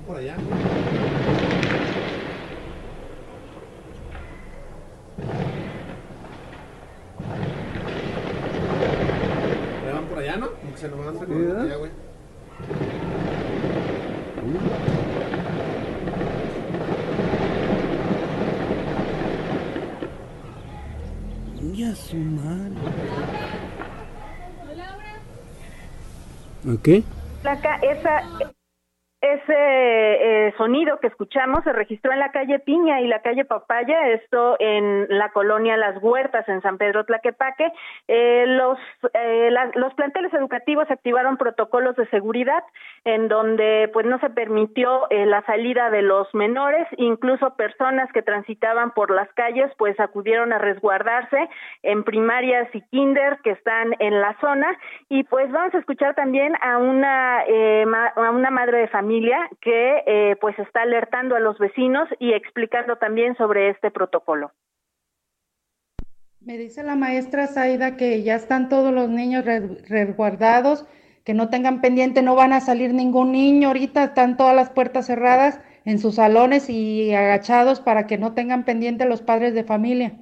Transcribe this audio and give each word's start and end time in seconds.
por 0.07 0.17
allá. 0.17 0.37
Se 10.75 10.89
nos 10.89 10.99
van 10.99 11.17
a 11.17 11.19
salir 11.19 11.57
allá, 11.57 11.77
güey. 11.77 11.91
Ya 21.75 21.95
su 21.95 22.17
madre. 22.17 22.75
¿Ok? 26.69 27.05
Placa, 27.43 27.77
esa 27.77 28.23
ese 29.35 29.55
eh, 30.49 30.55
sonido 30.57 30.99
que 31.01 31.09
escuchamos 31.09 31.65
se 31.65 31.73
registró 31.73 32.13
en 32.13 32.21
la 32.21 32.31
calle 32.31 32.59
Piña 32.59 33.01
y 33.01 33.09
la 33.09 33.21
calle 33.21 33.45
Papaya, 33.45 34.09
esto 34.09 34.57
en 34.61 35.07
la 35.09 35.31
colonia 35.31 35.77
Las 35.77 36.03
Huertas, 36.03 36.49
en 36.49 36.63
San 36.63 36.79
Pedro 36.79 37.05
Tlaquepaque. 37.05 37.73
Eh, 38.09 38.45
los, 38.47 38.79
eh, 39.15 39.51
los 39.75 39.95
planteles 39.95 40.33
educativos 40.35 40.91
activaron 40.91 41.37
protocolos 41.37 41.97
de 41.97 42.07
seguridad 42.09 42.63
en 43.05 43.29
donde 43.29 43.91
pues 43.93 44.07
no 44.07 44.19
se 44.21 44.31
permitió 44.31 45.07
la 45.11 45.43
salida 45.43 45.91
de 45.91 46.03
los 46.03 46.33
menores, 46.35 46.87
incluso 46.97 47.55
personas 47.55 48.11
que 48.13 48.23
transitaban 48.23 48.91
por 48.93 49.11
las 49.11 49.33
calles 49.35 49.71
pues 49.79 49.99
acudieron 50.01 50.53
a 50.53 50.59
resguardarse 50.59 51.49
en 51.83 52.03
primarias 52.03 52.69
y 52.75 52.81
kinder 52.83 53.39
que 53.45 53.51
están 53.51 53.95
en 54.01 54.21
la 54.21 54.37
zona 54.41 54.77
y 55.09 55.23
pues 55.25 55.51
vamos 55.53 55.75
a 55.75 55.79
escuchar 55.79 56.15
también 56.15 56.55
a 56.61 56.79
una, 56.79 57.41
a 57.41 58.31
una 58.31 58.51
madre 58.51 58.79
de 58.79 58.89
familia 58.89 59.16
que 59.61 60.03
eh, 60.07 60.37
pues 60.41 60.59
está 60.59 60.83
alertando 60.83 61.37
a 61.37 61.41
los 61.41 61.59
vecinos 61.59 62.09
y 62.19 62.33
explicando 62.33 62.97
también 62.97 63.37
sobre 63.37 63.71
este 63.71 63.91
protocolo. 63.91 64.53
Me 66.41 66.59
dice 66.59 66.83
la 66.83 66.95
maestra 66.95 67.49
Zaida 67.49 67.97
que 67.97 68.23
ya 68.23 68.37
están 68.37 68.69
todos 68.69 68.93
los 68.93 69.09
niños 69.09 69.45
resguardados, 69.45 70.87
que 71.25 71.35
no 71.35 71.49
tengan 71.49 71.81
pendiente, 71.81 72.23
no 72.23 72.37
van 72.37 72.53
a 72.53 72.61
salir 72.61 72.95
ningún 72.95 73.33
niño, 73.33 73.69
ahorita 73.69 74.05
están 74.05 74.37
todas 74.37 74.55
las 74.55 74.71
puertas 74.71 75.07
cerradas 75.07 75.61
en 75.85 75.99
sus 75.99 76.17
salones 76.17 76.71
y 76.71 77.13
agachados 77.15 77.81
para 77.81 78.07
que 78.07 78.19
no 78.19 78.35
tengan 78.35 78.65
pendiente 78.65 79.07
los 79.07 79.23
padres 79.23 79.55
de 79.55 79.65
familia. 79.65 80.13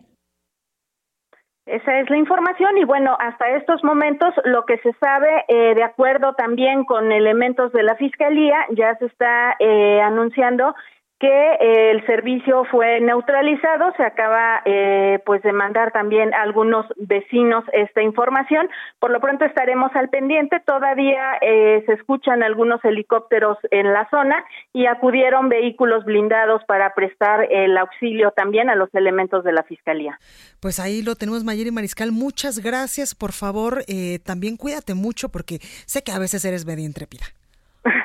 Esa 1.66 1.99
es 1.99 2.11
la 2.11 2.18
información 2.18 2.76
y 2.76 2.85
bueno, 2.85 3.16
hasta 3.18 3.49
estos 3.56 3.83
momentos 3.83 4.35
lo 4.44 4.66
que 4.66 4.76
se 4.78 4.92
sabe, 5.00 5.44
eh, 5.49 5.75
de 5.75 5.83
acuerdo 5.83 6.35
también 6.35 6.85
con 6.85 7.11
elementos 7.11 7.73
de 7.73 7.83
la 7.83 7.97
Fiscalía, 7.97 8.66
ya 8.71 8.94
se 8.97 9.06
está 9.06 9.56
eh, 9.59 9.99
anunciando 10.02 10.75
que 11.24 11.52
eh, 11.58 11.90
el 11.92 12.04
servicio 12.04 12.64
fue 12.70 13.00
neutralizado. 13.00 13.94
Se 13.96 14.04
acaba 14.04 14.60
eh, 14.66 15.20
pues 15.24 15.42
de 15.42 15.54
mandar 15.54 15.90
también 15.90 16.34
a 16.34 16.42
algunos 16.42 16.84
vecinos 16.96 17.64
esta 17.72 18.02
información. 18.02 18.68
Por 18.98 19.10
lo 19.10 19.20
pronto 19.20 19.46
estaremos 19.46 19.90
al 19.94 20.10
pendiente. 20.10 20.60
Todavía 20.66 21.38
eh, 21.40 21.82
se 21.86 21.94
escuchan 21.94 22.42
algunos 22.42 22.84
helicópteros 22.84 23.56
en 23.70 23.90
la 23.94 24.06
zona 24.10 24.44
y 24.74 24.84
acudieron 24.84 25.48
vehículos 25.48 26.04
blindados 26.04 26.62
para 26.66 26.92
prestar 26.94 27.50
el 27.50 27.74
auxilio 27.78 28.32
también 28.32 28.68
a 28.68 28.74
los 28.74 28.94
elementos 28.94 29.44
de 29.44 29.52
la 29.52 29.62
fiscalía. 29.62 30.18
Pues 30.60 30.78
ahí 30.78 31.00
lo 31.00 31.14
tenemos, 31.14 31.42
Mayeri 31.42 31.70
Mariscal. 31.70 32.12
Muchas 32.12 32.58
gracias. 32.58 33.14
Por 33.14 33.32
favor, 33.32 33.82
eh, 33.88 34.18
también 34.26 34.58
cuídate 34.58 34.92
mucho 34.92 35.30
porque 35.30 35.60
sé 35.86 36.02
que 36.02 36.12
a 36.12 36.18
veces 36.18 36.44
eres 36.44 36.66
medio 36.66 36.84
intrépida. 36.84 37.24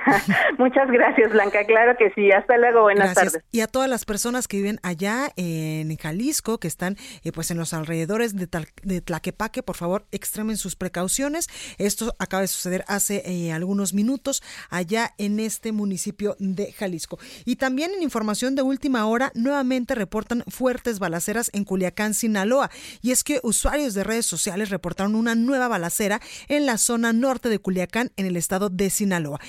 Muchas 0.58 0.90
gracias, 0.90 1.32
Blanca. 1.32 1.66
Claro 1.66 1.96
que 1.98 2.12
sí. 2.14 2.32
Hasta 2.32 2.58
luego. 2.58 2.82
Buenas 2.82 3.14
tardes. 3.14 3.40
Y 3.52 3.62
a 3.62 3.68
todas 3.68 3.90
las 3.90 4.06
personas 4.06 4.48
que 4.48 4.58
viven 4.58 4.80
allá 4.84 5.32
en 5.36 5.96
Jalisco, 5.98 6.60
que 6.60 6.68
están 6.68 6.98
eh, 7.24 7.32
pues 7.32 7.52
en 7.52 7.58
los 7.58 7.74
alrededores 7.74 8.36
de, 8.36 8.48
de, 8.84 9.02
Tlaquepaque, 9.02 9.64
por 9.64 9.76
favor, 9.76 10.06
extremen 10.12 10.58
sus 10.58 10.76
precauciones. 10.76 11.48
Esto 11.78 12.14
acaba 12.20 12.42
de 12.42 12.48
suceder 12.48 12.84
hace 12.88 13.24
eh, 13.26 13.52
algunos 13.52 13.94
minutos 13.94 14.44
allá 14.70 15.14
en 15.18 15.40
este 15.40 15.72
municipio 15.72 16.36
de 16.40 16.72
Jalisco. 16.72 17.20
Y 17.46 17.56
también 17.58 17.92
en 17.96 18.04
información 18.04 18.56
de 18.56 18.62
última 18.62 19.06
hora, 19.06 19.32
nuevamente 19.36 19.96
reportan 19.96 20.44
fuertes 20.48 21.00
balaceras 21.00 21.50
en 21.54 21.64
Culiacán, 21.64 22.14
Sinaloa. 22.14 22.70
Y 23.02 23.12
es 23.12 23.24
que 23.24 23.40
usuarios 23.44 23.94
de 23.94 24.04
redes 24.04 24.26
sociales 24.26 24.70
reportaron 24.70 25.16
una 25.16 25.36
nueva 25.36 25.68
balacera 25.68 26.20
en 26.48 26.66
la 26.66 26.78
zona 26.78 27.14
norte 27.14 27.50
de 27.50 27.60
Culiacán, 27.60 28.12
en 28.18 28.26
el 28.26 28.38
estado 28.38 28.70
de 28.70 28.90
Sinaloa. 28.90 29.40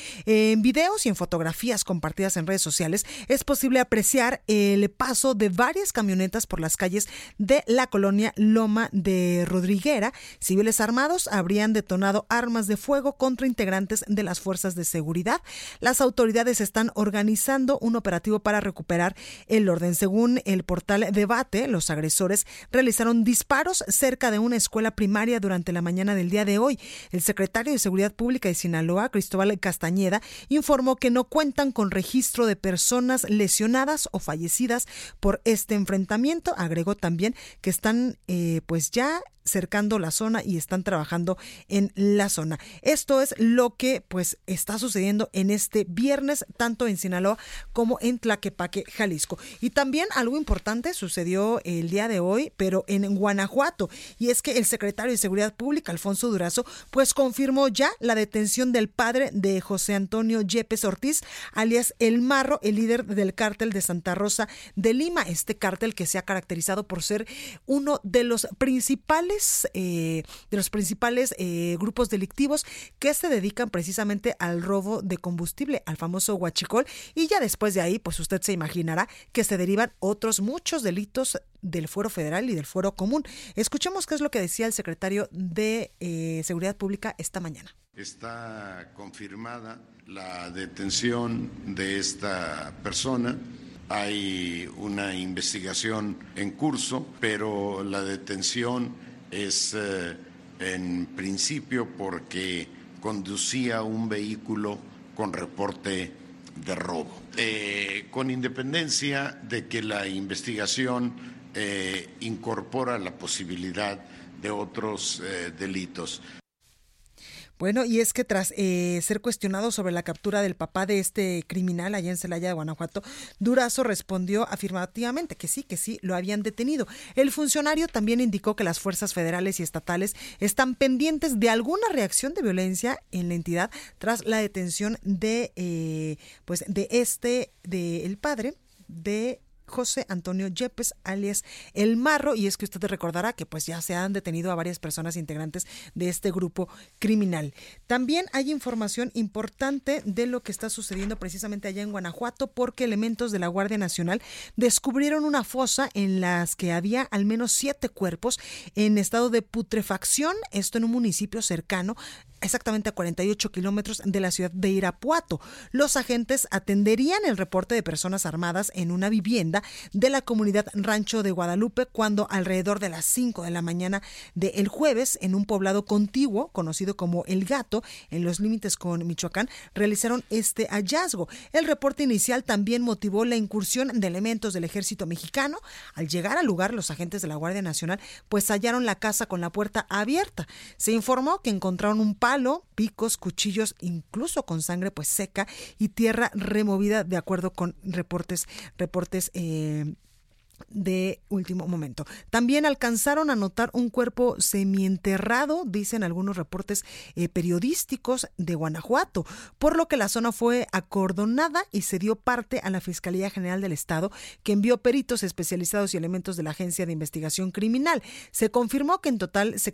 En 0.50 0.62
videos 0.62 1.06
y 1.06 1.08
en 1.08 1.14
fotografías 1.14 1.84
compartidas 1.84 2.36
en 2.36 2.44
redes 2.44 2.60
sociales 2.60 3.06
es 3.28 3.44
posible 3.44 3.78
apreciar 3.78 4.42
el 4.48 4.90
paso 4.90 5.34
de 5.34 5.48
varias 5.48 5.92
camionetas 5.92 6.48
por 6.48 6.58
las 6.58 6.76
calles 6.76 7.08
de 7.38 7.62
la 7.68 7.86
colonia 7.86 8.32
Loma 8.34 8.88
de 8.90 9.44
Rodriguera. 9.46 10.12
Civiles 10.40 10.80
armados 10.80 11.28
habrían 11.28 11.72
detonado 11.72 12.26
armas 12.28 12.66
de 12.66 12.76
fuego 12.76 13.12
contra 13.12 13.46
integrantes 13.46 14.04
de 14.08 14.24
las 14.24 14.40
fuerzas 14.40 14.74
de 14.74 14.84
seguridad. 14.84 15.40
Las 15.78 16.00
autoridades 16.00 16.60
están 16.60 16.90
organizando 16.96 17.78
un 17.78 17.94
operativo 17.94 18.40
para 18.40 18.58
recuperar 18.58 19.14
el 19.46 19.68
orden. 19.68 19.94
Según 19.94 20.42
el 20.46 20.64
portal 20.64 21.06
Debate, 21.12 21.68
los 21.68 21.90
agresores 21.90 22.44
realizaron 22.72 23.22
disparos 23.22 23.84
cerca 23.86 24.32
de 24.32 24.40
una 24.40 24.56
escuela 24.56 24.96
primaria 24.96 25.38
durante 25.38 25.72
la 25.72 25.80
mañana 25.80 26.16
del 26.16 26.28
día 26.28 26.44
de 26.44 26.58
hoy. 26.58 26.80
El 27.12 27.22
secretario 27.22 27.72
de 27.72 27.78
Seguridad 27.78 28.12
Pública 28.12 28.48
de 28.48 28.56
Sinaloa, 28.56 29.10
Cristóbal 29.10 29.56
Castañeda, 29.60 30.20
informó 30.48 30.96
que 30.96 31.10
no 31.10 31.24
cuentan 31.24 31.72
con 31.72 31.90
registro 31.90 32.46
de 32.46 32.56
personas 32.56 33.28
lesionadas 33.28 34.08
o 34.12 34.18
fallecidas 34.18 34.86
por 35.20 35.40
este 35.44 35.74
enfrentamiento. 35.74 36.54
Agregó 36.56 36.94
también 36.94 37.34
que 37.60 37.70
están 37.70 38.18
eh, 38.28 38.60
pues 38.66 38.90
ya 38.90 39.22
cercando 39.50 39.98
la 39.98 40.10
zona 40.10 40.42
y 40.44 40.56
están 40.56 40.82
trabajando 40.84 41.36
en 41.68 41.92
la 41.94 42.28
zona. 42.28 42.58
Esto 42.82 43.20
es 43.20 43.34
lo 43.38 43.76
que 43.76 44.00
pues 44.00 44.38
está 44.46 44.78
sucediendo 44.78 45.28
en 45.32 45.50
este 45.50 45.84
viernes 45.88 46.44
tanto 46.56 46.86
en 46.86 46.96
Sinaloa 46.96 47.38
como 47.72 47.98
en 48.00 48.18
Tlaquepaque, 48.18 48.84
Jalisco. 48.90 49.38
Y 49.60 49.70
también 49.70 50.06
algo 50.14 50.36
importante 50.36 50.94
sucedió 50.94 51.60
el 51.64 51.90
día 51.90 52.08
de 52.08 52.20
hoy, 52.20 52.52
pero 52.56 52.84
en 52.86 53.14
Guanajuato, 53.14 53.90
y 54.18 54.30
es 54.30 54.42
que 54.42 54.58
el 54.58 54.64
secretario 54.64 55.12
de 55.12 55.18
Seguridad 55.18 55.54
Pública, 55.54 55.92
Alfonso 55.92 56.28
Durazo, 56.28 56.64
pues 56.90 57.14
confirmó 57.14 57.68
ya 57.68 57.90
la 58.00 58.14
detención 58.14 58.72
del 58.72 58.88
padre 58.88 59.30
de 59.32 59.60
José 59.60 59.94
Antonio 59.94 60.42
Yepes 60.42 60.84
Ortiz, 60.84 61.22
alias 61.52 61.94
El 61.98 62.22
Marro, 62.22 62.60
el 62.62 62.76
líder 62.76 63.04
del 63.06 63.34
cártel 63.34 63.72
de 63.72 63.80
Santa 63.80 64.14
Rosa 64.14 64.48
de 64.76 64.94
Lima, 64.94 65.22
este 65.22 65.56
cártel 65.56 65.94
que 65.94 66.06
se 66.06 66.18
ha 66.18 66.22
caracterizado 66.22 66.86
por 66.86 67.02
ser 67.02 67.26
uno 67.66 68.00
de 68.02 68.24
los 68.24 68.48
principales 68.58 69.39
eh, 69.74 70.22
de 70.50 70.56
los 70.56 70.70
principales 70.70 71.34
eh, 71.38 71.76
grupos 71.78 72.10
delictivos 72.10 72.64
que 72.98 73.14
se 73.14 73.28
dedican 73.28 73.70
precisamente 73.70 74.36
al 74.38 74.62
robo 74.62 75.02
de 75.02 75.18
combustible, 75.18 75.82
al 75.86 75.96
famoso 75.96 76.34
huachicol, 76.34 76.86
y 77.14 77.26
ya 77.26 77.40
después 77.40 77.74
de 77.74 77.80
ahí, 77.80 77.98
pues 77.98 78.20
usted 78.20 78.40
se 78.42 78.52
imaginará 78.52 79.08
que 79.32 79.44
se 79.44 79.56
derivan 79.56 79.92
otros 79.98 80.40
muchos 80.40 80.82
delitos 80.82 81.40
del 81.62 81.88
fuero 81.88 82.10
federal 82.10 82.48
y 82.50 82.54
del 82.54 82.66
fuero 82.66 82.94
común. 82.94 83.24
Escuchemos 83.54 84.06
qué 84.06 84.14
es 84.14 84.20
lo 84.20 84.30
que 84.30 84.40
decía 84.40 84.66
el 84.66 84.72
secretario 84.72 85.28
de 85.30 85.92
eh, 86.00 86.42
Seguridad 86.44 86.76
Pública 86.76 87.14
esta 87.18 87.40
mañana. 87.40 87.74
Está 87.94 88.92
confirmada 88.94 89.80
la 90.06 90.50
detención 90.50 91.50
de 91.74 91.98
esta 91.98 92.74
persona 92.82 93.36
hay 93.90 94.70
una 94.76 95.16
investigación 95.16 96.16
en 96.36 96.52
curso, 96.52 97.08
pero 97.18 97.82
la 97.82 98.02
detención 98.02 98.94
es 99.30 99.74
eh, 99.74 100.16
en 100.58 101.06
principio 101.16 101.86
porque 101.86 102.66
conducía 103.00 103.82
un 103.82 104.08
vehículo 104.08 104.78
con 105.14 105.32
reporte 105.32 106.12
de 106.64 106.74
robo. 106.74 107.22
Eh, 107.36 108.06
con 108.10 108.30
independencia 108.30 109.38
de 109.42 109.66
que 109.66 109.82
la 109.82 110.06
investigación 110.06 111.12
eh, 111.54 112.10
incorpora 112.20 112.98
la 112.98 113.12
posibilidad 113.12 113.98
de 114.40 114.50
otros 114.50 115.22
delitos. 115.58 116.22
Bueno, 117.60 117.84
y 117.84 118.00
es 118.00 118.14
que 118.14 118.24
tras 118.24 118.54
eh, 118.56 119.00
ser 119.02 119.20
cuestionado 119.20 119.70
sobre 119.70 119.92
la 119.92 120.02
captura 120.02 120.40
del 120.40 120.56
papá 120.56 120.86
de 120.86 120.98
este 120.98 121.44
criminal 121.46 121.94
allá 121.94 122.10
en 122.10 122.16
Celaya 122.16 122.48
de 122.48 122.54
Guanajuato, 122.54 123.02
Durazo 123.38 123.82
respondió 123.82 124.48
afirmativamente 124.48 125.36
que 125.36 125.46
sí, 125.46 125.62
que 125.62 125.76
sí, 125.76 125.98
lo 126.00 126.16
habían 126.16 126.42
detenido. 126.42 126.86
El 127.16 127.30
funcionario 127.30 127.86
también 127.86 128.22
indicó 128.22 128.56
que 128.56 128.64
las 128.64 128.80
fuerzas 128.80 129.12
federales 129.12 129.60
y 129.60 129.62
estatales 129.62 130.16
están 130.38 130.74
pendientes 130.74 131.38
de 131.38 131.50
alguna 131.50 131.86
reacción 131.92 132.32
de 132.32 132.40
violencia 132.40 132.98
en 133.12 133.28
la 133.28 133.34
entidad 133.34 133.70
tras 133.98 134.24
la 134.24 134.38
detención 134.38 134.96
de, 135.02 135.52
eh, 135.56 136.16
pues, 136.46 136.64
de 136.66 136.88
este, 136.90 137.52
de 137.62 138.06
el 138.06 138.16
padre 138.16 138.54
de 138.88 139.42
José 139.70 140.04
Antonio 140.08 140.48
Yepes, 140.48 140.94
alias 141.04 141.44
El 141.72 141.96
Marro, 141.96 142.34
y 142.34 142.46
es 142.46 142.56
que 142.56 142.66
usted 142.66 142.84
recordará 142.84 143.32
que 143.32 143.46
pues 143.46 143.64
ya 143.66 143.80
se 143.80 143.94
han 143.94 144.12
detenido 144.12 144.52
a 144.52 144.54
varias 144.54 144.78
personas 144.78 145.16
integrantes 145.16 145.66
de 145.94 146.08
este 146.08 146.30
grupo 146.30 146.68
criminal. 146.98 147.54
También 147.86 148.26
hay 148.32 148.50
información 148.50 149.10
importante 149.14 150.02
de 150.04 150.26
lo 150.26 150.42
que 150.42 150.52
está 150.52 150.68
sucediendo 150.68 151.16
precisamente 151.16 151.68
allá 151.68 151.82
en 151.82 151.92
Guanajuato, 151.92 152.48
porque 152.48 152.84
elementos 152.84 153.32
de 153.32 153.38
la 153.38 153.48
Guardia 153.48 153.78
Nacional 153.78 154.20
descubrieron 154.56 155.24
una 155.24 155.44
fosa 155.44 155.88
en 155.94 156.20
las 156.20 156.56
que 156.56 156.72
había 156.72 157.02
al 157.02 157.24
menos 157.24 157.52
siete 157.52 157.88
cuerpos 157.88 158.38
en 158.74 158.98
estado 158.98 159.30
de 159.30 159.42
putrefacción, 159.42 160.34
esto 160.50 160.78
en 160.78 160.84
un 160.84 160.90
municipio 160.90 161.42
cercano 161.42 161.96
exactamente 162.40 162.88
a 162.88 162.92
48 162.92 163.52
kilómetros 163.52 164.02
de 164.04 164.20
la 164.20 164.30
ciudad 164.30 164.50
de 164.50 164.70
Irapuato. 164.70 165.40
Los 165.72 165.96
agentes 165.96 166.48
atenderían 166.50 167.20
el 167.26 167.36
reporte 167.36 167.74
de 167.74 167.82
personas 167.82 168.26
armadas 168.26 168.72
en 168.74 168.90
una 168.90 169.08
vivienda 169.08 169.62
de 169.92 170.10
la 170.10 170.22
comunidad 170.22 170.66
Rancho 170.74 171.22
de 171.22 171.30
Guadalupe 171.30 171.86
cuando 171.86 172.26
alrededor 172.30 172.80
de 172.80 172.88
las 172.88 173.04
5 173.04 173.42
de 173.42 173.50
la 173.50 173.62
mañana 173.62 174.02
del 174.34 174.68
jueves 174.68 175.18
en 175.20 175.34
un 175.34 175.44
poblado 175.44 175.84
contiguo 175.84 176.48
conocido 176.48 176.96
como 176.96 177.24
El 177.26 177.44
Gato 177.44 177.82
en 178.10 178.24
los 178.24 178.40
límites 178.40 178.76
con 178.76 179.06
Michoacán 179.06 179.48
realizaron 179.74 180.24
este 180.30 180.66
hallazgo. 180.68 181.28
El 181.52 181.66
reporte 181.66 182.02
inicial 182.02 182.44
también 182.44 182.82
motivó 182.82 183.24
la 183.24 183.36
incursión 183.36 184.00
de 184.00 184.06
elementos 184.06 184.52
del 184.52 184.64
ejército 184.64 185.06
mexicano. 185.06 185.58
Al 185.94 186.08
llegar 186.08 186.38
al 186.38 186.46
lugar 186.46 186.74
los 186.74 186.90
agentes 186.90 187.22
de 187.22 187.28
la 187.28 187.36
Guardia 187.36 187.62
Nacional 187.62 188.00
pues 188.28 188.48
hallaron 188.50 188.86
la 188.86 188.94
casa 188.94 189.26
con 189.26 189.40
la 189.40 189.50
puerta 189.50 189.86
abierta. 189.88 190.46
Se 190.76 190.92
informó 190.92 191.40
que 191.40 191.50
encontraron 191.50 192.00
un 192.00 192.14
palo, 192.30 192.64
picos, 192.76 193.16
cuchillos, 193.16 193.74
incluso 193.80 194.46
con 194.46 194.62
sangre 194.62 194.92
pues 194.92 195.08
seca 195.08 195.48
y 195.78 195.88
tierra 195.88 196.30
removida 196.32 197.02
de 197.02 197.16
acuerdo 197.16 197.52
con 197.52 197.74
reportes, 197.82 198.46
reportes 198.78 199.32
eh, 199.34 199.96
de 200.68 201.20
último 201.28 201.66
momento. 201.66 202.04
También 202.30 202.66
alcanzaron 202.66 203.30
a 203.30 203.36
notar 203.36 203.70
un 203.72 203.90
cuerpo 203.90 204.36
semienterrado, 204.38 205.64
dicen 205.66 206.02
algunos 206.02 206.36
reportes 206.36 206.84
eh, 207.14 207.28
periodísticos 207.28 208.28
de 208.36 208.54
Guanajuato, 208.54 209.24
por 209.58 209.76
lo 209.76 209.88
que 209.88 209.96
la 209.96 210.08
zona 210.08 210.32
fue 210.32 210.66
acordonada 210.72 211.64
y 211.72 211.82
se 211.82 211.98
dio 211.98 212.16
parte 212.16 212.60
a 212.62 212.70
la 212.70 212.80
Fiscalía 212.80 213.30
General 213.30 213.60
del 213.60 213.72
Estado, 213.72 214.10
que 214.42 214.52
envió 214.52 214.78
peritos 214.78 215.22
especializados 215.22 215.94
y 215.94 215.96
elementos 215.96 216.36
de 216.36 216.42
la 216.42 216.50
Agencia 216.50 216.86
de 216.86 216.92
Investigación 216.92 217.50
Criminal. 217.50 218.02
Se 218.30 218.50
confirmó 218.50 219.00
que 219.00 219.08
en 219.08 219.18
total 219.18 219.58
se, 219.58 219.72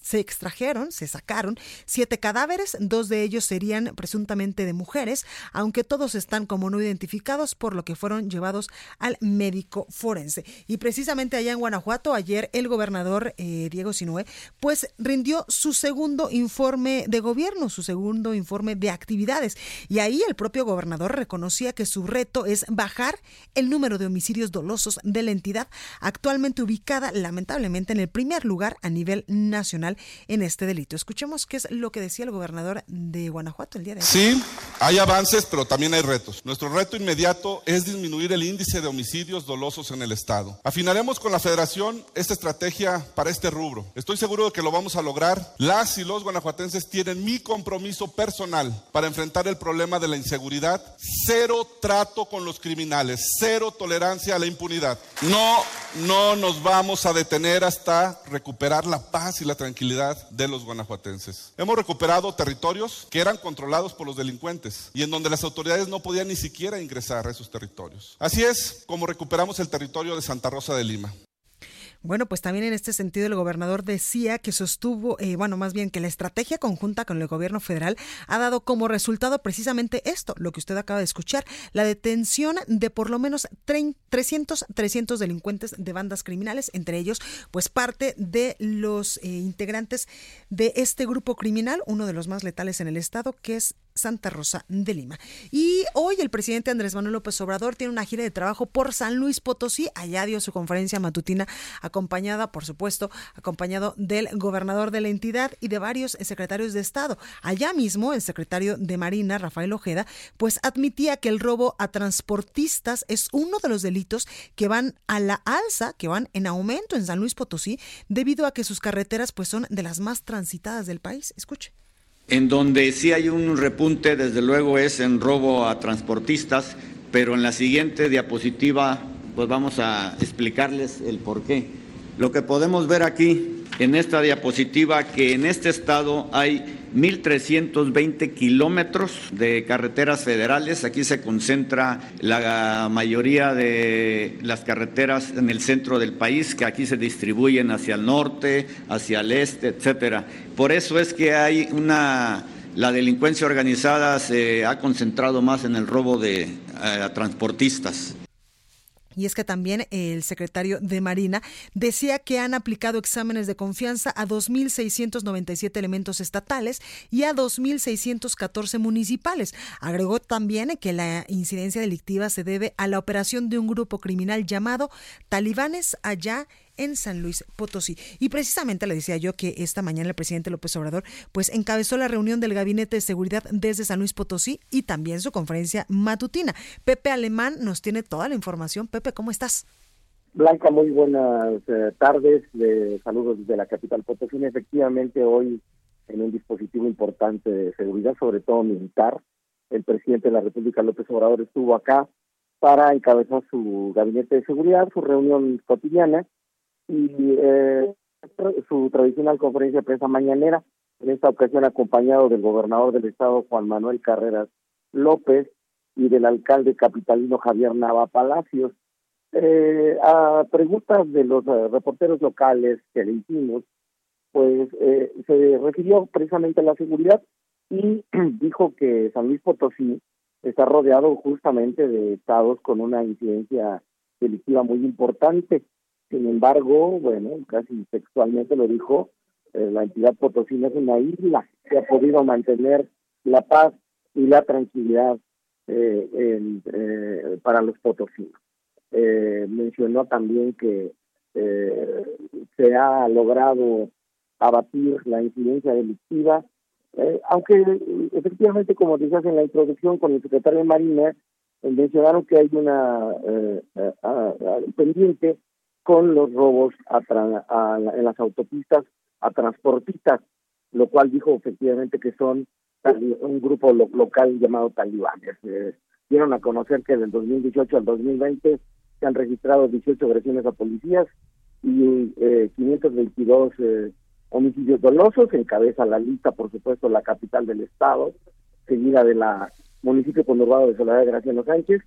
se 0.00 0.20
extrajeron, 0.20 0.92
se 0.92 1.06
sacaron 1.06 1.58
siete 1.84 2.18
cadáveres, 2.18 2.76
dos 2.80 3.08
de 3.08 3.22
ellos 3.22 3.44
serían 3.44 3.92
presuntamente 3.96 4.64
de 4.64 4.72
mujeres, 4.72 5.26
aunque 5.52 5.84
todos 5.84 6.14
están 6.14 6.46
como 6.46 6.70
no 6.70 6.80
identificados, 6.80 7.54
por 7.54 7.74
lo 7.74 7.84
que 7.84 7.96
fueron 7.96 8.30
llevados 8.30 8.68
al 8.98 9.16
médico 9.20 9.86
forense. 9.90 10.21
Y 10.66 10.76
precisamente 10.76 11.36
allá 11.36 11.52
en 11.52 11.58
Guanajuato, 11.58 12.14
ayer 12.14 12.50
el 12.52 12.68
gobernador 12.68 13.34
eh, 13.36 13.68
Diego 13.70 13.92
Sinué, 13.92 14.26
pues 14.60 14.88
rindió 14.98 15.44
su 15.48 15.72
segundo 15.72 16.30
informe 16.30 17.04
de 17.08 17.20
gobierno, 17.20 17.68
su 17.68 17.82
segundo 17.82 18.34
informe 18.34 18.74
de 18.76 18.90
actividades. 18.90 19.56
Y 19.88 19.98
ahí 19.98 20.22
el 20.26 20.34
propio 20.34 20.64
gobernador 20.64 21.16
reconocía 21.16 21.72
que 21.72 21.86
su 21.86 22.06
reto 22.06 22.46
es 22.46 22.64
bajar 22.68 23.18
el 23.54 23.70
número 23.70 23.98
de 23.98 24.06
homicidios 24.06 24.52
dolosos 24.52 24.98
de 25.02 25.22
la 25.22 25.30
entidad, 25.30 25.68
actualmente 26.00 26.62
ubicada 26.62 27.12
lamentablemente 27.12 27.92
en 27.92 28.00
el 28.00 28.08
primer 28.08 28.44
lugar 28.44 28.76
a 28.82 28.88
nivel 28.88 29.24
nacional 29.28 29.96
en 30.28 30.42
este 30.42 30.66
delito. 30.66 30.96
Escuchemos 30.96 31.46
qué 31.46 31.56
es 31.56 31.70
lo 31.70 31.92
que 31.92 32.00
decía 32.00 32.24
el 32.24 32.30
gobernador 32.30 32.84
de 32.86 33.28
Guanajuato 33.28 33.78
el 33.78 33.84
día 33.84 33.94
de 33.94 34.00
hoy. 34.00 34.06
Sí, 34.06 34.42
hay 34.80 34.98
avances, 34.98 35.46
pero 35.46 35.64
también 35.64 35.94
hay 35.94 36.02
retos. 36.02 36.42
Nuestro 36.44 36.68
reto 36.68 36.96
inmediato 36.96 37.62
es 37.66 37.84
disminuir 37.84 38.32
el 38.32 38.42
índice 38.42 38.80
de 38.80 38.86
homicidios 38.86 39.46
dolosos 39.46 39.90
en 39.90 40.02
el 40.02 40.11
Estado. 40.12 40.58
Afinaremos 40.64 41.18
con 41.18 41.32
la 41.32 41.38
Federación 41.38 42.04
esta 42.14 42.34
estrategia 42.34 43.04
para 43.14 43.30
este 43.30 43.50
rubro. 43.50 43.86
Estoy 43.94 44.16
seguro 44.16 44.46
de 44.46 44.52
que 44.52 44.62
lo 44.62 44.70
vamos 44.70 44.96
a 44.96 45.02
lograr. 45.02 45.54
Las 45.58 45.98
y 45.98 46.04
los 46.04 46.22
guanajuatenses 46.22 46.88
tienen 46.88 47.24
mi 47.24 47.38
compromiso 47.38 48.08
personal 48.08 48.72
para 48.92 49.06
enfrentar 49.06 49.48
el 49.48 49.56
problema 49.56 49.98
de 49.98 50.08
la 50.08 50.16
inseguridad. 50.16 50.82
Cero 51.26 51.66
trato 51.80 52.26
con 52.26 52.44
los 52.44 52.60
criminales, 52.60 53.20
cero 53.38 53.70
tolerancia 53.70 54.36
a 54.36 54.38
la 54.38 54.46
impunidad. 54.46 54.98
No, 55.22 55.58
no 56.06 56.36
nos 56.36 56.62
vamos 56.62 57.06
a 57.06 57.12
detener 57.12 57.64
hasta 57.64 58.20
recuperar 58.26 58.86
la 58.86 59.10
paz 59.10 59.40
y 59.40 59.44
la 59.44 59.54
tranquilidad 59.54 60.16
de 60.30 60.48
los 60.48 60.64
guanajuatenses. 60.64 61.52
Hemos 61.56 61.76
recuperado 61.76 62.34
territorios 62.34 63.06
que 63.10 63.20
eran 63.20 63.36
controlados 63.36 63.92
por 63.92 64.06
los 64.06 64.16
delincuentes 64.16 64.90
y 64.94 65.02
en 65.02 65.10
donde 65.10 65.30
las 65.30 65.44
autoridades 65.44 65.88
no 65.88 66.00
podían 66.00 66.28
ni 66.28 66.36
siquiera 66.36 66.80
ingresar 66.80 67.26
a 67.26 67.30
esos 67.30 67.50
territorios. 67.50 68.16
Así 68.18 68.42
es 68.42 68.82
como 68.86 69.06
recuperamos 69.06 69.60
el 69.60 69.68
territorio 69.68 70.01
de 70.02 70.22
Santa 70.22 70.50
Rosa 70.50 70.74
de 70.74 70.84
Lima. 70.84 71.12
Bueno, 72.04 72.26
pues 72.26 72.40
también 72.40 72.64
en 72.64 72.72
este 72.72 72.92
sentido 72.92 73.26
el 73.26 73.36
gobernador 73.36 73.84
decía 73.84 74.40
que 74.40 74.50
sostuvo, 74.50 75.20
eh, 75.20 75.36
bueno, 75.36 75.56
más 75.56 75.72
bien 75.72 75.88
que 75.88 76.00
la 76.00 76.08
estrategia 76.08 76.58
conjunta 76.58 77.04
con 77.04 77.22
el 77.22 77.28
gobierno 77.28 77.60
federal 77.60 77.96
ha 78.26 78.38
dado 78.38 78.64
como 78.64 78.88
resultado 78.88 79.40
precisamente 79.40 80.02
esto, 80.10 80.34
lo 80.36 80.50
que 80.50 80.58
usted 80.58 80.76
acaba 80.76 80.98
de 80.98 81.04
escuchar, 81.04 81.44
la 81.72 81.84
detención 81.84 82.56
de 82.66 82.90
por 82.90 83.08
lo 83.08 83.20
menos 83.20 83.46
300, 84.10 84.66
300 84.74 85.20
delincuentes 85.20 85.76
de 85.78 85.92
bandas 85.92 86.24
criminales, 86.24 86.72
entre 86.74 86.98
ellos, 86.98 87.20
pues 87.52 87.68
parte 87.68 88.14
de 88.18 88.56
los 88.58 89.18
eh, 89.18 89.28
integrantes 89.28 90.08
de 90.50 90.72
este 90.74 91.06
grupo 91.06 91.36
criminal, 91.36 91.82
uno 91.86 92.06
de 92.06 92.14
los 92.14 92.26
más 92.26 92.42
letales 92.42 92.80
en 92.80 92.88
el 92.88 92.96
estado, 92.96 93.32
que 93.40 93.54
es 93.54 93.76
Santa 93.94 94.30
Rosa 94.30 94.64
de 94.68 94.94
Lima. 94.94 95.18
Y 95.50 95.84
hoy 95.94 96.16
el 96.20 96.30
presidente 96.30 96.70
Andrés 96.70 96.94
Manuel 96.94 97.12
López 97.12 97.40
Obrador 97.40 97.76
tiene 97.76 97.92
una 97.92 98.04
gira 98.04 98.22
de 98.22 98.30
trabajo 98.30 98.66
por 98.66 98.92
San 98.92 99.16
Luis 99.16 99.40
Potosí. 99.40 99.88
Allá 99.94 100.26
dio 100.26 100.40
su 100.40 100.52
conferencia 100.52 101.00
matutina 101.00 101.46
acompañada, 101.80 102.52
por 102.52 102.64
supuesto, 102.64 103.10
acompañado 103.34 103.94
del 103.96 104.28
gobernador 104.32 104.90
de 104.90 105.00
la 105.00 105.08
entidad 105.08 105.52
y 105.60 105.68
de 105.68 105.78
varios 105.78 106.16
secretarios 106.20 106.72
de 106.72 106.80
Estado. 106.80 107.18
Allá 107.42 107.72
mismo 107.72 108.12
el 108.12 108.22
secretario 108.22 108.76
de 108.76 108.96
Marina, 108.96 109.38
Rafael 109.38 109.72
Ojeda, 109.72 110.06
pues 110.36 110.58
admitía 110.62 111.16
que 111.16 111.28
el 111.28 111.40
robo 111.40 111.76
a 111.78 111.88
transportistas 111.88 113.04
es 113.08 113.28
uno 113.32 113.58
de 113.62 113.68
los 113.68 113.82
delitos 113.82 114.26
que 114.54 114.68
van 114.68 114.98
a 115.06 115.20
la 115.20 115.42
alza, 115.44 115.92
que 115.94 116.08
van 116.08 116.28
en 116.32 116.46
aumento 116.46 116.96
en 116.96 117.06
San 117.06 117.18
Luis 117.18 117.34
Potosí, 117.34 117.78
debido 118.08 118.46
a 118.46 118.52
que 118.52 118.64
sus 118.64 118.80
carreteras 118.80 119.32
pues 119.32 119.48
son 119.48 119.66
de 119.70 119.82
las 119.82 120.00
más 120.00 120.22
transitadas 120.22 120.86
del 120.86 121.00
país. 121.00 121.34
Escuche. 121.36 121.72
En 122.28 122.48
donde 122.48 122.92
sí 122.92 123.12
hay 123.12 123.28
un 123.28 123.56
repunte, 123.56 124.16
desde 124.16 124.42
luego, 124.42 124.78
es 124.78 125.00
en 125.00 125.20
robo 125.20 125.66
a 125.66 125.78
transportistas, 125.80 126.76
pero 127.10 127.34
en 127.34 127.42
la 127.42 127.52
siguiente 127.52 128.08
diapositiva, 128.08 129.00
pues 129.36 129.48
vamos 129.48 129.78
a 129.78 130.16
explicarles 130.20 131.00
el 131.00 131.18
por 131.18 131.42
qué. 131.42 131.66
Lo 132.18 132.32
que 132.32 132.42
podemos 132.42 132.88
ver 132.88 133.02
aquí 133.02 133.61
en 133.78 133.94
esta 133.94 134.20
diapositiva, 134.20 135.04
que 135.04 135.32
en 135.32 135.46
este 135.46 135.68
estado 135.68 136.28
hay 136.32 136.78
1.320 136.94 138.34
kilómetros 138.34 139.30
de 139.32 139.64
carreteras 139.64 140.24
federales. 140.24 140.84
Aquí 140.84 141.04
se 141.04 141.20
concentra 141.20 142.00
la 142.20 142.88
mayoría 142.90 143.54
de 143.54 144.38
las 144.42 144.60
carreteras 144.60 145.32
en 145.36 145.50
el 145.50 145.60
centro 145.60 145.98
del 145.98 146.12
país, 146.12 146.54
que 146.54 146.64
aquí 146.64 146.86
se 146.86 146.96
distribuyen 146.96 147.70
hacia 147.70 147.94
el 147.94 148.04
norte, 148.04 148.66
hacia 148.88 149.20
el 149.20 149.32
este, 149.32 149.68
etcétera. 149.68 150.26
Por 150.56 150.72
eso 150.72 150.98
es 150.98 151.14
que 151.14 151.34
hay 151.34 151.68
una 151.72 152.44
la 152.74 152.90
delincuencia 152.90 153.46
organizada 153.46 154.18
se 154.18 154.64
ha 154.64 154.78
concentrado 154.78 155.42
más 155.42 155.64
en 155.64 155.76
el 155.76 155.86
robo 155.86 156.16
de 156.16 156.44
eh, 156.44 157.08
transportistas. 157.12 158.14
Y 159.16 159.26
es 159.26 159.34
que 159.34 159.44
también 159.44 159.86
el 159.90 160.22
secretario 160.22 160.78
de 160.80 161.00
Marina 161.00 161.42
decía 161.74 162.18
que 162.18 162.38
han 162.38 162.54
aplicado 162.54 162.98
exámenes 162.98 163.46
de 163.46 163.56
confianza 163.56 164.12
a 164.16 164.26
2.697 164.26 165.76
elementos 165.76 166.20
estatales 166.20 166.80
y 167.10 167.24
a 167.24 167.34
2.614 167.34 168.78
municipales. 168.78 169.54
Agregó 169.80 170.20
también 170.20 170.76
que 170.80 170.92
la 170.92 171.24
incidencia 171.28 171.80
delictiva 171.80 172.30
se 172.30 172.44
debe 172.44 172.74
a 172.76 172.86
la 172.86 172.98
operación 172.98 173.48
de 173.48 173.58
un 173.58 173.66
grupo 173.66 173.98
criminal 173.98 174.46
llamado 174.46 174.90
Talibanes 175.28 175.96
allá 176.02 176.46
en 176.76 176.96
San 176.96 177.22
Luis 177.22 177.44
Potosí. 177.56 177.96
Y 178.18 178.28
precisamente 178.28 178.86
le 178.86 178.94
decía 178.94 179.16
yo 179.16 179.32
que 179.32 179.54
esta 179.58 179.82
mañana 179.82 180.08
el 180.08 180.14
presidente 180.14 180.50
López 180.50 180.74
Obrador 180.76 181.04
pues 181.32 181.48
encabezó 181.48 181.96
la 181.96 182.08
reunión 182.08 182.40
del 182.40 182.54
Gabinete 182.54 182.96
de 182.96 183.00
Seguridad 183.00 183.44
desde 183.50 183.84
San 183.84 183.98
Luis 183.98 184.12
Potosí 184.12 184.60
y 184.70 184.82
también 184.82 185.20
su 185.20 185.32
conferencia 185.32 185.86
matutina. 185.88 186.54
Pepe 186.84 187.10
Alemán 187.10 187.54
nos 187.60 187.82
tiene 187.82 188.02
toda 188.02 188.28
la 188.28 188.34
información. 188.34 188.86
Pepe, 188.86 189.12
¿cómo 189.12 189.30
estás? 189.30 189.66
Blanca, 190.34 190.70
muy 190.70 190.90
buenas 190.90 191.60
eh, 191.68 191.92
tardes. 191.98 192.44
De 192.52 193.00
saludos 193.04 193.38
desde 193.38 193.56
la 193.56 193.66
capital 193.66 194.02
Potosí. 194.02 194.42
Efectivamente, 194.44 195.22
hoy 195.22 195.60
en 196.08 196.22
un 196.22 196.32
dispositivo 196.32 196.86
importante 196.86 197.50
de 197.50 197.74
seguridad, 197.74 198.14
sobre 198.18 198.40
todo 198.40 198.62
militar, 198.62 199.20
el 199.70 199.82
presidente 199.82 200.28
de 200.28 200.34
la 200.34 200.40
República, 200.40 200.82
López 200.82 201.06
Obrador, 201.08 201.40
estuvo 201.40 201.74
acá 201.74 202.08
para 202.58 202.92
encabezar 202.92 203.42
su 203.50 203.92
gabinete 203.94 204.36
de 204.36 204.44
seguridad, 204.44 204.88
su 204.92 205.00
reunión 205.00 205.60
cotidiana, 205.66 206.26
y 206.88 207.36
eh, 207.38 207.94
su 208.68 208.90
tradicional 208.90 209.38
conferencia 209.38 209.80
de 209.80 209.86
prensa 209.86 210.08
mañanera, 210.08 210.62
en 211.00 211.10
esta 211.10 211.28
ocasión 211.28 211.64
acompañado 211.64 212.28
del 212.28 212.40
gobernador 212.40 212.92
del 212.92 213.06
estado 213.06 213.44
Juan 213.48 213.66
Manuel 213.66 214.00
Carreras 214.00 214.48
López 214.92 215.50
y 215.96 216.08
del 216.08 216.24
alcalde 216.24 216.74
capitalino 216.74 217.38
Javier 217.38 217.74
Nava 217.74 218.06
Palacios. 218.06 218.72
Eh, 219.32 219.96
a 220.02 220.44
preguntas 220.50 221.10
de 221.10 221.24
los 221.24 221.46
eh, 221.46 221.68
reporteros 221.68 222.20
locales 222.20 222.80
que 222.92 223.04
le 223.04 223.12
hicimos, 223.12 223.64
pues 224.30 224.68
eh, 224.80 225.12
se 225.26 225.58
refirió 225.58 226.06
precisamente 226.06 226.60
a 226.60 226.64
la 226.64 226.74
seguridad 226.74 227.22
y 227.70 228.04
dijo 228.40 228.74
que 228.76 229.10
San 229.12 229.28
Luis 229.28 229.40
Potosí 229.40 230.00
está 230.42 230.64
rodeado 230.64 231.16
justamente 231.16 231.88
de 231.88 232.14
estados 232.14 232.60
con 232.60 232.80
una 232.80 233.02
incidencia 233.04 233.82
delictiva 234.20 234.62
muy 234.62 234.84
importante. 234.84 235.62
Sin 236.12 236.28
embargo, 236.28 237.00
bueno, 237.00 237.30
casi 237.46 237.86
textualmente 237.90 238.54
lo 238.54 238.68
dijo, 238.68 239.08
eh, 239.54 239.70
la 239.72 239.84
entidad 239.84 240.14
potosina 240.14 240.68
es 240.68 240.74
una 240.74 240.98
isla 240.98 241.48
que 241.64 241.78
ha 241.78 241.86
podido 241.86 242.22
mantener 242.22 242.86
la 243.24 243.40
paz 243.40 243.72
y 244.14 244.26
la 244.26 244.42
tranquilidad 244.42 245.16
eh, 245.68 247.38
para 247.42 247.62
los 247.62 247.78
potosinos. 247.78 248.38
mencionó 248.90 250.04
también 250.04 250.52
que 250.52 250.92
se 251.32 252.74
ha 252.74 253.08
logrado 253.08 253.88
abatir 254.38 255.00
la 255.06 255.22
incidencia 255.22 255.72
delictiva, 255.72 256.44
aunque 257.30 257.80
efectivamente, 258.12 258.74
como 258.74 258.98
decías 258.98 259.24
en 259.24 259.36
la 259.36 259.44
introducción 259.44 259.96
con 259.96 260.12
el 260.12 260.20
secretario 260.20 260.58
de 260.58 260.64
Marina, 260.64 261.16
mencionaron 261.62 262.26
que 262.26 262.36
hay 262.36 262.50
una 262.52 263.14
pendiente 264.76 265.38
con 265.82 266.14
los 266.14 266.32
robos 266.32 266.74
en 266.88 268.04
las 268.04 268.20
autopistas 268.20 268.84
a 269.20 269.30
transportistas, 269.30 270.20
lo 270.72 270.88
cual 270.88 271.10
dijo 271.10 271.34
efectivamente 271.34 271.98
que 271.98 272.12
son 272.12 272.46
un 272.84 273.40
grupo 273.40 273.72
local 273.72 274.38
llamado 274.38 274.70
talibanes. 274.70 275.36
Eh, 275.44 275.74
dieron 276.10 276.32
a 276.32 276.40
conocer 276.40 276.82
que 276.82 276.96
del 276.96 277.10
2018 277.10 277.76
al 277.76 277.84
2020 277.84 278.58
se 278.98 279.06
han 279.06 279.14
registrado 279.14 279.68
18 279.68 280.04
agresiones 280.06 280.46
a 280.46 280.52
policías 280.52 281.06
y 281.62 282.12
eh, 282.16 282.50
522 282.56 283.52
eh, 283.58 283.92
homicidios 284.30 284.80
dolosos. 284.80 285.32
Encabeza 285.32 285.86
la 285.86 285.98
lista, 285.98 286.32
por 286.32 286.50
supuesto, 286.50 286.88
la 286.88 287.02
capital 287.02 287.46
del 287.46 287.60
estado, 287.60 288.12
seguida 288.66 289.04
de 289.04 289.14
la 289.14 289.52
municipio 289.82 290.24
conurbado 290.24 290.68
de 290.68 290.76
Soledad 290.76 291.00
de 291.00 291.06
Graciano 291.06 291.44
Sánchez 291.44 291.82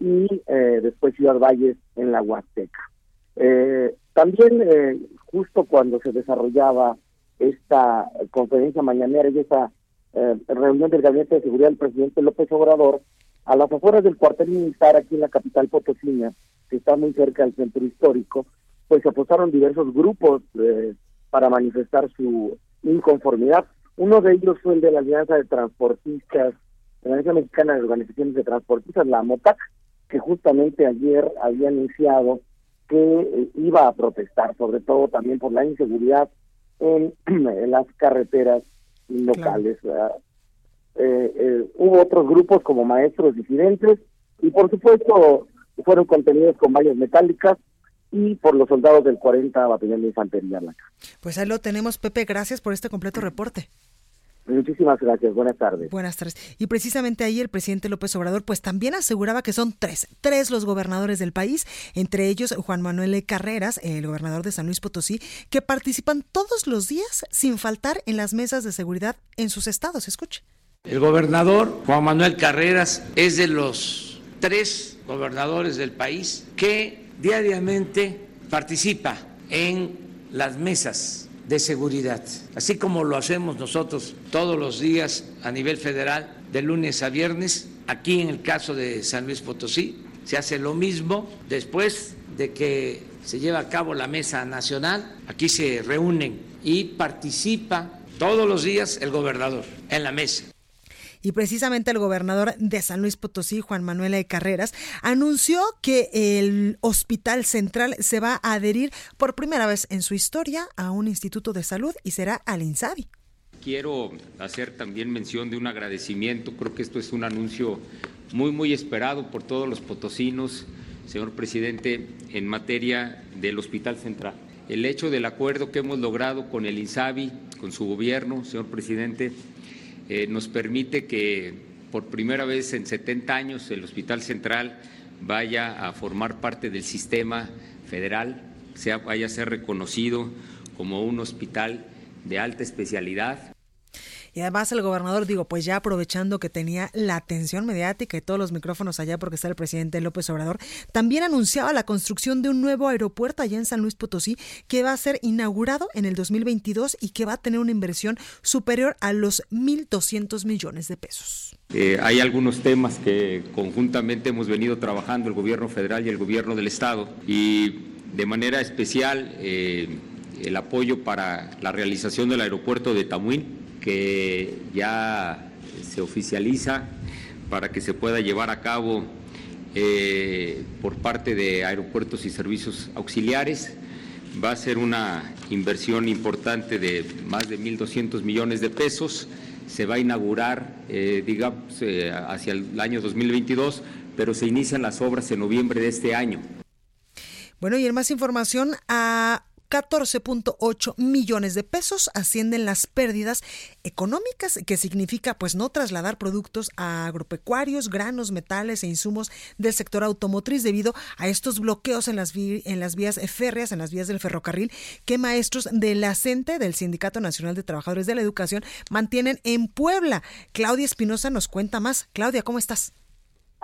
y 0.00 0.26
eh, 0.46 0.80
después 0.82 1.14
Ciudad 1.14 1.38
Valles 1.38 1.76
en 1.96 2.12
la 2.12 2.22
Huasteca. 2.22 2.90
Eh, 3.36 3.94
también, 4.12 4.62
eh, 4.62 4.98
justo 5.26 5.64
cuando 5.64 6.00
se 6.00 6.12
desarrollaba 6.12 6.96
esta 7.38 8.08
conferencia 8.30 8.82
mañanera 8.82 9.28
y 9.28 9.40
esta 9.40 9.72
eh, 10.12 10.36
reunión 10.46 10.90
del 10.90 11.02
Gabinete 11.02 11.36
de 11.36 11.42
Seguridad 11.42 11.68
del 11.68 11.76
presidente 11.76 12.22
López 12.22 12.50
Obrador, 12.52 13.02
a 13.44 13.56
las 13.56 13.70
afueras 13.70 14.04
del 14.04 14.16
cuartel 14.16 14.48
militar 14.48 14.96
aquí 14.96 15.16
en 15.16 15.22
la 15.22 15.28
capital 15.28 15.68
potosina, 15.68 16.32
que 16.70 16.76
está 16.76 16.96
muy 16.96 17.12
cerca 17.12 17.42
del 17.44 17.54
centro 17.54 17.84
histórico, 17.84 18.46
pues 18.88 19.02
se 19.02 19.08
apostaron 19.08 19.50
diversos 19.50 19.92
grupos 19.92 20.42
eh, 20.58 20.94
para 21.30 21.50
manifestar 21.50 22.08
su 22.16 22.56
inconformidad. 22.82 23.66
Uno 23.96 24.20
de 24.20 24.34
ellos 24.34 24.56
fue 24.62 24.74
el 24.74 24.80
de 24.80 24.92
la 24.92 25.00
Alianza 25.00 25.34
de 25.36 25.44
Transportistas, 25.44 26.54
la 27.02 27.10
Alianza 27.10 27.32
Mexicana 27.32 27.74
de 27.74 27.82
Organizaciones 27.82 28.34
de 28.34 28.44
Transportistas, 28.44 29.06
la 29.06 29.22
MOTAC, 29.22 29.58
que 30.08 30.18
justamente 30.18 30.86
ayer 30.86 31.30
había 31.42 31.68
anunciado 31.68 32.40
que 32.88 32.96
eh, 32.96 33.48
iba 33.54 33.88
a 33.88 33.92
protestar, 33.92 34.56
sobre 34.56 34.80
todo 34.80 35.08
también 35.08 35.38
por 35.38 35.52
la 35.52 35.64
inseguridad 35.64 36.28
en, 36.80 37.14
las 37.70 37.86
carreteras 37.96 38.62
locales. 39.08 39.78
Eh, 40.96 41.32
eh, 41.36 41.64
hubo 41.74 42.00
otros 42.00 42.28
grupos 42.28 42.62
como 42.62 42.84
maestros 42.84 43.34
disidentes 43.34 43.98
y 44.40 44.50
por 44.50 44.70
supuesto 44.70 45.48
fueron 45.84 46.04
contenidos 46.04 46.56
con 46.56 46.72
vallas 46.72 46.96
metálicas 46.96 47.58
y 48.12 48.36
por 48.36 48.54
los 48.54 48.68
soldados 48.68 49.02
del 49.04 49.18
40 49.18 49.66
Batallón 49.66 50.02
de 50.02 50.08
Infantería. 50.08 50.60
Pues 51.20 51.36
ahí 51.36 51.46
lo 51.46 51.58
tenemos, 51.58 51.98
Pepe. 51.98 52.24
Gracias 52.24 52.60
por 52.60 52.72
este 52.72 52.88
completo 52.88 53.20
reporte. 53.20 53.68
Muchísimas 54.46 55.00
gracias, 55.00 55.32
buenas 55.34 55.56
tardes. 55.56 55.90
Buenas 55.90 56.16
tardes. 56.16 56.36
Y 56.58 56.66
precisamente 56.66 57.24
ahí 57.24 57.40
el 57.40 57.48
presidente 57.48 57.88
López 57.88 58.14
Obrador 58.16 58.44
pues 58.44 58.60
también 58.60 58.94
aseguraba 58.94 59.42
que 59.42 59.54
son 59.54 59.72
tres, 59.78 60.06
tres 60.20 60.50
los 60.50 60.66
gobernadores 60.66 61.18
del 61.18 61.32
país, 61.32 61.66
entre 61.94 62.28
ellos 62.28 62.54
Juan 62.58 62.82
Manuel 62.82 63.24
Carreras, 63.24 63.80
el 63.82 64.06
gobernador 64.06 64.42
de 64.42 64.52
San 64.52 64.66
Luis 64.66 64.80
Potosí, 64.80 65.20
que 65.48 65.62
participan 65.62 66.24
todos 66.30 66.66
los 66.66 66.88
días 66.88 67.24
sin 67.30 67.58
faltar 67.58 68.02
en 68.06 68.16
las 68.16 68.34
mesas 68.34 68.64
de 68.64 68.72
seguridad 68.72 69.16
en 69.36 69.48
sus 69.48 69.66
estados. 69.66 70.08
Escuche. 70.08 70.42
El 70.84 71.00
gobernador 71.00 71.82
Juan 71.86 72.04
Manuel 72.04 72.36
Carreras 72.36 73.02
es 73.16 73.38
de 73.38 73.48
los 73.48 74.20
tres 74.40 74.98
gobernadores 75.06 75.76
del 75.76 75.92
país 75.92 76.46
que 76.56 77.06
diariamente 77.22 78.20
participa 78.50 79.16
en 79.48 79.96
las 80.30 80.58
mesas 80.58 81.30
de 81.48 81.58
seguridad, 81.58 82.24
así 82.54 82.76
como 82.76 83.04
lo 83.04 83.16
hacemos 83.16 83.58
nosotros 83.58 84.14
todos 84.30 84.58
los 84.58 84.80
días 84.80 85.24
a 85.42 85.50
nivel 85.52 85.76
federal, 85.76 86.34
de 86.52 86.62
lunes 86.62 87.02
a 87.02 87.10
viernes, 87.10 87.68
aquí 87.86 88.20
en 88.20 88.28
el 88.28 88.42
caso 88.42 88.74
de 88.74 89.02
San 89.02 89.26
Luis 89.26 89.40
Potosí, 89.40 89.98
se 90.24 90.38
hace 90.38 90.58
lo 90.58 90.74
mismo 90.74 91.28
después 91.48 92.14
de 92.36 92.52
que 92.52 93.02
se 93.24 93.40
lleva 93.40 93.58
a 93.58 93.68
cabo 93.68 93.94
la 93.94 94.06
mesa 94.06 94.44
nacional, 94.44 95.16
aquí 95.26 95.48
se 95.48 95.82
reúnen 95.82 96.40
y 96.62 96.84
participa 96.84 98.00
todos 98.18 98.48
los 98.48 98.62
días 98.62 98.98
el 99.02 99.10
gobernador 99.10 99.64
en 99.90 100.02
la 100.02 100.12
mesa. 100.12 100.53
Y 101.24 101.32
precisamente 101.32 101.90
el 101.90 101.98
gobernador 101.98 102.54
de 102.58 102.82
San 102.82 103.00
Luis 103.00 103.16
Potosí, 103.16 103.62
Juan 103.62 103.82
Manuel 103.82 104.12
de 104.12 104.26
Carreras, 104.26 104.74
anunció 105.00 105.58
que 105.80 106.10
el 106.12 106.76
Hospital 106.82 107.46
Central 107.46 107.96
se 107.98 108.20
va 108.20 108.38
a 108.42 108.52
adherir 108.52 108.92
por 109.16 109.34
primera 109.34 109.66
vez 109.66 109.86
en 109.88 110.02
su 110.02 110.12
historia 110.12 110.68
a 110.76 110.90
un 110.90 111.08
instituto 111.08 111.54
de 111.54 111.62
salud 111.62 111.94
y 112.04 112.10
será 112.10 112.34
al 112.44 112.60
INSABI. 112.60 113.08
Quiero 113.62 114.12
hacer 114.38 114.76
también 114.76 115.10
mención 115.10 115.48
de 115.48 115.56
un 115.56 115.66
agradecimiento, 115.66 116.52
creo 116.58 116.74
que 116.74 116.82
esto 116.82 116.98
es 116.98 117.10
un 117.14 117.24
anuncio 117.24 117.80
muy, 118.34 118.52
muy 118.52 118.74
esperado 118.74 119.30
por 119.30 119.42
todos 119.42 119.66
los 119.66 119.80
potosinos, 119.80 120.66
señor 121.06 121.30
presidente, 121.32 122.06
en 122.34 122.46
materia 122.46 123.24
del 123.40 123.58
Hospital 123.58 123.96
Central. 123.96 124.34
El 124.68 124.84
hecho 124.84 125.08
del 125.08 125.24
acuerdo 125.24 125.70
que 125.70 125.78
hemos 125.78 125.98
logrado 125.98 126.50
con 126.50 126.66
el 126.66 126.78
INSABI, 126.78 127.32
con 127.58 127.72
su 127.72 127.86
gobierno, 127.86 128.44
señor 128.44 128.66
presidente, 128.66 129.32
eh, 130.08 130.26
nos 130.26 130.48
permite 130.48 131.06
que 131.06 131.54
por 131.90 132.06
primera 132.06 132.44
vez 132.44 132.72
en 132.74 132.86
70 132.86 133.34
años 133.34 133.70
el 133.70 133.84
Hospital 133.84 134.20
Central 134.22 134.78
vaya 135.20 135.86
a 135.86 135.92
formar 135.92 136.40
parte 136.40 136.70
del 136.70 136.82
sistema 136.82 137.48
federal, 137.88 138.42
sea, 138.74 138.98
vaya 138.98 139.26
a 139.26 139.28
ser 139.28 139.48
reconocido 139.48 140.30
como 140.76 141.04
un 141.04 141.20
hospital 141.20 141.86
de 142.24 142.38
alta 142.38 142.62
especialidad 142.62 143.53
y 144.34 144.40
además 144.40 144.72
el 144.72 144.82
gobernador, 144.82 145.26
digo, 145.26 145.46
pues 145.46 145.64
ya 145.64 145.76
aprovechando 145.76 146.38
que 146.38 146.50
tenía 146.50 146.90
la 146.92 147.16
atención 147.16 147.64
mediática 147.66 148.16
y 148.16 148.20
todos 148.20 148.38
los 148.38 148.52
micrófonos 148.52 149.00
allá 149.00 149.18
porque 149.18 149.36
está 149.36 149.48
el 149.48 149.54
presidente 149.54 150.00
López 150.00 150.28
Obrador, 150.30 150.58
también 150.92 151.22
anunciaba 151.22 151.72
la 151.72 151.84
construcción 151.84 152.42
de 152.42 152.48
un 152.48 152.60
nuevo 152.60 152.88
aeropuerto 152.88 153.42
allá 153.42 153.56
en 153.56 153.64
San 153.64 153.80
Luis 153.80 153.94
Potosí 153.94 154.36
que 154.66 154.82
va 154.82 154.92
a 154.92 154.96
ser 154.96 155.20
inaugurado 155.22 155.88
en 155.94 156.04
el 156.04 156.14
2022 156.14 156.96
y 157.00 157.10
que 157.10 157.24
va 157.24 157.34
a 157.34 157.36
tener 157.36 157.60
una 157.60 157.70
inversión 157.70 158.18
superior 158.42 158.96
a 159.00 159.12
los 159.12 159.42
1.200 159.50 160.44
millones 160.44 160.88
de 160.88 160.96
pesos. 160.96 161.56
Eh, 161.72 161.98
hay 162.02 162.20
algunos 162.20 162.60
temas 162.60 162.98
que 162.98 163.44
conjuntamente 163.54 164.30
hemos 164.30 164.48
venido 164.48 164.78
trabajando 164.78 165.28
el 165.28 165.34
gobierno 165.34 165.68
federal 165.68 166.06
y 166.06 166.08
el 166.08 166.18
gobierno 166.18 166.56
del 166.56 166.66
estado 166.66 167.08
y 167.26 167.94
de 168.14 168.26
manera 168.26 168.60
especial 168.60 169.34
eh, 169.38 169.98
el 170.42 170.56
apoyo 170.56 171.04
para 171.04 171.50
la 171.60 171.72
realización 171.72 172.28
del 172.28 172.40
aeropuerto 172.40 172.94
de 172.94 173.04
Tamuín 173.04 173.53
que 173.84 174.62
ya 174.72 175.52
se 175.86 176.00
oficializa 176.00 176.88
para 177.50 177.70
que 177.70 177.82
se 177.82 177.92
pueda 177.92 178.20
llevar 178.20 178.48
a 178.48 178.62
cabo 178.62 179.04
eh, 179.74 180.64
por 180.80 180.96
parte 180.96 181.34
de 181.34 181.66
aeropuertos 181.66 182.24
y 182.24 182.30
servicios 182.30 182.88
auxiliares. 182.94 183.74
Va 184.42 184.52
a 184.52 184.56
ser 184.56 184.78
una 184.78 185.34
inversión 185.50 186.08
importante 186.08 186.78
de 186.78 187.04
más 187.26 187.46
de 187.46 187.58
1.200 187.58 188.22
millones 188.22 188.62
de 188.62 188.70
pesos. 188.70 189.28
Se 189.66 189.84
va 189.84 189.96
a 189.96 189.98
inaugurar, 189.98 190.76
eh, 190.88 191.22
digamos, 191.24 191.82
eh, 191.82 192.10
hacia 192.10 192.54
el 192.54 192.80
año 192.80 193.02
2022, 193.02 193.82
pero 194.16 194.32
se 194.32 194.46
inician 194.46 194.80
las 194.80 195.02
obras 195.02 195.30
en 195.30 195.40
noviembre 195.40 195.82
de 195.82 195.88
este 195.88 196.14
año. 196.14 196.40
Bueno, 197.60 197.76
y 197.76 197.84
en 197.84 197.92
más 197.94 198.10
información, 198.10 198.76
a 198.88 199.44
14.8 199.74 200.94
millones 200.98 201.54
de 201.54 201.64
pesos 201.64 202.08
ascienden 202.14 202.64
las 202.64 202.86
pérdidas 202.86 203.42
económicas, 203.82 204.60
que 204.64 204.76
significa 204.76 205.34
pues 205.34 205.56
no 205.56 205.68
trasladar 205.68 206.16
productos 206.16 206.70
a 206.76 207.06
agropecuarios, 207.06 207.90
granos, 207.90 208.30
metales 208.30 208.84
e 208.84 208.86
insumos 208.86 209.32
del 209.58 209.74
sector 209.74 210.04
automotriz 210.04 210.62
debido 210.62 210.94
a 211.16 211.26
estos 211.26 211.58
bloqueos 211.58 212.06
en 212.06 212.14
las, 212.14 212.32
en 212.36 212.78
las 212.78 212.94
vías 212.94 213.18
férreas, 213.28 213.72
en 213.72 213.80
las 213.80 213.90
vías 213.90 214.06
del 214.06 214.20
ferrocarril, 214.20 214.70
que 215.04 215.18
maestros 215.18 215.68
de 215.72 215.96
la 215.96 216.14
CENTE, 216.14 216.60
del 216.60 216.74
Sindicato 216.74 217.18
Nacional 217.18 217.56
de 217.56 217.64
Trabajadores 217.64 218.06
de 218.06 218.14
la 218.14 218.22
Educación, 218.22 218.62
mantienen 218.90 219.40
en 219.42 219.66
Puebla. 219.66 220.22
Claudia 220.52 220.84
Espinosa 220.84 221.30
nos 221.30 221.48
cuenta 221.48 221.80
más. 221.80 222.08
Claudia, 222.12 222.42
¿cómo 222.42 222.60
estás? 222.60 222.92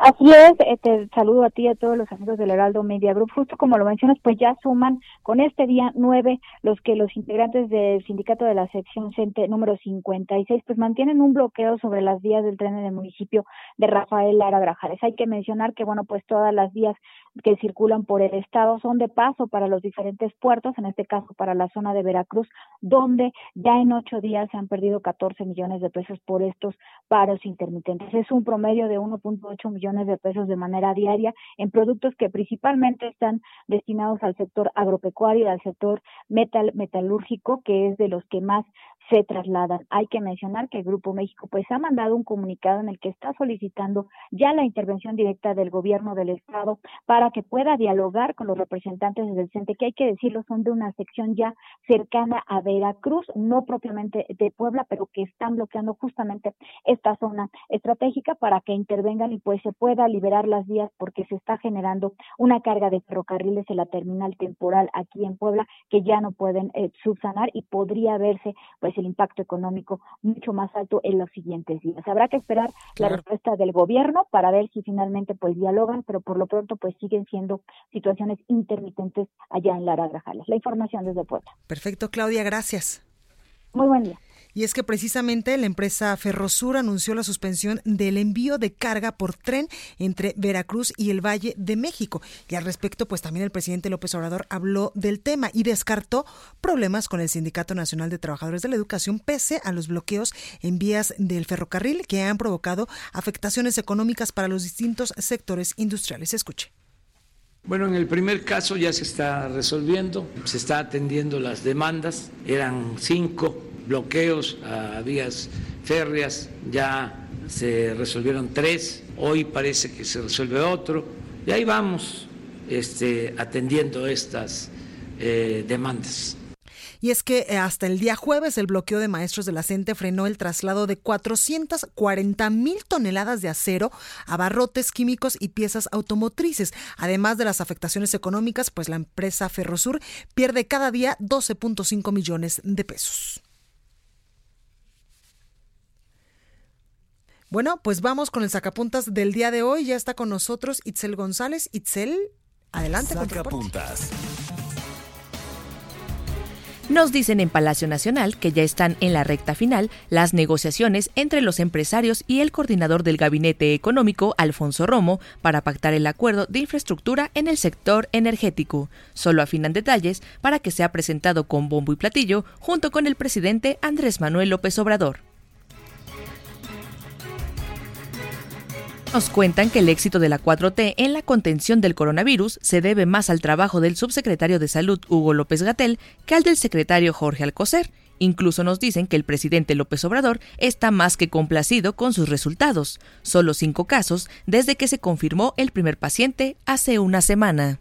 Así 0.03 0.25
es, 0.31 0.55
eh, 0.61 0.79
te 0.81 1.09
saludo 1.15 1.45
a 1.45 1.51
ti 1.51 1.65
y 1.65 1.69
a 1.69 1.75
todos 1.75 1.95
los 1.95 2.11
amigos 2.11 2.39
del 2.39 2.51
Heraldo 2.51 2.83
Media 2.83 3.13
Group. 3.13 3.33
Justo 3.35 3.59
como 3.59 3.77
lo 3.77 3.85
mencionas, 3.85 4.17
pues 4.23 4.39
ya 4.39 4.57
suman 4.63 4.99
con 5.23 5.41
este 5.41 5.67
día 5.67 5.93
nueve 5.95 6.41
los 6.63 6.81
que 6.81 6.97
los 6.97 7.15
integrantes 7.15 7.69
del 7.69 8.03
sindicato 8.07 8.47
de 8.47 8.55
la 8.55 8.67
sección 8.69 9.13
CENTE 9.13 9.47
número 9.49 9.77
56 9.77 10.63
pues 10.67 10.79
mantienen 10.79 11.21
un 11.21 11.35
bloqueo 11.35 11.77
sobre 11.81 12.01
las 12.01 12.23
vías 12.23 12.43
del 12.43 12.57
tren 12.57 12.79
en 12.79 12.87
el 12.87 12.93
municipio 12.93 13.45
de 13.77 13.89
Rafael 13.89 14.39
Lara 14.39 14.59
Grajales. 14.59 14.99
Hay 15.03 15.15
que 15.17 15.27
mencionar 15.27 15.75
que, 15.75 15.85
bueno, 15.85 16.05
pues 16.05 16.25
todas 16.25 16.55
las 16.55 16.73
vías 16.73 16.97
que 17.43 17.57
circulan 17.57 18.05
por 18.05 18.23
el 18.23 18.35
estado 18.35 18.79
son 18.81 18.99
de 18.99 19.09
paso 19.09 19.47
para 19.47 19.69
los 19.69 19.83
diferentes 19.83 20.33
puertos, 20.41 20.77
en 20.79 20.87
este 20.87 21.07
caso 21.07 21.33
para 21.35 21.55
la 21.55 21.69
zona 21.69 21.95
de 21.95 22.03
Veracruz, 22.03 22.49
donde 22.81 23.33
ya 23.55 23.81
en 23.81 23.93
ocho 23.93 24.21
días 24.21 24.49
se 24.51 24.57
han 24.57 24.69
perdido 24.69 25.01
14 25.01 25.45
millones 25.45 25.81
de 25.81 25.91
pesos 25.91 26.19
por 26.27 26.43
estos 26.43 26.75
paros 27.09 27.45
intermitentes. 27.45 28.13
Es 28.13 28.31
un 28.31 28.45
promedio 28.45 28.89
de 28.89 28.99
1.8 28.99 29.71
millones 29.71 30.07
de 30.07 30.19
pesos 30.19 30.49
de 30.49 30.57
manera 30.57 30.95
diaria 30.95 31.33
en 31.57 31.71
productos 31.71 32.15
que 32.17 32.31
principalmente 32.31 33.09
están 33.09 33.41
destinados 33.69 34.23
al 34.23 34.37
sector 34.37 34.71
agropecuario 34.75 35.45
y 35.45 35.49
al 35.49 35.63
sector 35.63 36.03
metal 36.29 36.73
metalúrgico, 36.75 37.63
que 37.65 37.89
es 37.89 37.97
de 37.97 38.09
los 38.09 38.25
que 38.27 38.41
más 38.41 38.65
se 39.11 39.25
trasladan. 39.25 39.87
Hay 39.91 40.07
que 40.07 40.21
mencionar 40.21 40.69
que 40.69 40.79
el 40.79 40.85
Grupo 40.85 41.13
México 41.13 41.49
pues 41.51 41.67
ha 41.71 41.79
mandado 41.79 42.15
un 42.15 42.25
comunicado 42.25 42.81
en 42.81 42.89
el 42.89 42.99
que 42.99 43.09
está 43.09 43.33
solicitando 43.35 44.07
ya 44.31 44.53
la 44.53 44.65
intervención 44.65 45.17
directa 45.17 45.55
del 45.55 45.71
gobierno 45.71 46.15
del 46.15 46.31
estado 46.31 46.79
para 47.07 47.31
que 47.31 47.43
pueda 47.43 47.77
dialogar 47.77 48.35
con 48.35 48.47
los 48.47 48.57
representantes 48.57 49.35
del 49.35 49.51
CENTE, 49.51 49.75
que 49.75 49.87
hay 49.87 49.93
que 49.93 50.07
decirlo 50.07 50.45
son 50.47 50.63
de 50.63 50.71
una 50.71 50.93
sección 50.93 51.35
ya 51.35 51.55
cercana 51.87 52.43
a 52.47 52.61
Veracruz, 52.61 53.27
no 53.35 53.65
propiamente 53.65 54.27
de 54.29 54.51
Puebla, 54.51 54.87
pero 54.89 55.07
que 55.13 55.23
están 55.23 55.57
bloqueando 55.57 55.95
justamente 55.95 56.55
esta 56.85 57.17
zona 57.17 57.51
estratégica 57.69 58.35
para 58.37 58.61
que 58.61 58.73
intervengan 58.73 59.33
y 59.33 59.39
pues 59.39 59.61
se 59.63 59.73
pueda 59.73 60.07
liberar 60.09 60.47
las 60.47 60.67
vías 60.67 60.91
porque 60.99 61.25
se 61.27 61.35
está 61.35 61.59
generando 61.59 62.13
una 62.39 62.61
carga 62.61 62.91
de 62.91 63.01
ferrocarriles 63.01 63.69
en 63.69 63.77
la 63.77 63.87
terminal 63.87 64.37
temporal 64.37 64.89
aquí 64.93 65.25
en 65.25 65.37
Puebla 65.37 65.67
que 65.89 66.03
ya 66.03 66.21
no 66.21 66.33
pueden 66.33 66.71
eh, 66.75 66.91
subsanar 67.03 67.51
y 67.53 67.63
podría 67.63 68.17
verse 68.19 68.55
pues 68.79 68.97
el 69.01 69.07
impacto 69.07 69.43
económico 69.43 70.01
mucho 70.23 70.53
más 70.53 70.71
alto 70.75 71.01
en 71.03 71.19
los 71.19 71.31
siguientes 71.31 71.81
días. 71.81 72.07
Habrá 72.07 72.29
que 72.29 72.37
esperar 72.37 72.71
la 72.99 73.09
respuesta 73.09 73.57
del 73.57 73.73
gobierno 73.73 74.27
para 74.31 74.51
ver 74.51 74.69
si 74.73 74.83
finalmente 74.83 75.35
pues 75.35 75.57
dialogan, 75.57 76.03
pero 76.05 76.21
por 76.21 76.39
lo 76.39 76.47
pronto 76.47 76.77
pues 76.77 76.95
siguen 77.01 77.27
siendo 77.27 77.63
situaciones 77.93 78.39
intermitentes 78.49 79.29
allá 79.49 79.77
en 79.77 79.85
Lara 79.85 80.09
Grajales. 80.09 80.49
La 80.49 80.57
información 80.57 81.05
desde 81.05 81.25
Puebla. 81.25 81.51
Perfecto, 81.67 82.11
Claudia, 82.11 82.43
gracias. 82.43 83.05
Muy 83.73 83.87
buen 83.87 84.03
día. 84.05 84.19
Y 84.55 84.65
es 84.65 84.75
que 84.75 84.83
precisamente 84.85 85.57
la 85.57 85.67
empresa 85.67 86.17
Ferrosur 86.17 86.77
anunció 86.77 87.15
la 87.15 87.23
suspensión 87.23 87.81
del 87.85 88.17
envío 88.17 88.59
de 88.59 88.73
carga 88.73 89.13
por 89.13 89.35
tren 89.35 89.69
entre 89.99 90.35
Veracruz 90.37 90.93
y 90.97 91.11
el 91.11 91.25
Valle 91.25 91.55
de 91.57 91.77
México. 91.77 92.23
Y 92.49 92.55
al 92.55 92.65
respecto, 92.65 93.07
pues 93.07 93.23
también 93.23 93.45
el 93.45 93.51
presidente 93.51 93.91
López 93.91 94.15
Obrador 94.15 94.47
habló 94.51 94.93
del 94.95 95.21
tema 95.21 95.51
y 95.53 95.63
descartó 95.63 96.25
problemas 96.61 97.09
con 97.09 97.21
el 97.21 97.29
Sindicato 97.29 97.75
Nacional 97.75 98.11
de 98.11 98.19
Trabajadores 98.19 98.63
de 98.63 98.69
la 98.69 98.77
Educación 98.77 99.19
pese 99.19 99.61
a 99.65 99.73
los 99.73 99.89
bloqueos 99.89 100.33
en 100.61 100.79
vías 100.79 101.15
del 101.19 101.47
ferrocarril 101.47 102.07
que 102.07 102.23
han 102.23 102.39
provocado 102.39 102.89
afectaciones 103.13 103.79
económicas 103.79 104.33
para 104.33 104.49
los 104.49 104.63
distintos 104.63 105.13
sectores 105.19 105.75
industriales. 105.77 106.35
Escuche. 106.35 106.73
Bueno, 107.65 107.87
en 107.87 107.95
el 107.95 108.07
primer 108.07 108.45
caso 108.45 108.77
ya 108.77 108.93
se 108.93 109.03
está 109.03 109.49
resolviendo, 109.49 110.27
se 110.45 110.57
está 110.57 110.79
atendiendo 110.79 111.39
las 111.39 111.63
demandas, 111.63 112.31
eran 112.47 112.95
cinco 112.99 113.63
bloqueos 113.87 114.59
a 114.65 115.01
vías 115.03 115.49
férreas, 115.85 116.49
ya 116.71 117.29
se 117.49 117.95
resolvieron 117.95 118.51
tres, 118.55 119.03
hoy 119.17 119.45
parece 119.45 119.93
que 119.93 120.05
se 120.05 120.21
resuelve 120.21 120.61
otro, 120.61 121.05
y 121.47 121.51
ahí 121.51 121.65
vamos 121.65 122.27
este, 122.69 123.35
atendiendo 123.39 124.07
estas 124.07 124.71
eh, 125.19 125.65
demandas. 125.67 126.37
Y 127.01 127.11
es 127.11 127.23
que 127.23 127.47
eh, 127.49 127.57
hasta 127.57 127.87
el 127.87 127.99
día 127.99 128.15
jueves 128.15 128.59
el 128.59 128.67
bloqueo 128.67 128.99
de 128.99 129.09
maestros 129.09 129.47
de 129.47 129.53
la 129.53 129.63
frenó 129.63 130.27
el 130.27 130.37
traslado 130.37 130.87
de 130.87 130.99
440 130.99 132.51
mil 132.51 132.85
toneladas 132.87 133.41
de 133.41 133.49
acero, 133.49 133.91
abarrotes 134.27 134.93
químicos 134.93 135.37
y 135.41 135.49
piezas 135.49 135.89
automotrices. 135.93 136.73
Además 136.97 137.39
de 137.39 137.47
las 137.47 137.61
afectaciones 137.61 138.13
económicas, 138.15 138.71
pues 138.71 138.89
la 138.89 138.97
empresa 138.97 139.49
Ferrosur 139.49 140.01
pierde 140.35 140.67
cada 140.67 140.91
día 140.91 141.17
12.5 141.21 142.13
millones 142.13 142.61
de 142.65 142.85
pesos. 142.85 143.43
Bueno, 147.53 147.81
pues 147.83 148.01
vamos 148.01 148.31
con 148.31 148.45
el 148.45 148.51
sacapuntas 148.51 149.13
del 149.13 149.33
día 149.33 149.51
de 149.51 149.65
hoy. 149.65 149.85
Ya 149.85 149.97
está 149.97 150.15
con 150.15 150.29
nosotros 150.29 150.81
Itzel 150.85 151.17
González. 151.17 151.69
Itzel, 151.73 152.17
adelante. 152.71 153.15
Sacapuntas. 153.15 154.09
Nos 156.89 157.11
dicen 157.11 157.41
en 157.41 157.49
Palacio 157.49 157.89
Nacional 157.89 158.37
que 158.37 158.53
ya 158.53 158.63
están 158.63 158.97
en 159.01 159.13
la 159.13 159.25
recta 159.25 159.57
final 159.57 159.91
las 160.11 160.33
negociaciones 160.33 161.11
entre 161.17 161.41
los 161.41 161.59
empresarios 161.59 162.23
y 162.29 162.39
el 162.39 162.53
coordinador 162.53 163.03
del 163.03 163.17
Gabinete 163.17 163.75
Económico, 163.75 164.37
Alfonso 164.39 164.87
Romo, 164.87 165.19
para 165.43 165.63
pactar 165.63 165.93
el 165.93 166.07
acuerdo 166.07 166.47
de 166.47 166.61
infraestructura 166.61 167.33
en 167.35 167.49
el 167.49 167.57
sector 167.57 168.09
energético. 168.13 168.91
Solo 169.13 169.43
afinan 169.43 169.73
detalles 169.73 170.23
para 170.41 170.61
que 170.61 170.71
sea 170.71 170.93
presentado 170.93 171.49
con 171.49 171.69
bombo 171.69 171.93
y 171.93 171.97
platillo 171.97 172.45
junto 172.61 172.93
con 172.93 173.09
el 173.09 173.17
presidente 173.17 173.81
Andrés 173.83 174.21
Manuel 174.21 174.51
López 174.51 174.79
Obrador. 174.79 175.30
Nos 179.13 179.29
cuentan 179.29 179.71
que 179.71 179.81
el 179.81 179.89
éxito 179.89 180.21
de 180.21 180.29
la 180.29 180.39
4T 180.39 180.95
en 180.97 181.13
la 181.13 181.23
contención 181.23 181.81
del 181.81 181.97
coronavirus 181.97 182.61
se 182.63 182.81
debe 182.81 183.07
más 183.07 183.29
al 183.29 183.41
trabajo 183.41 183.81
del 183.81 183.97
subsecretario 183.97 184.61
de 184.61 184.69
Salud 184.69 185.01
Hugo 185.09 185.35
López 185.35 185.63
Gatel 185.63 185.99
que 186.27 186.37
al 186.37 186.45
del 186.45 186.57
secretario 186.57 187.13
Jorge 187.13 187.43
Alcocer. 187.43 187.91
Incluso 188.21 188.63
nos 188.63 188.79
dicen 188.79 189.09
que 189.09 189.17
el 189.17 189.25
presidente 189.25 189.75
López 189.75 190.05
Obrador 190.05 190.39
está 190.59 190.93
más 190.93 191.17
que 191.17 191.29
complacido 191.29 191.97
con 191.97 192.13
sus 192.13 192.29
resultados. 192.29 193.01
Solo 193.23 193.53
cinco 193.53 193.87
casos 193.87 194.31
desde 194.47 194.77
que 194.77 194.87
se 194.87 195.01
confirmó 195.01 195.55
el 195.57 195.73
primer 195.73 195.99
paciente 195.99 196.57
hace 196.65 197.01
una 197.01 197.21
semana. 197.21 197.81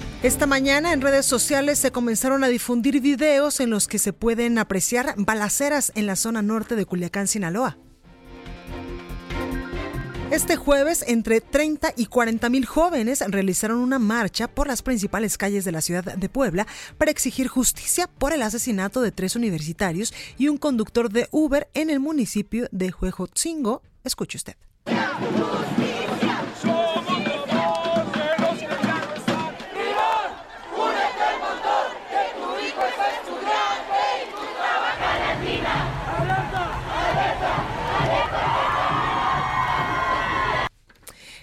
Esta 0.23 0.45
mañana 0.45 0.93
en 0.93 1.01
redes 1.01 1.25
sociales 1.25 1.79
se 1.79 1.91
comenzaron 1.91 2.43
a 2.43 2.47
difundir 2.47 3.01
videos 3.01 3.59
en 3.59 3.71
los 3.71 3.87
que 3.87 3.97
se 3.97 4.13
pueden 4.13 4.59
apreciar 4.59 5.15
balaceras 5.17 5.91
en 5.95 6.05
la 6.05 6.15
zona 6.15 6.43
norte 6.43 6.75
de 6.75 6.85
Culiacán, 6.85 7.27
Sinaloa. 7.27 7.79
Este 10.29 10.57
jueves, 10.57 11.03
entre 11.07 11.41
30 11.41 11.93
y 11.97 12.05
40 12.05 12.49
mil 12.49 12.67
jóvenes 12.67 13.23
realizaron 13.27 13.79
una 13.79 13.97
marcha 13.97 14.47
por 14.47 14.67
las 14.67 14.83
principales 14.83 15.39
calles 15.39 15.65
de 15.65 15.71
la 15.71 15.81
ciudad 15.81 16.03
de 16.03 16.29
Puebla 16.29 16.67
para 16.99 17.09
exigir 17.09 17.47
justicia 17.47 18.05
por 18.05 18.31
el 18.31 18.43
asesinato 18.43 19.01
de 19.01 19.11
tres 19.11 19.35
universitarios 19.35 20.13
y 20.37 20.49
un 20.49 20.57
conductor 20.57 21.11
de 21.11 21.29
Uber 21.31 21.67
en 21.73 21.89
el 21.89 21.99
municipio 21.99 22.67
de 22.71 22.93
Huejotzingo. 22.93 23.81
Escuche 24.03 24.37
usted. 24.37 24.55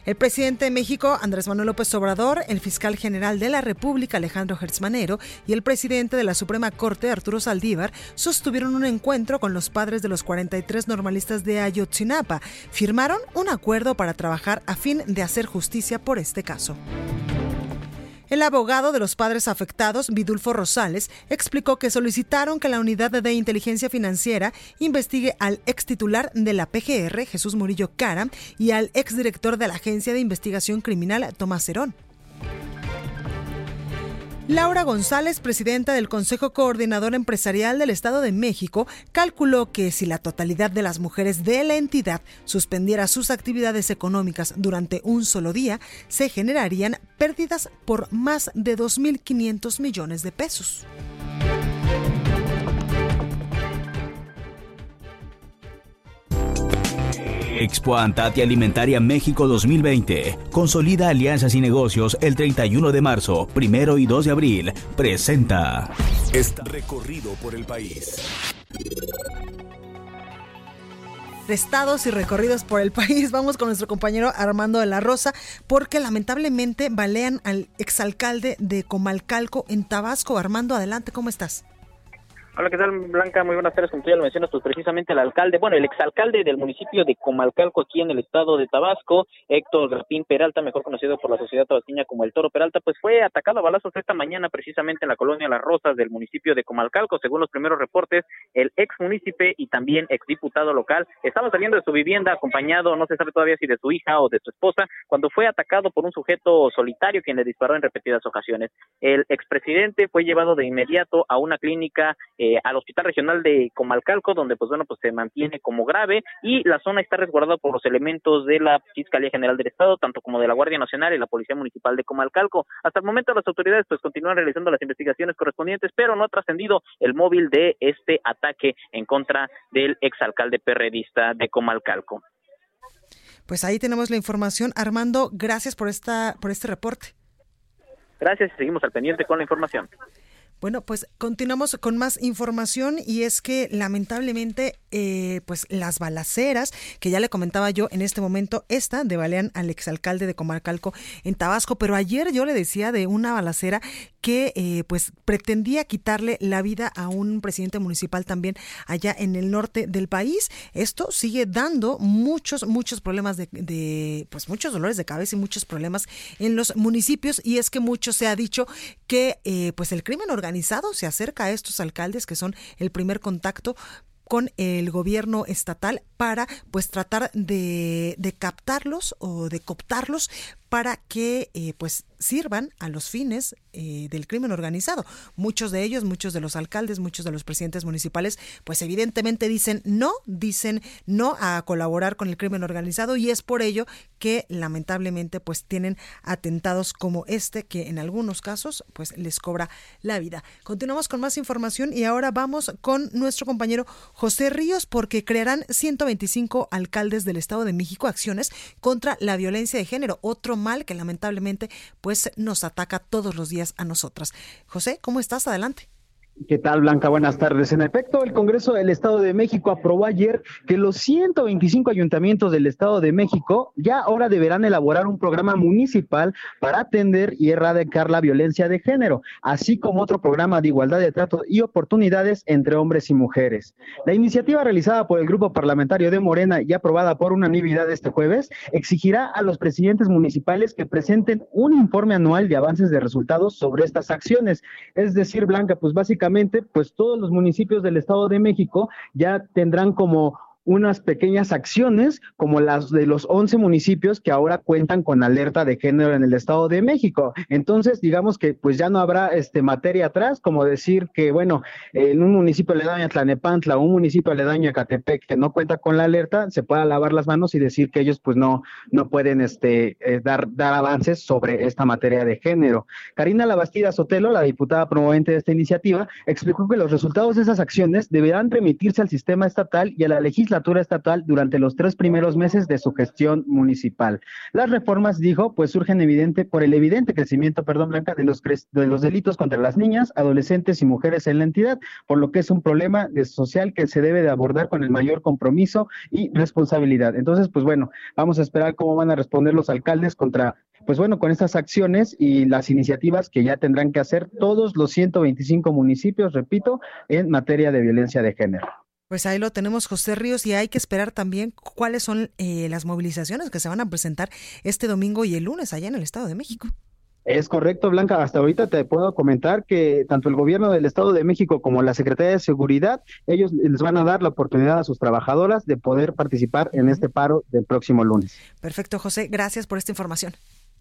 El 0.08 0.16
presidente 0.16 0.64
de 0.64 0.70
México, 0.70 1.18
Andrés 1.20 1.48
Manuel 1.48 1.66
López 1.66 1.92
Obrador, 1.92 2.42
el 2.48 2.60
fiscal 2.60 2.96
general 2.96 3.38
de 3.38 3.50
la 3.50 3.60
República, 3.60 4.16
Alejandro 4.16 4.56
Hertzmanero, 4.58 5.18
y 5.46 5.52
el 5.52 5.60
presidente 5.60 6.16
de 6.16 6.24
la 6.24 6.32
Suprema 6.32 6.70
Corte, 6.70 7.10
Arturo 7.10 7.40
Saldívar, 7.40 7.92
sostuvieron 8.14 8.74
un 8.74 8.86
encuentro 8.86 9.38
con 9.38 9.52
los 9.52 9.68
padres 9.68 10.00
de 10.00 10.08
los 10.08 10.22
43 10.22 10.88
normalistas 10.88 11.44
de 11.44 11.60
Ayotzinapa. 11.60 12.40
Firmaron 12.70 13.18
un 13.34 13.50
acuerdo 13.50 13.96
para 13.96 14.14
trabajar 14.14 14.62
a 14.64 14.76
fin 14.76 15.02
de 15.06 15.20
hacer 15.20 15.44
justicia 15.44 15.98
por 15.98 16.18
este 16.18 16.42
caso. 16.42 16.74
El 18.30 18.42
abogado 18.42 18.92
de 18.92 18.98
los 18.98 19.16
padres 19.16 19.48
afectados, 19.48 20.10
Vidulfo 20.10 20.52
Rosales, 20.52 21.10
explicó 21.30 21.78
que 21.78 21.90
solicitaron 21.90 22.60
que 22.60 22.68
la 22.68 22.78
unidad 22.78 23.10
de 23.10 23.32
inteligencia 23.32 23.88
financiera 23.88 24.52
investigue 24.78 25.34
al 25.38 25.60
ex 25.64 25.86
titular 25.86 26.30
de 26.34 26.52
la 26.52 26.66
PGR, 26.66 27.24
Jesús 27.26 27.54
Murillo 27.54 27.90
Cara, 27.96 28.28
y 28.58 28.72
al 28.72 28.90
exdirector 28.92 29.56
de 29.56 29.68
la 29.68 29.74
Agencia 29.74 30.12
de 30.12 30.20
Investigación 30.20 30.82
Criminal, 30.82 31.34
Tomás 31.36 31.64
Cerón. 31.64 31.94
Laura 34.48 34.82
González, 34.82 35.40
presidenta 35.40 35.92
del 35.92 36.08
Consejo 36.08 36.54
Coordinador 36.54 37.14
Empresarial 37.14 37.78
del 37.78 37.90
Estado 37.90 38.22
de 38.22 38.32
México, 38.32 38.86
calculó 39.12 39.72
que 39.72 39.92
si 39.92 40.06
la 40.06 40.16
totalidad 40.16 40.70
de 40.70 40.80
las 40.80 41.00
mujeres 41.00 41.44
de 41.44 41.64
la 41.64 41.76
entidad 41.76 42.22
suspendiera 42.46 43.08
sus 43.08 43.30
actividades 43.30 43.90
económicas 43.90 44.54
durante 44.56 45.02
un 45.04 45.26
solo 45.26 45.52
día, 45.52 45.80
se 46.08 46.30
generarían 46.30 46.96
pérdidas 47.18 47.68
por 47.84 48.10
más 48.10 48.50
de 48.54 48.74
2.500 48.74 49.80
millones 49.80 50.22
de 50.22 50.32
pesos. 50.32 50.86
Expo 57.58 57.96
Antati 57.96 58.40
Alimentaria 58.40 59.00
México 59.00 59.48
2020. 59.48 60.38
Consolida 60.52 61.08
alianzas 61.08 61.56
y 61.56 61.60
negocios 61.60 62.16
el 62.20 62.36
31 62.36 62.92
de 62.92 63.00
marzo, 63.00 63.48
primero 63.48 63.98
y 63.98 64.06
2 64.06 64.26
de 64.26 64.30
abril. 64.30 64.72
Presenta. 64.96 65.90
Está 66.32 66.62
recorrido 66.62 67.32
por 67.42 67.56
el 67.56 67.64
país. 67.64 68.16
Estados 71.48 72.06
y 72.06 72.10
recorridos 72.10 72.62
por 72.62 72.80
el 72.80 72.92
país. 72.92 73.32
Vamos 73.32 73.56
con 73.56 73.66
nuestro 73.68 73.88
compañero 73.88 74.32
Armando 74.36 74.78
de 74.78 74.86
la 74.86 75.00
Rosa, 75.00 75.34
porque 75.66 75.98
lamentablemente 75.98 76.90
balean 76.90 77.40
al 77.42 77.68
exalcalde 77.78 78.54
de 78.60 78.84
Comalcalco 78.84 79.64
en 79.68 79.82
Tabasco. 79.82 80.38
Armando, 80.38 80.76
adelante, 80.76 81.10
¿cómo 81.10 81.28
estás? 81.28 81.64
Hola, 82.60 82.70
¿qué 82.70 82.76
tal, 82.76 82.90
Blanca? 82.90 83.44
Muy 83.44 83.54
buenas 83.54 83.72
tardes. 83.72 83.88
Como 83.88 84.02
tú 84.02 84.10
lo 84.10 84.20
mencionas, 84.20 84.50
pues 84.50 84.64
precisamente 84.64 85.12
el 85.12 85.20
alcalde, 85.20 85.58
bueno, 85.58 85.76
el 85.76 85.84
exalcalde 85.84 86.42
del 86.42 86.56
municipio 86.56 87.04
de 87.04 87.14
Comalcalco, 87.14 87.82
aquí 87.82 88.00
en 88.00 88.10
el 88.10 88.18
estado 88.18 88.56
de 88.56 88.66
Tabasco, 88.66 89.28
Héctor 89.46 89.90
Grapín 89.90 90.24
Peralta, 90.24 90.60
mejor 90.60 90.82
conocido 90.82 91.18
por 91.18 91.30
la 91.30 91.38
sociedad 91.38 91.66
tabasqueña 91.66 92.04
como 92.04 92.24
el 92.24 92.32
Toro 92.32 92.50
Peralta, 92.50 92.80
pues 92.80 92.96
fue 93.00 93.22
atacado 93.22 93.60
a 93.60 93.62
balazos 93.62 93.94
esta 93.94 94.12
mañana 94.12 94.48
precisamente 94.48 95.04
en 95.04 95.08
la 95.08 95.14
colonia 95.14 95.48
Las 95.48 95.60
Rosas 95.60 95.94
del 95.94 96.10
municipio 96.10 96.56
de 96.56 96.64
Comalcalco. 96.64 97.20
Según 97.22 97.38
los 97.38 97.48
primeros 97.48 97.78
reportes, 97.78 98.24
el 98.54 98.72
ex 98.74 98.92
municipio 98.98 99.52
y 99.56 99.68
también 99.68 100.06
ex 100.08 100.26
diputado 100.26 100.72
local 100.72 101.06
estaba 101.22 101.52
saliendo 101.52 101.76
de 101.76 101.84
su 101.84 101.92
vivienda 101.92 102.32
acompañado, 102.32 102.96
no 102.96 103.06
se 103.06 103.14
sabe 103.14 103.30
todavía 103.30 103.56
si 103.56 103.68
de 103.68 103.76
su 103.76 103.92
hija 103.92 104.20
o 104.20 104.28
de 104.28 104.40
su 104.42 104.50
esposa, 104.50 104.88
cuando 105.06 105.30
fue 105.30 105.46
atacado 105.46 105.92
por 105.92 106.04
un 106.04 106.10
sujeto 106.10 106.70
solitario 106.74 107.22
quien 107.22 107.36
le 107.36 107.44
disparó 107.44 107.76
en 107.76 107.82
repetidas 107.82 108.26
ocasiones. 108.26 108.72
El 109.00 109.24
expresidente 109.28 110.08
fue 110.08 110.24
llevado 110.24 110.56
de 110.56 110.66
inmediato 110.66 111.24
a 111.28 111.38
una 111.38 111.56
clínica 111.56 112.16
eh, 112.36 112.47
al 112.62 112.76
Hospital 112.76 113.06
Regional 113.06 113.42
de 113.42 113.70
Comalcalco, 113.74 114.34
donde 114.34 114.56
pues 114.56 114.68
bueno, 114.68 114.84
pues 114.84 115.00
se 115.00 115.12
mantiene 115.12 115.60
como 115.60 115.84
grave 115.84 116.22
y 116.42 116.66
la 116.68 116.78
zona 116.80 117.00
está 117.00 117.16
resguardada 117.16 117.56
por 117.56 117.72
los 117.72 117.84
elementos 117.84 118.46
de 118.46 118.60
la 118.60 118.80
Fiscalía 118.94 119.30
General 119.30 119.56
del 119.56 119.66
Estado, 119.66 119.96
tanto 119.96 120.20
como 120.20 120.40
de 120.40 120.48
la 120.48 120.54
Guardia 120.54 120.78
Nacional 120.78 121.14
y 121.14 121.18
la 121.18 121.26
Policía 121.26 121.56
Municipal 121.56 121.96
de 121.96 122.04
Comalcalco. 122.04 122.66
Hasta 122.82 123.00
el 123.00 123.06
momento 123.06 123.34
las 123.34 123.46
autoridades 123.46 123.86
pues 123.88 124.00
continúan 124.00 124.36
realizando 124.36 124.70
las 124.70 124.82
investigaciones 124.82 125.36
correspondientes, 125.36 125.90
pero 125.94 126.16
no 126.16 126.24
ha 126.24 126.28
trascendido 126.28 126.82
el 127.00 127.14
móvil 127.14 127.50
de 127.50 127.76
este 127.80 128.20
ataque 128.24 128.74
en 128.92 129.04
contra 129.04 129.48
del 129.70 129.96
exalcalde 130.00 130.58
perredista 130.58 131.34
de 131.34 131.48
Comalcalco. 131.48 132.22
Pues 133.46 133.64
ahí 133.64 133.78
tenemos 133.78 134.10
la 134.10 134.16
información. 134.16 134.72
Armando, 134.76 135.30
gracias 135.32 135.74
por 135.74 135.88
esta 135.88 136.36
por 136.40 136.50
este 136.50 136.68
reporte. 136.68 137.14
Gracias 138.20 138.50
y 138.52 138.56
seguimos 138.56 138.82
al 138.84 138.90
pendiente 138.90 139.24
con 139.24 139.38
la 139.38 139.44
información. 139.44 139.88
Bueno, 140.60 140.80
pues 140.82 141.06
continuamos 141.18 141.76
con 141.80 141.96
más 141.98 142.20
información 142.20 142.96
y 143.04 143.22
es 143.22 143.40
que 143.40 143.68
lamentablemente, 143.70 144.76
eh, 144.90 145.40
pues 145.46 145.66
las 145.68 146.00
balaceras, 146.00 146.72
que 146.98 147.10
ya 147.10 147.20
le 147.20 147.28
comentaba 147.28 147.70
yo 147.70 147.86
en 147.92 148.02
este 148.02 148.20
momento, 148.20 148.64
esta 148.68 149.04
de 149.04 149.16
balean 149.16 149.52
al 149.54 149.70
exalcalde 149.70 150.26
de 150.26 150.34
Comarcalco 150.34 150.92
en 151.22 151.36
Tabasco, 151.36 151.76
pero 151.76 151.94
ayer 151.94 152.32
yo 152.32 152.44
le 152.44 152.54
decía 152.54 152.90
de 152.90 153.06
una 153.06 153.32
balacera 153.32 153.80
que 154.20 154.52
eh, 154.56 154.84
pues 154.86 155.12
pretendía 155.24 155.84
quitarle 155.84 156.38
la 156.40 156.60
vida 156.62 156.88
a 156.88 157.08
un 157.08 157.40
presidente 157.40 157.78
municipal 157.78 158.24
también 158.24 158.56
allá 158.86 159.14
en 159.16 159.36
el 159.36 159.50
norte 159.50 159.86
del 159.86 160.08
país. 160.08 160.48
Esto 160.72 161.10
sigue 161.10 161.46
dando 161.46 161.98
muchos, 161.98 162.66
muchos 162.66 163.00
problemas 163.00 163.36
de, 163.36 164.26
pues 164.30 164.48
muchos 164.48 164.72
dolores 164.72 164.96
de 164.96 165.04
cabeza 165.04 165.36
y 165.36 165.38
muchos 165.38 165.64
problemas 165.64 166.06
en 166.38 166.56
los 166.56 166.74
municipios 166.74 167.40
y 167.44 167.58
es 167.58 167.70
que 167.70 167.80
mucho 167.80 168.12
se 168.12 168.26
ha 168.26 168.34
dicho 168.34 168.66
que 169.06 169.38
eh, 169.44 169.72
pues 169.74 169.92
el 169.92 170.02
crimen 170.02 170.30
organizado 170.30 170.48
organizado 170.48 170.94
se 170.94 171.06
acerca 171.06 171.44
a 171.44 171.50
estos 171.50 171.78
alcaldes 171.78 172.24
que 172.24 172.34
son 172.34 172.54
el 172.78 172.90
primer 172.90 173.20
contacto 173.20 173.76
con 174.24 174.50
el 174.56 174.90
gobierno 174.90 175.44
estatal 175.46 176.02
para 176.16 176.46
pues 176.70 176.90
tratar 176.90 177.30
de, 177.32 178.14
de 178.18 178.32
captarlos 178.32 179.14
o 179.18 179.48
de 179.48 179.60
cooptarlos 179.60 180.30
para 180.68 180.96
que 180.96 181.50
eh, 181.54 181.74
pues 181.78 182.04
sirvan 182.18 182.70
a 182.78 182.88
los 182.88 183.08
fines 183.08 183.54
eh, 183.72 184.08
del 184.10 184.26
crimen 184.26 184.50
organizado. 184.50 185.04
Muchos 185.36 185.70
de 185.70 185.82
ellos, 185.84 186.04
muchos 186.04 186.32
de 186.32 186.40
los 186.40 186.56
alcaldes, 186.56 186.98
muchos 186.98 187.24
de 187.24 187.30
los 187.30 187.44
presidentes 187.44 187.84
municipales, 187.84 188.38
pues 188.64 188.82
evidentemente 188.82 189.48
dicen 189.48 189.82
no, 189.84 190.12
dicen 190.26 190.82
no 191.06 191.36
a 191.40 191.62
colaborar 191.62 192.16
con 192.16 192.28
el 192.28 192.36
crimen 192.36 192.64
organizado 192.64 193.16
y 193.16 193.30
es 193.30 193.42
por 193.42 193.62
ello 193.62 193.86
que 194.18 194.46
lamentablemente 194.48 195.38
pues 195.38 195.64
tienen 195.64 195.96
atentados 196.22 196.92
como 196.92 197.24
este 197.26 197.64
que 197.64 197.88
en 197.88 197.98
algunos 197.98 198.42
casos 198.42 198.84
pues 198.92 199.16
les 199.16 199.38
cobra 199.38 199.70
la 200.02 200.18
vida. 200.18 200.42
Continuamos 200.64 201.08
con 201.08 201.20
más 201.20 201.36
información 201.38 201.92
y 201.92 202.04
ahora 202.04 202.30
vamos 202.30 202.72
con 202.80 203.10
nuestro 203.12 203.46
compañero 203.46 203.86
José 204.12 204.50
Ríos 204.50 204.86
porque 204.86 205.24
crearán 205.24 205.64
125 205.68 206.68
alcaldes 206.70 207.24
del 207.24 207.36
Estado 207.36 207.64
de 207.64 207.72
México 207.72 208.08
acciones 208.08 208.50
contra 208.80 209.16
la 209.20 209.36
violencia 209.36 209.78
de 209.78 209.84
género, 209.84 210.18
otro 210.20 210.56
mal 210.58 210.84
que 210.84 210.94
lamentablemente 210.94 211.70
pues 212.00 212.30
nos 212.36 212.64
ataca 212.64 212.98
todos 212.98 213.34
los 213.36 213.48
días 213.48 213.74
a 213.76 213.84
nosotras. 213.84 214.32
José, 214.66 214.98
¿cómo 215.00 215.20
estás? 215.20 215.46
Adelante. 215.46 215.88
¿Qué 216.46 216.56
tal, 216.56 216.82
Blanca? 216.82 217.08
Buenas 217.08 217.36
tardes. 217.36 217.72
En 217.72 217.82
efecto, 217.82 218.22
el 218.22 218.32
Congreso 218.32 218.72
del 218.72 218.90
Estado 218.90 219.18
de 219.18 219.34
México 219.34 219.70
aprobó 219.70 220.06
ayer 220.06 220.42
que 220.66 220.76
los 220.76 220.96
125 220.96 221.90
ayuntamientos 221.90 222.52
del 222.52 222.66
Estado 222.66 223.00
de 223.00 223.12
México 223.12 223.72
ya 223.76 223.98
ahora 223.98 224.28
deberán 224.28 224.64
elaborar 224.64 225.08
un 225.08 225.18
programa 225.18 225.56
municipal 225.56 226.32
para 226.60 226.80
atender 226.80 227.34
y 227.38 227.50
erradicar 227.50 228.08
la 228.08 228.20
violencia 228.20 228.68
de 228.68 228.78
género, 228.78 229.22
así 229.42 229.78
como 229.78 230.00
otro 230.00 230.20
programa 230.20 230.60
de 230.60 230.68
igualdad 230.68 231.00
de 231.00 231.12
trato 231.12 231.42
y 231.46 231.60
oportunidades 231.60 232.44
entre 232.46 232.76
hombres 232.76 233.10
y 233.10 233.14
mujeres. 233.14 233.74
La 234.06 234.14
iniciativa 234.14 234.62
realizada 234.62 235.08
por 235.08 235.18
el 235.18 235.26
Grupo 235.26 235.52
Parlamentario 235.52 236.10
de 236.10 236.20
Morena 236.20 236.62
y 236.62 236.72
aprobada 236.72 237.18
por 237.18 237.32
unanimidad 237.32 237.90
este 237.90 238.10
jueves 238.10 238.48
exigirá 238.72 239.26
a 239.26 239.42
los 239.42 239.58
presidentes 239.58 240.08
municipales 240.08 240.72
que 240.72 240.86
presenten 240.86 241.44
un 241.50 241.74
informe 241.74 242.14
anual 242.14 242.48
de 242.48 242.56
avances 242.56 242.90
de 242.90 243.00
resultados 243.00 243.56
sobre 243.58 243.84
estas 243.84 244.10
acciones. 244.10 244.62
Es 244.94 245.14
decir, 245.14 245.44
Blanca, 245.44 245.74
pues 245.76 245.92
básicamente 245.92 246.27
pues 246.72 246.94
todos 246.94 247.18
los 247.18 247.30
municipios 247.30 247.82
del 247.82 247.96
Estado 247.96 248.28
de 248.28 248.38
México 248.38 248.88
ya 249.14 249.44
tendrán 249.54 249.92
como 249.92 250.38
unas 250.68 251.00
pequeñas 251.00 251.50
acciones 251.50 252.20
como 252.36 252.60
las 252.60 252.90
de 252.90 253.06
los 253.06 253.26
11 253.30 253.56
municipios 253.56 254.20
que 254.20 254.30
ahora 254.30 254.58
cuentan 254.58 255.02
con 255.02 255.22
alerta 255.22 255.64
de 255.64 255.78
género 255.78 256.14
en 256.14 256.22
el 256.22 256.34
Estado 256.34 256.68
de 256.68 256.82
México. 256.82 257.32
Entonces, 257.48 258.02
digamos 258.02 258.36
que 258.36 258.52
pues 258.52 258.76
ya 258.76 258.90
no 258.90 258.98
habrá 258.98 259.28
este 259.28 259.62
materia 259.62 260.06
atrás, 260.06 260.40
como 260.40 260.66
decir 260.66 261.08
que, 261.14 261.32
bueno, 261.32 261.62
en 261.94 262.22
un 262.22 262.34
municipio 262.34 262.74
aledaño 262.74 263.06
a 263.06 263.08
Tlanepantla 263.08 263.78
un 263.78 263.92
municipio 263.92 264.30
aledaño 264.30 264.68
a 264.68 264.74
Catepec 264.74 265.24
que 265.26 265.38
no 265.38 265.54
cuenta 265.54 265.78
con 265.78 265.96
la 265.96 266.04
alerta, 266.04 266.50
se 266.50 266.62
pueda 266.62 266.84
lavar 266.84 267.14
las 267.14 267.26
manos 267.26 267.54
y 267.54 267.58
decir 267.58 267.90
que 267.90 268.00
ellos 268.00 268.20
pues 268.20 268.36
no, 268.36 268.62
no 268.90 269.08
pueden 269.08 269.40
este, 269.40 269.96
eh, 270.00 270.20
dar, 270.22 270.48
dar 270.54 270.74
avances 270.74 271.24
sobre 271.24 271.64
esta 271.64 271.86
materia 271.86 272.26
de 272.26 272.36
género. 272.36 272.86
Karina 273.14 273.46
Labastida 273.46 273.90
Sotelo, 273.90 274.32
la 274.32 274.42
diputada 274.42 274.86
promovente 274.86 275.32
de 275.32 275.38
esta 275.38 275.52
iniciativa, 275.52 276.08
explicó 276.26 276.68
que 276.68 276.76
los 276.76 276.90
resultados 276.90 277.36
de 277.36 277.42
esas 277.42 277.58
acciones 277.58 278.10
deberán 278.10 278.50
remitirse 278.50 279.00
al 279.00 279.08
sistema 279.08 279.46
estatal 279.46 279.94
y 279.96 280.04
a 280.04 280.08
la 280.08 280.20
legislación 280.20 280.57
estatal 280.78 281.24
durante 281.26 281.58
los 281.58 281.76
tres 281.76 281.96
primeros 281.96 282.36
meses 282.36 282.68
de 282.68 282.78
su 282.78 282.92
gestión 282.92 283.44
municipal. 283.46 284.20
Las 284.52 284.70
reformas, 284.70 285.18
dijo, 285.18 285.54
pues 285.54 285.70
surgen 285.70 286.00
evidente 286.00 286.44
por 286.44 286.62
el 286.62 286.74
evidente 286.74 287.14
crecimiento, 287.14 287.64
perdón, 287.64 287.90
Blanca, 287.90 288.14
de 288.14 288.24
los, 288.24 288.42
de 288.42 288.86
los 288.86 289.02
delitos 289.02 289.36
contra 289.36 289.58
las 289.58 289.76
niñas, 289.76 290.12
adolescentes 290.16 290.82
y 290.82 290.86
mujeres 290.86 291.26
en 291.26 291.38
la 291.38 291.44
entidad, 291.44 291.78
por 292.06 292.18
lo 292.18 292.30
que 292.30 292.40
es 292.40 292.50
un 292.50 292.62
problema 292.62 293.08
social 293.24 293.72
que 293.74 293.86
se 293.86 294.00
debe 294.00 294.22
de 294.22 294.30
abordar 294.30 294.68
con 294.68 294.82
el 294.82 294.90
mayor 294.90 295.22
compromiso 295.22 295.88
y 296.10 296.30
responsabilidad. 296.34 297.16
Entonces, 297.16 297.48
pues 297.48 297.64
bueno, 297.64 297.90
vamos 298.16 298.38
a 298.38 298.42
esperar 298.42 298.74
cómo 298.74 298.96
van 298.96 299.10
a 299.10 299.16
responder 299.16 299.54
los 299.54 299.70
alcaldes 299.70 300.14
contra 300.14 300.56
pues 300.86 300.96
bueno, 300.96 301.18
con 301.18 301.30
estas 301.30 301.56
acciones 301.56 302.16
y 302.18 302.46
las 302.46 302.70
iniciativas 302.70 303.28
que 303.28 303.44
ya 303.44 303.56
tendrán 303.56 303.92
que 303.92 304.00
hacer 304.00 304.30
todos 304.38 304.76
los 304.76 304.92
125 304.92 305.72
municipios, 305.72 306.32
repito, 306.32 306.80
en 307.08 307.28
materia 307.28 307.72
de 307.72 307.80
violencia 307.80 308.22
de 308.22 308.34
género. 308.34 308.66
Pues 309.08 309.24
ahí 309.24 309.38
lo 309.38 309.50
tenemos, 309.50 309.86
José 309.86 310.14
Ríos, 310.14 310.44
y 310.44 310.52
hay 310.52 310.68
que 310.68 310.76
esperar 310.76 311.12
también 311.12 311.50
cuáles 311.50 312.02
son 312.02 312.30
eh, 312.36 312.68
las 312.68 312.84
movilizaciones 312.84 313.48
que 313.48 313.58
se 313.58 313.70
van 313.70 313.80
a 313.80 313.88
presentar 313.88 314.28
este 314.64 314.86
domingo 314.86 315.24
y 315.24 315.34
el 315.34 315.44
lunes 315.44 315.72
allá 315.72 315.88
en 315.88 315.94
el 315.94 316.02
Estado 316.02 316.26
de 316.26 316.34
México. 316.34 316.68
Es 317.24 317.48
correcto, 317.48 317.88
Blanca. 317.88 318.22
Hasta 318.22 318.38
ahorita 318.38 318.66
te 318.66 318.84
puedo 318.84 319.14
comentar 319.14 319.64
que 319.64 320.04
tanto 320.06 320.28
el 320.28 320.34
gobierno 320.34 320.70
del 320.70 320.84
Estado 320.84 321.14
de 321.14 321.24
México 321.24 321.62
como 321.62 321.82
la 321.82 321.94
Secretaría 321.94 322.32
de 322.32 322.38
Seguridad, 322.38 323.02
ellos 323.26 323.50
les 323.52 323.80
van 323.80 323.96
a 323.96 324.04
dar 324.04 324.22
la 324.22 324.28
oportunidad 324.28 324.78
a 324.78 324.84
sus 324.84 324.98
trabajadoras 324.98 325.64
de 325.64 325.78
poder 325.78 326.12
participar 326.12 326.68
en 326.74 326.90
este 326.90 327.08
paro 327.08 327.44
del 327.48 327.64
próximo 327.64 328.04
lunes. 328.04 328.38
Perfecto, 328.60 328.98
José. 328.98 329.28
Gracias 329.28 329.66
por 329.66 329.78
esta 329.78 329.92
información. 329.92 330.34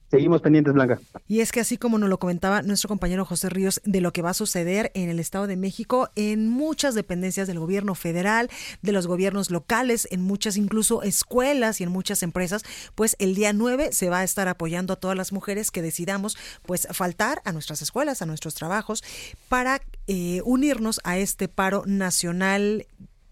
Seguimos 0.09 0.41
pendientes, 0.41 0.73
Blanca. 0.73 0.99
Y 1.27 1.41
es 1.41 1.51
que 1.51 1.59
así 1.59 1.77
como 1.77 1.97
nos 1.97 2.09
lo 2.09 2.17
comentaba 2.17 2.61
nuestro 2.61 2.87
compañero 2.87 3.25
José 3.25 3.49
Ríos 3.49 3.81
de 3.83 3.99
lo 3.99 4.13
que 4.13 4.21
va 4.21 4.29
a 4.29 4.33
suceder 4.33 4.89
en 4.93 5.09
el 5.09 5.19
Estado 5.19 5.47
de 5.47 5.57
México, 5.57 6.09
en 6.15 6.47
muchas 6.49 6.95
dependencias 6.95 7.47
del 7.47 7.59
gobierno 7.59 7.93
federal, 7.93 8.49
de 8.81 8.91
los 8.93 9.05
gobiernos 9.05 9.51
locales, 9.51 10.07
en 10.09 10.21
muchas 10.21 10.55
incluso 10.55 11.03
escuelas 11.03 11.81
y 11.81 11.83
en 11.83 11.91
muchas 11.91 12.23
empresas, 12.23 12.63
pues 12.95 13.17
el 13.19 13.35
día 13.35 13.51
9 13.51 13.89
se 13.91 14.09
va 14.09 14.19
a 14.19 14.23
estar 14.23 14.47
apoyando 14.47 14.93
a 14.93 14.95
todas 14.95 15.17
las 15.17 15.33
mujeres 15.33 15.71
que 15.71 15.81
decidamos 15.81 16.37
pues 16.65 16.87
faltar 16.91 17.41
a 17.43 17.51
nuestras 17.51 17.81
escuelas, 17.81 18.21
a 18.21 18.25
nuestros 18.25 18.55
trabajos, 18.55 19.03
para 19.49 19.81
eh, 20.07 20.41
unirnos 20.45 21.01
a 21.03 21.17
este 21.17 21.49
paro 21.49 21.83
nacional 21.85 22.85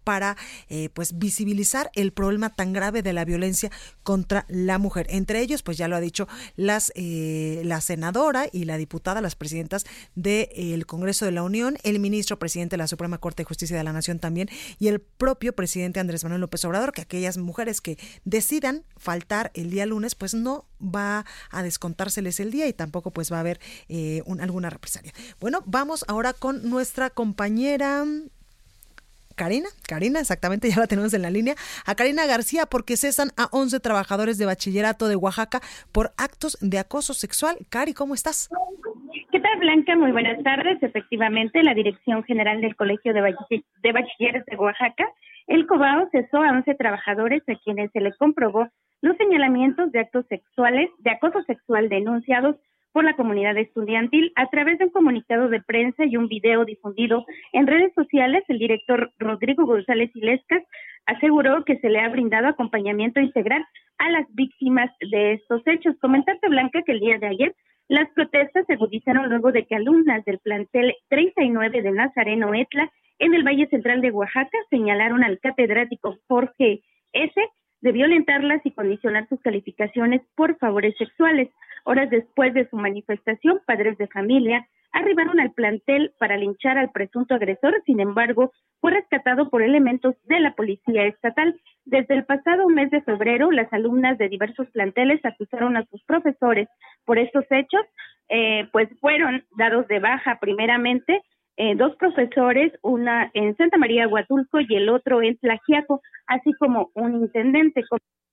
para 0.05 0.37
eh, 0.69 0.87
pues 0.93 1.17
visibilizar 1.17 1.91
el 1.95 2.13
problema 2.13 2.55
tan 2.55 2.71
grave 2.71 3.01
de 3.01 3.11
la 3.11 3.25
violencia 3.25 3.69
contra 4.03 4.45
la 4.47 4.77
mujer. 4.77 5.07
Entre 5.09 5.41
ellos, 5.41 5.63
pues 5.63 5.77
ya 5.77 5.89
lo 5.89 5.97
ha 5.97 5.99
dicho 5.99 6.29
las 6.55 6.93
eh, 6.95 7.61
la 7.65 7.81
senadora 7.81 8.47
y 8.49 8.63
la 8.63 8.77
diputada, 8.77 9.19
las 9.19 9.35
presidentas 9.35 9.85
del 10.15 10.85
Congreso 10.85 11.25
de 11.25 11.33
la 11.33 11.43
Unión, 11.43 11.77
el 11.83 11.99
ministro 11.99 12.39
presidente 12.39 12.75
de 12.75 12.77
la 12.77 12.87
Suprema 12.87 13.17
Corte 13.17 13.43
de 13.43 13.47
Justicia 13.47 13.75
de 13.75 13.83
la 13.83 13.91
Nación 13.91 14.19
también 14.19 14.47
y 14.79 14.87
el 14.87 15.01
propio 15.01 15.53
presidente 15.53 15.99
Andrés 15.99 16.23
Manuel 16.23 16.41
López 16.41 16.63
Obrador, 16.63 16.93
que 16.93 17.01
aquellas 17.01 17.37
mujeres 17.37 17.81
que 17.81 17.97
decidan 18.23 18.85
faltar 18.95 19.51
el 19.55 19.71
día 19.71 19.85
lunes, 19.85 20.15
pues 20.15 20.33
no 20.33 20.65
va 20.79 21.25
a 21.49 21.63
descontárseles 21.63 22.39
el 22.39 22.51
día 22.51 22.67
y 22.67 22.73
tampoco 22.73 23.11
pues 23.11 23.31
va 23.31 23.37
a 23.37 23.39
haber 23.39 23.59
eh, 23.89 24.21
alguna 24.39 24.69
represalia. 24.69 25.13
Bueno, 25.39 25.63
vamos 25.65 26.05
ahora 26.07 26.33
con 26.33 26.69
nuestra 26.69 27.09
compañera 27.09 28.05
Karina, 29.35 29.67
Karina, 29.87 30.19
exactamente, 30.19 30.69
ya 30.73 30.79
la 30.79 30.87
tenemos 30.87 31.13
en 31.13 31.21
la 31.21 31.29
línea, 31.29 31.55
a 31.85 31.95
Karina 31.95 32.25
García 32.25 32.65
porque 32.65 32.97
cesan 32.97 33.29
a 33.37 33.47
11 33.51 33.79
trabajadores 33.79 34.37
de 34.37 34.45
bachillerato 34.45 35.07
de 35.07 35.15
Oaxaca 35.15 35.61
por 35.91 36.11
actos 36.17 36.57
de 36.61 36.79
acoso 36.79 37.13
sexual. 37.13 37.57
Cari, 37.69 37.93
¿cómo 37.93 38.13
estás? 38.13 38.49
¿Qué 39.31 39.39
tal, 39.39 39.59
Blanca? 39.59 39.95
Muy 39.95 40.11
buenas 40.11 40.41
tardes. 40.43 40.81
Efectivamente, 40.81 41.61
la 41.63 41.73
Dirección 41.73 42.23
General 42.23 42.61
del 42.61 42.75
Colegio 42.75 43.13
de, 43.13 43.21
de 43.21 43.91
Bachilleres 43.91 44.45
de 44.45 44.55
Oaxaca, 44.55 45.05
el 45.47 45.67
COBAO, 45.67 46.09
cesó 46.11 46.37
a 46.37 46.51
11 46.51 46.73
trabajadores 46.75 47.43
a 47.47 47.55
quienes 47.63 47.91
se 47.91 47.99
les 47.99 48.17
comprobó 48.17 48.67
los 49.01 49.17
señalamientos 49.17 49.91
de 49.91 49.99
actos 49.99 50.25
sexuales, 50.29 50.89
de 50.99 51.11
acoso 51.11 51.43
sexual 51.43 51.89
denunciados 51.89 52.55
por 52.95 53.03
la 53.03 53.17
comunidad 53.17 53.57
estudiantil. 53.57 54.31
A 54.37 54.49
través 54.49 54.79
de 54.79 54.85
un 54.85 54.91
comunicado 54.91 55.49
de 55.49 55.61
prensa 55.61 56.05
y 56.05 56.15
un 56.15 56.29
video 56.29 56.63
difundido 56.63 57.25
en 57.51 57.67
redes 57.67 57.93
sociales, 57.93 58.45
el 58.47 58.57
director 58.57 59.11
Rodrigo 59.19 59.65
González 59.65 60.09
Ilescas 60.15 60.63
aseguró 61.05 61.65
que 61.65 61.77
se 61.79 61.89
le 61.89 61.99
ha 61.99 62.07
brindado 62.07 62.47
acompañamiento 62.47 63.19
integral 63.19 63.65
a 63.97 64.09
las 64.11 64.25
víctimas 64.33 64.89
de 65.11 65.33
estos 65.33 65.61
hechos. 65.65 65.97
Comentarte, 65.99 66.47
Blanca, 66.47 66.83
que 66.83 66.93
el 66.93 67.01
día 67.01 67.19
de 67.19 67.27
ayer 67.27 67.55
las 67.89 68.09
protestas 68.11 68.65
se 68.65 68.75
agudizaron 68.75 69.27
luego 69.27 69.51
de 69.51 69.65
que 69.65 69.75
alumnas 69.75 70.23
del 70.23 70.39
plantel 70.39 70.95
39 71.09 71.81
de 71.81 71.91
Nazareno 71.91 72.53
Etla 72.53 72.89
en 73.19 73.33
el 73.33 73.43
Valle 73.43 73.67
Central 73.67 73.99
de 73.99 74.11
Oaxaca 74.11 74.57
señalaron 74.69 75.21
al 75.21 75.41
catedrático 75.41 76.15
Jorge 76.29 76.81
S. 77.11 77.33
de 77.81 77.91
violentarlas 77.91 78.65
y 78.65 78.71
condicionar 78.71 79.27
sus 79.27 79.41
calificaciones 79.41 80.21
por 80.37 80.57
favores 80.59 80.95
sexuales. 80.97 81.49
Horas 81.85 82.09
después 82.09 82.53
de 82.53 82.67
su 82.69 82.75
manifestación, 82.75 83.61
padres 83.65 83.97
de 83.97 84.07
familia 84.07 84.67
arribaron 84.91 85.39
al 85.39 85.51
plantel 85.51 86.13
para 86.19 86.37
linchar 86.37 86.77
al 86.77 86.91
presunto 86.91 87.35
agresor, 87.35 87.81
sin 87.85 87.99
embargo, 87.99 88.51
fue 88.79 88.91
rescatado 88.91 89.49
por 89.49 89.61
elementos 89.61 90.15
de 90.23 90.39
la 90.39 90.55
policía 90.55 91.05
estatal. 91.05 91.59
Desde 91.83 92.15
el 92.15 92.25
pasado 92.25 92.67
mes 92.69 92.89
de 92.91 93.01
febrero, 93.01 93.51
las 93.51 93.71
alumnas 93.73 94.17
de 94.17 94.29
diversos 94.29 94.69
planteles 94.71 95.23
acusaron 95.25 95.77
a 95.77 95.85
sus 95.85 96.03
profesores 96.05 96.69
por 97.03 97.19
estos 97.19 97.45
hechos, 97.49 97.81
eh, 98.29 98.67
pues 98.71 98.89
fueron 98.99 99.43
dados 99.57 99.87
de 99.87 99.99
baja 99.99 100.39
primeramente 100.39 101.21
eh, 101.57 101.75
dos 101.75 101.95
profesores, 101.95 102.73
una 102.81 103.31
en 103.33 103.55
Santa 103.55 103.77
María 103.77 104.07
Huatulco 104.07 104.59
y 104.59 104.75
el 104.75 104.89
otro 104.89 105.21
en 105.21 105.37
Tlajiaco, 105.37 106.01
así 106.27 106.51
como 106.53 106.91
un 106.95 107.15
intendente 107.15 107.83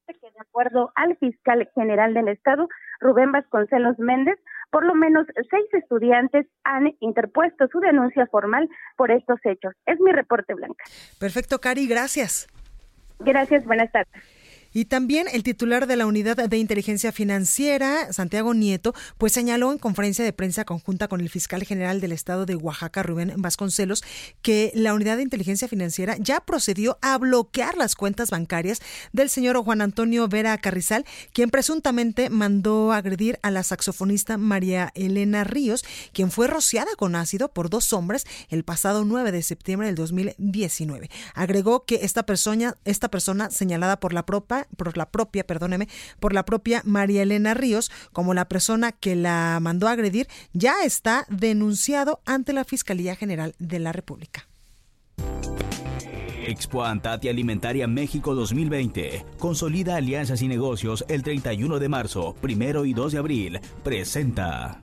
que 0.07 0.31
de 0.31 0.41
acuerdo 0.41 0.93
al 0.95 1.17
fiscal 1.17 1.69
general 1.75 2.15
del 2.15 2.29
estado, 2.29 2.69
Rubén 3.01 3.33
Vasconcelos 3.33 3.99
Méndez, 3.99 4.39
por 4.71 4.85
lo 4.85 4.95
menos 4.95 5.27
seis 5.51 5.67
estudiantes 5.73 6.47
han 6.65 6.95
interpuesto 7.01 7.69
su 7.71 7.81
denuncia 7.81 8.27
formal 8.27 8.69
por 8.97 9.11
estos 9.11 9.39
hechos. 9.45 9.75
Es 9.87 10.01
mi 10.01 10.13
reporte, 10.13 10.55
Blanca. 10.55 10.85
Perfecto, 11.19 11.61
Cari, 11.61 11.87
gracias. 11.87 12.49
Gracias, 13.21 13.65
buenas 13.65 13.91
tardes. 13.93 14.13
Y 14.73 14.87
también 14.87 15.27
el 15.33 15.43
titular 15.43 15.87
de 15.87 15.97
la 15.97 16.07
Unidad 16.07 16.37
de 16.37 16.59
Inteligencia 16.59 17.13
Financiera, 17.13 18.13
Santiago 18.13 18.55
Nieto, 18.55 18.95
pues 19.19 19.33
señaló 19.33 19.73
en 19.73 19.79
conferencia 19.79 20.25
de 20.25 20.33
prensa 20.33 20.65
conjunta 20.65 21.09
con 21.09 21.21
el 21.21 21.29
fiscal 21.29 21.63
general 21.65 22.01
del 22.01 22.13
estado 22.13 22.47
de 22.47 22.57
Oaxaca, 22.57 23.03
Rubén 23.03 23.35
Vasconcelos, 23.37 24.03
que 24.41 24.73
la 24.75 24.95
Unidad 24.95 25.17
de 25.17 25.23
Inteligencia 25.23 25.69
Financiera 25.69 26.17
ya 26.19 26.41
procedió 26.41 26.99
a 27.03 27.19
bloquear 27.19 27.77
las 27.77 27.95
cuentas 27.95 28.31
bancarias 28.31 28.81
del 29.13 29.29
señor 29.29 29.63
Juan 29.63 29.81
Antonio 29.81 30.29
Vera 30.29 30.57
Carrizal, 30.59 31.05
quien 31.33 31.51
presuntamente 31.51 32.31
mandó 32.31 32.93
agredir 32.93 33.39
a 33.43 33.51
la 33.51 33.63
saxofonista 33.63 34.39
María 34.39 34.91
Elena 34.95 35.45
Ríos, 35.45 35.85
quien 36.13 36.31
fue 36.31 36.47
rociada 36.47 36.91
con 36.97 37.15
ácido 37.15 37.53
por 37.53 37.71
dos 37.71 37.93
hombres 37.93 38.27
el 38.49 38.65
pasado 38.65 39.05
9 39.05 39.33
de 39.33 39.43
septiembre 39.43 39.87
del 39.87 39.97
2019. 39.97 41.11
Agregó 41.35 41.85
que 41.85 42.01
esta 42.03 42.25
persona, 42.25 42.77
esta 42.85 43.11
persona 43.11 43.51
señalada 43.51 44.01
por 44.01 44.13
la 44.13 44.25
por 44.77 44.97
la 44.97 45.11
propia, 45.11 45.47
perdóneme, 45.47 45.89
por 46.21 46.33
la 46.33 46.45
propia 46.45 46.83
María 46.85 47.23
Elena 47.23 47.55
Ríos, 47.55 47.91
como 48.13 48.35
la 48.35 48.49
persona 48.49 48.93
que 48.93 49.17
la 49.17 49.59
mandó 49.61 49.89
a 49.89 49.93
agredir, 49.93 50.29
ya 50.53 50.85
está 50.85 51.27
denunciado 51.29 52.21
ante 52.25 52.53
la 52.53 52.65
Fiscalía 52.65 53.17
General 53.17 53.55
de 53.59 53.79
la 53.79 53.93
República. 53.93 54.49
Expo 56.45 56.85
Antati 56.85 57.29
Alimentaria 57.29 57.87
México 57.87 58.35
2020. 58.35 59.25
Consolida 59.39 59.97
alianzas 59.97 60.43
y 60.43 60.49
negocios 60.49 61.05
el 61.09 61.23
31 61.23 61.79
de 61.79 61.89
marzo, 61.89 62.35
primero 62.41 62.85
y 62.85 62.95
2 62.95 63.13
de 63.13 63.19
abril. 63.19 63.61
Presenta. 63.85 64.83